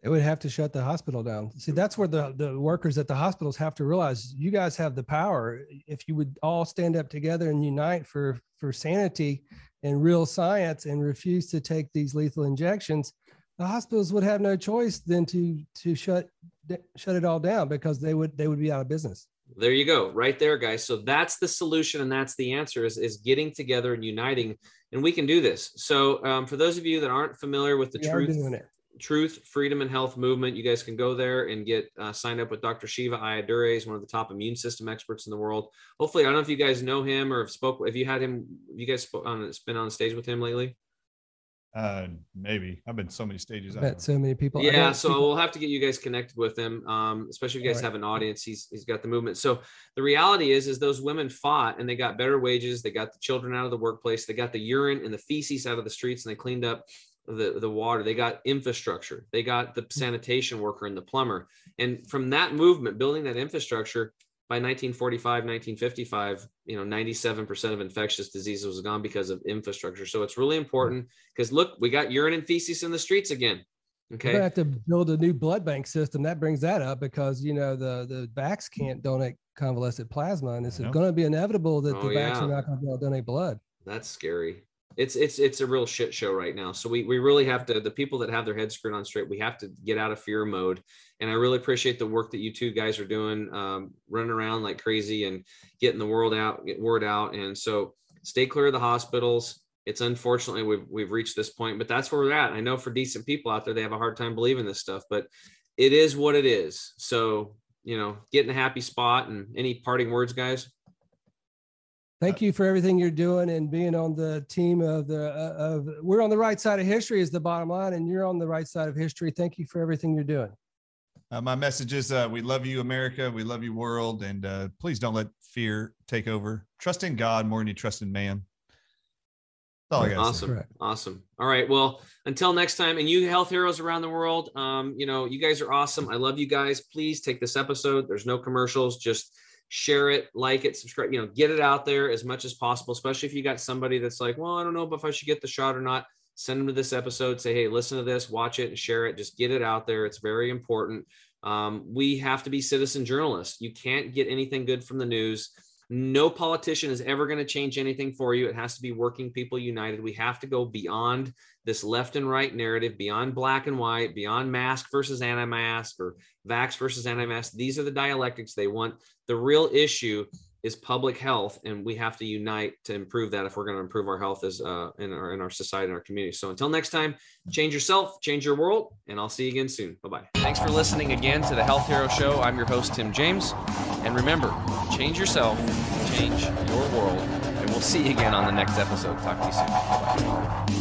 It 0.03 0.09
would 0.09 0.21
have 0.23 0.39
to 0.39 0.49
shut 0.49 0.73
the 0.73 0.83
hospital 0.83 1.21
down. 1.21 1.51
See, 1.59 1.71
that's 1.71 1.95
where 1.95 2.07
the, 2.07 2.33
the 2.35 2.59
workers 2.59 2.97
at 2.97 3.07
the 3.07 3.15
hospitals 3.15 3.55
have 3.57 3.75
to 3.75 3.85
realize 3.85 4.33
you 4.35 4.49
guys 4.49 4.75
have 4.77 4.95
the 4.95 5.03
power. 5.03 5.61
If 5.87 6.07
you 6.07 6.15
would 6.15 6.37
all 6.41 6.65
stand 6.65 6.95
up 6.95 7.07
together 7.07 7.51
and 7.51 7.63
unite 7.63 8.07
for, 8.07 8.39
for 8.57 8.73
sanity 8.73 9.43
and 9.83 10.01
real 10.01 10.25
science 10.25 10.85
and 10.85 11.03
refuse 11.03 11.47
to 11.51 11.61
take 11.61 11.91
these 11.93 12.15
lethal 12.15 12.45
injections, 12.45 13.13
the 13.59 13.67
hospitals 13.67 14.11
would 14.11 14.23
have 14.23 14.41
no 14.41 14.55
choice 14.55 14.99
than 14.99 15.23
to, 15.27 15.61
to 15.75 15.93
shut, 15.93 16.27
shut 16.97 17.15
it 17.15 17.23
all 17.23 17.39
down 17.39 17.67
because 17.67 17.99
they 17.99 18.15
would, 18.15 18.35
they 18.35 18.47
would 18.47 18.59
be 18.59 18.71
out 18.71 18.81
of 18.81 18.89
business. 18.89 19.27
there 19.57 19.73
you 19.73 19.85
go 19.85 20.09
right 20.11 20.39
there 20.39 20.57
guys 20.57 20.81
so 20.83 20.97
that's 20.97 21.37
the 21.39 21.47
solution 21.47 21.99
and 22.01 22.11
that's 22.11 22.35
the 22.37 22.53
answer 22.53 22.85
is, 22.85 22.97
is 22.97 23.17
getting 23.17 23.51
together 23.51 23.93
and 23.93 24.03
uniting 24.03 24.55
and 24.93 25.03
we 25.03 25.11
can 25.11 25.25
do 25.25 25.41
this 25.41 25.71
so 25.75 26.23
um, 26.23 26.47
for 26.47 26.55
those 26.55 26.77
of 26.77 26.85
you 26.85 27.01
that 27.01 27.11
aren't 27.11 27.37
familiar 27.37 27.75
with 27.75 27.91
the 27.91 27.99
We 27.99 28.09
truth. 28.09 28.61
Truth 28.99 29.41
freedom 29.45 29.81
and 29.81 29.89
health 29.89 30.17
movement. 30.17 30.55
You 30.55 30.63
guys 30.63 30.83
can 30.83 30.95
go 30.95 31.15
there 31.15 31.47
and 31.47 31.65
get 31.65 31.89
uh, 31.99 32.11
signed 32.11 32.39
up 32.39 32.51
with 32.51 32.61
dr 32.61 32.85
shiva 32.85 33.17
Ayyadurai. 33.17 33.73
He's 33.73 33.87
one 33.87 33.95
of 33.95 34.01
the 34.01 34.07
top 34.07 34.31
immune 34.31 34.55
system 34.55 34.87
experts 34.87 35.27
in 35.27 35.31
the 35.31 35.37
world. 35.37 35.69
Hopefully 35.99 36.23
i 36.23 36.27
don't 36.27 36.33
know 36.35 36.39
if 36.39 36.49
you 36.49 36.55
guys 36.55 36.83
know 36.83 37.03
him 37.03 37.33
or 37.33 37.39
have 37.39 37.51
spoke 37.51 37.81
if 37.87 37.95
you 37.95 38.05
had 38.05 38.21
him 38.21 38.45
you 38.75 38.85
guys 38.85 39.03
spoke 39.03 39.25
on 39.25 39.51
been 39.65 39.77
on 39.77 39.89
stage 39.89 40.13
with 40.13 40.25
him 40.25 40.41
lately? 40.41 40.77
Uh, 41.73 42.07
maybe. 42.35 42.81
I've 42.85 42.97
been 42.97 43.07
so 43.07 43.25
many 43.25 43.39
stages. 43.39 43.77
I 43.77 43.79
I 43.79 43.83
don't 43.83 44.01
so 44.01 44.19
many 44.19 44.35
people. 44.35 44.61
Yeah 44.61 44.91
so 44.91 45.07
see- 45.07 45.13
we'll 45.13 45.37
have 45.37 45.51
to 45.53 45.59
get 45.59 45.69
you 45.69 45.79
guys 45.79 45.97
connected 45.97 46.37
with 46.37 46.57
him 46.59 46.85
um, 46.85 47.27
especially 47.29 47.61
if 47.61 47.63
you 47.63 47.69
guys 47.69 47.77
Alright. 47.77 47.93
have 47.93 47.95
an 47.95 48.03
audience 48.03 48.43
he's 48.43 48.67
he's 48.69 48.83
got 48.83 49.01
the 49.01 49.07
movement. 49.07 49.37
So 49.37 49.61
the 49.95 50.01
reality 50.01 50.51
is 50.51 50.67
is 50.67 50.79
those 50.79 51.01
women 51.01 51.29
fought 51.29 51.79
and 51.79 51.87
they 51.87 51.95
got 51.95 52.17
better 52.17 52.39
wages. 52.39 52.81
They 52.81 52.91
got 52.91 53.13
the 53.13 53.19
children 53.19 53.55
out 53.55 53.65
of 53.65 53.71
the 53.71 53.77
workplace. 53.77 54.25
They 54.25 54.33
got 54.33 54.51
the 54.51 54.59
urine 54.59 55.05
and 55.05 55.13
the 55.13 55.17
feces 55.17 55.65
out 55.65 55.79
of 55.79 55.85
the 55.85 55.89
streets 55.89 56.25
and 56.25 56.31
they 56.31 56.35
cleaned 56.35 56.65
up 56.65 56.83
the 57.27 57.59
the 57.59 57.69
water 57.69 58.03
they 58.03 58.13
got 58.13 58.41
infrastructure 58.45 59.25
they 59.31 59.43
got 59.43 59.75
the 59.75 59.83
mm. 59.83 59.93
sanitation 59.93 60.59
worker 60.59 60.85
and 60.87 60.97
the 60.97 61.01
plumber 61.01 61.47
and 61.77 62.07
from 62.07 62.29
that 62.29 62.55
movement 62.55 62.97
building 62.97 63.23
that 63.23 63.37
infrastructure 63.37 64.13
by 64.49 64.55
1945 64.55 65.43
1955 65.45 66.47
you 66.65 66.75
know 66.75 66.83
97% 66.83 67.73
of 67.73 67.79
infectious 67.79 68.29
diseases 68.29 68.65
was 68.65 68.81
gone 68.81 69.01
because 69.01 69.29
of 69.29 69.41
infrastructure 69.43 70.05
so 70.05 70.23
it's 70.23 70.37
really 70.37 70.57
important 70.57 71.07
because 71.35 71.51
look 71.51 71.77
we 71.79 71.89
got 71.89 72.11
urine 72.11 72.33
and 72.33 72.45
feces 72.45 72.83
in 72.83 72.91
the 72.91 72.99
streets 72.99 73.31
again 73.31 73.63
okay 74.13 74.31
gonna 74.33 74.43
have 74.43 74.53
to 74.55 74.65
build 74.65 75.09
a 75.09 75.17
new 75.17 75.33
blood 75.33 75.63
bank 75.63 75.87
system. 75.87 76.21
That 76.23 76.37
brings 76.39 76.59
that 76.61 76.81
up 76.81 76.99
because 76.99 77.41
you 77.41 77.53
know 77.53 77.77
the 77.77 78.05
the 78.09 78.29
vax 78.33 78.69
can't 78.69 79.01
donate 79.01 79.35
convalescent 79.55 80.09
plasma, 80.09 80.53
and 80.53 80.65
it's 80.65 80.79
I 80.79 80.83
know. 80.83 80.91
going 80.91 81.05
to 81.05 81.13
be 81.13 81.23
inevitable 81.23 81.81
that 81.81 81.95
Oh, 81.95 82.09
the 82.09 82.15
backs 82.15 82.39
yeah. 82.39 82.45
are 82.45 82.49
not 82.49 82.65
going 82.65 82.77
to 82.77 82.81
be 82.81 82.87
able 82.87 82.97
to 82.99 83.05
donate 83.05 83.25
blood. 83.25 83.59
That's 83.85 84.09
scary. 84.09 84.63
It's 84.97 85.15
it's 85.15 85.39
it's 85.39 85.61
a 85.61 85.65
real 85.65 85.85
shit 85.85 86.13
show 86.13 86.33
right 86.33 86.55
now. 86.55 86.71
So 86.71 86.89
we 86.89 87.03
we 87.03 87.19
really 87.19 87.45
have 87.45 87.65
to 87.67 87.79
the 87.79 87.91
people 87.91 88.19
that 88.19 88.29
have 88.29 88.45
their 88.45 88.57
heads 88.57 88.75
screwed 88.75 88.93
on 88.93 89.05
straight. 89.05 89.29
We 89.29 89.39
have 89.39 89.57
to 89.59 89.69
get 89.85 89.97
out 89.97 90.11
of 90.11 90.19
fear 90.19 90.45
mode. 90.45 90.81
And 91.19 91.29
I 91.29 91.33
really 91.33 91.57
appreciate 91.57 91.99
the 91.99 92.07
work 92.07 92.31
that 92.31 92.39
you 92.39 92.51
two 92.53 92.71
guys 92.71 92.99
are 92.99 93.05
doing, 93.05 93.53
um, 93.53 93.93
running 94.09 94.31
around 94.31 94.63
like 94.63 94.81
crazy 94.81 95.25
and 95.25 95.45
getting 95.79 95.99
the 95.99 96.07
world 96.07 96.33
out, 96.33 96.65
get 96.65 96.81
word 96.81 97.03
out. 97.03 97.35
And 97.35 97.57
so 97.57 97.93
stay 98.23 98.45
clear 98.45 98.67
of 98.67 98.73
the 98.73 98.79
hospitals. 98.79 99.59
It's 99.85 100.01
unfortunately 100.01 100.63
we've 100.63 100.85
we've 100.89 101.11
reached 101.11 101.35
this 101.35 101.51
point, 101.51 101.77
but 101.77 101.87
that's 101.87 102.11
where 102.11 102.21
we're 102.21 102.33
at. 102.33 102.53
I 102.53 102.61
know 102.61 102.77
for 102.77 102.91
decent 102.91 103.25
people 103.25 103.51
out 103.51 103.65
there, 103.65 103.73
they 103.73 103.81
have 103.81 103.93
a 103.93 103.97
hard 103.97 104.17
time 104.17 104.35
believing 104.35 104.65
this 104.65 104.79
stuff, 104.79 105.03
but 105.09 105.27
it 105.77 105.93
is 105.93 106.15
what 106.15 106.35
it 106.35 106.45
is. 106.45 106.93
So 106.97 107.55
you 107.83 107.97
know, 107.97 108.17
get 108.31 108.45
in 108.45 108.51
a 108.51 108.53
happy 108.53 108.81
spot. 108.81 109.27
And 109.27 109.47
any 109.55 109.75
parting 109.75 110.11
words, 110.11 110.33
guys? 110.33 110.69
Thank 112.21 112.39
you 112.39 112.53
for 112.53 112.67
everything 112.67 112.99
you're 112.99 113.09
doing 113.09 113.49
and 113.49 113.71
being 113.71 113.95
on 113.95 114.15
the 114.15 114.45
team 114.47 114.81
of 114.81 115.07
the 115.07 115.31
uh, 115.31 115.55
of. 115.57 115.89
We're 116.03 116.21
on 116.21 116.29
the 116.29 116.37
right 116.37 116.61
side 116.61 116.79
of 116.79 116.85
history 116.85 117.19
is 117.19 117.31
the 117.31 117.39
bottom 117.39 117.69
line, 117.69 117.93
and 117.93 118.07
you're 118.07 118.27
on 118.27 118.37
the 118.37 118.45
right 118.45 118.67
side 118.67 118.87
of 118.87 118.95
history. 118.95 119.31
Thank 119.31 119.57
you 119.57 119.65
for 119.65 119.81
everything 119.81 120.13
you're 120.13 120.23
doing. 120.23 120.51
Uh, 121.31 121.41
my 121.41 121.55
message 121.55 121.93
is 121.93 122.11
uh, 122.11 122.27
we 122.29 122.41
love 122.41 122.63
you, 122.63 122.79
America. 122.79 123.31
We 123.31 123.43
love 123.43 123.63
you, 123.63 123.73
world. 123.73 124.21
And 124.21 124.45
uh, 124.45 124.67
please 124.79 124.99
don't 124.99 125.15
let 125.15 125.29
fear 125.41 125.95
take 126.07 126.27
over. 126.27 126.67
Trust 126.77 127.03
in 127.03 127.15
God 127.15 127.47
more 127.47 127.59
than 127.59 127.67
you 127.67 127.73
trust 127.73 128.03
in 128.03 128.11
man. 128.11 128.43
That's 129.89 129.97
all 129.97 130.05
I 130.05 130.09
got. 130.09 130.17
Awesome. 130.19 130.49
Correct. 130.49 130.71
Awesome. 130.79 131.23
All 131.39 131.47
right. 131.47 131.67
Well, 131.67 132.01
until 132.27 132.53
next 132.53 132.77
time, 132.77 132.99
and 132.99 133.09
you 133.09 133.27
health 133.29 133.49
heroes 133.49 133.79
around 133.79 134.03
the 134.03 134.09
world, 134.09 134.51
um, 134.55 134.93
you 134.95 135.07
know, 135.07 135.25
you 135.25 135.39
guys 135.41 135.59
are 135.59 135.71
awesome. 135.71 136.07
I 136.09 136.17
love 136.17 136.37
you 136.37 136.45
guys. 136.45 136.81
Please 136.81 137.21
take 137.21 137.39
this 137.39 137.55
episode. 137.55 138.07
There's 138.07 138.27
no 138.27 138.37
commercials. 138.37 138.99
Just 138.99 139.35
share 139.73 140.09
it, 140.09 140.27
like 140.35 140.65
it, 140.65 140.75
subscribe, 140.75 141.13
you 141.13 141.21
know, 141.21 141.27
get 141.27 141.49
it 141.49 141.61
out 141.61 141.85
there 141.85 142.11
as 142.11 142.25
much 142.25 142.43
as 142.43 142.53
possible, 142.53 142.91
especially 142.91 143.29
if 143.29 143.33
you 143.33 143.41
got 143.41 143.57
somebody 143.57 143.99
that's 143.99 144.19
like, 144.19 144.37
well, 144.37 144.57
I 144.57 144.65
don't 144.65 144.73
know 144.73 144.83
if 144.83 145.05
I 145.05 145.11
should 145.11 145.27
get 145.27 145.39
the 145.39 145.47
shot 145.47 145.77
or 145.77 145.81
not. 145.81 146.05
Send 146.35 146.59
them 146.59 146.67
to 146.67 146.73
this 146.73 146.91
episode. 146.91 147.39
Say, 147.39 147.53
hey, 147.53 147.69
listen 147.69 147.97
to 147.97 148.03
this, 148.03 148.29
watch 148.29 148.59
it, 148.59 148.67
and 148.67 148.77
share 148.77 149.05
it. 149.05 149.15
Just 149.15 149.37
get 149.37 149.49
it 149.49 149.61
out 149.61 149.87
there. 149.87 150.05
It's 150.05 150.17
very 150.17 150.49
important. 150.49 151.07
Um, 151.41 151.85
we 151.87 152.17
have 152.17 152.43
to 152.43 152.49
be 152.49 152.59
citizen 152.59 153.05
journalists. 153.05 153.61
You 153.61 153.73
can't 153.73 154.13
get 154.13 154.27
anything 154.27 154.65
good 154.65 154.83
from 154.83 154.97
the 154.97 155.05
news. 155.05 155.51
No 155.89 156.29
politician 156.29 156.91
is 156.91 156.99
ever 156.99 157.25
going 157.25 157.39
to 157.39 157.45
change 157.45 157.77
anything 157.77 158.11
for 158.11 158.35
you. 158.35 158.49
It 158.49 158.55
has 158.55 158.75
to 158.75 158.81
be 158.81 158.91
working 158.91 159.31
people 159.31 159.57
united. 159.57 160.03
We 160.03 160.13
have 160.13 160.39
to 160.41 160.47
go 160.47 160.65
beyond 160.65 161.33
this 161.65 161.83
left 161.83 162.15
and 162.15 162.29
right 162.29 162.53
narrative, 162.53 162.97
beyond 162.97 163.35
black 163.35 163.67
and 163.67 163.77
white, 163.77 164.15
beyond 164.15 164.51
mask 164.51 164.87
versus 164.91 165.21
anti 165.21 165.45
mask 165.45 165.95
or 165.99 166.15
vax 166.47 166.77
versus 166.77 167.05
anti 167.05 167.25
mask. 167.25 167.53
These 167.53 167.77
are 167.79 167.83
the 167.83 167.91
dialectics 167.91 168.53
they 168.53 168.67
want. 168.67 168.95
The 169.27 169.35
real 169.35 169.69
issue 169.71 170.25
is 170.63 170.75
public 170.75 171.17
health, 171.17 171.59
and 171.65 171.83
we 171.83 171.95
have 171.95 172.17
to 172.17 172.25
unite 172.25 172.73
to 172.85 172.93
improve 172.93 173.31
that 173.31 173.45
if 173.45 173.57
we're 173.57 173.65
going 173.65 173.77
to 173.77 173.81
improve 173.81 174.07
our 174.07 174.19
health 174.19 174.43
as 174.43 174.61
uh, 174.61 174.89
in 174.99 175.11
our 175.11 175.33
in 175.33 175.41
our 175.41 175.49
society 175.49 175.85
and 175.85 175.93
our 175.93 176.01
community. 176.01 176.35
So 176.35 176.49
until 176.49 176.69
next 176.69 176.89
time, 176.89 177.15
change 177.49 177.73
yourself, 177.73 178.21
change 178.21 178.45
your 178.45 178.55
world, 178.55 178.93
and 179.07 179.19
I'll 179.19 179.29
see 179.29 179.45
you 179.45 179.51
again 179.51 179.69
soon. 179.69 179.97
Bye 180.03 180.09
bye. 180.09 180.27
Thanks 180.35 180.59
for 180.59 180.69
listening 180.69 181.13
again 181.13 181.41
to 181.43 181.55
the 181.55 181.63
Health 181.63 181.87
Hero 181.87 182.07
Show. 182.07 182.41
I'm 182.41 182.57
your 182.57 182.67
host 182.67 182.93
Tim 182.93 183.11
James, 183.11 183.53
and 184.03 184.15
remember, 184.15 184.53
change 184.95 185.17
yourself, 185.17 185.57
change 186.15 186.43
your 186.43 186.89
world, 186.89 187.19
and 187.19 187.69
we'll 187.69 187.81
see 187.81 188.03
you 188.03 188.11
again 188.11 188.33
on 188.33 188.45
the 188.45 188.51
next 188.51 188.77
episode. 188.77 189.17
Talk 189.19 189.39
to 189.39 189.47
you 189.47 189.53
soon. 189.53 189.67
Bye-bye. 189.67 190.80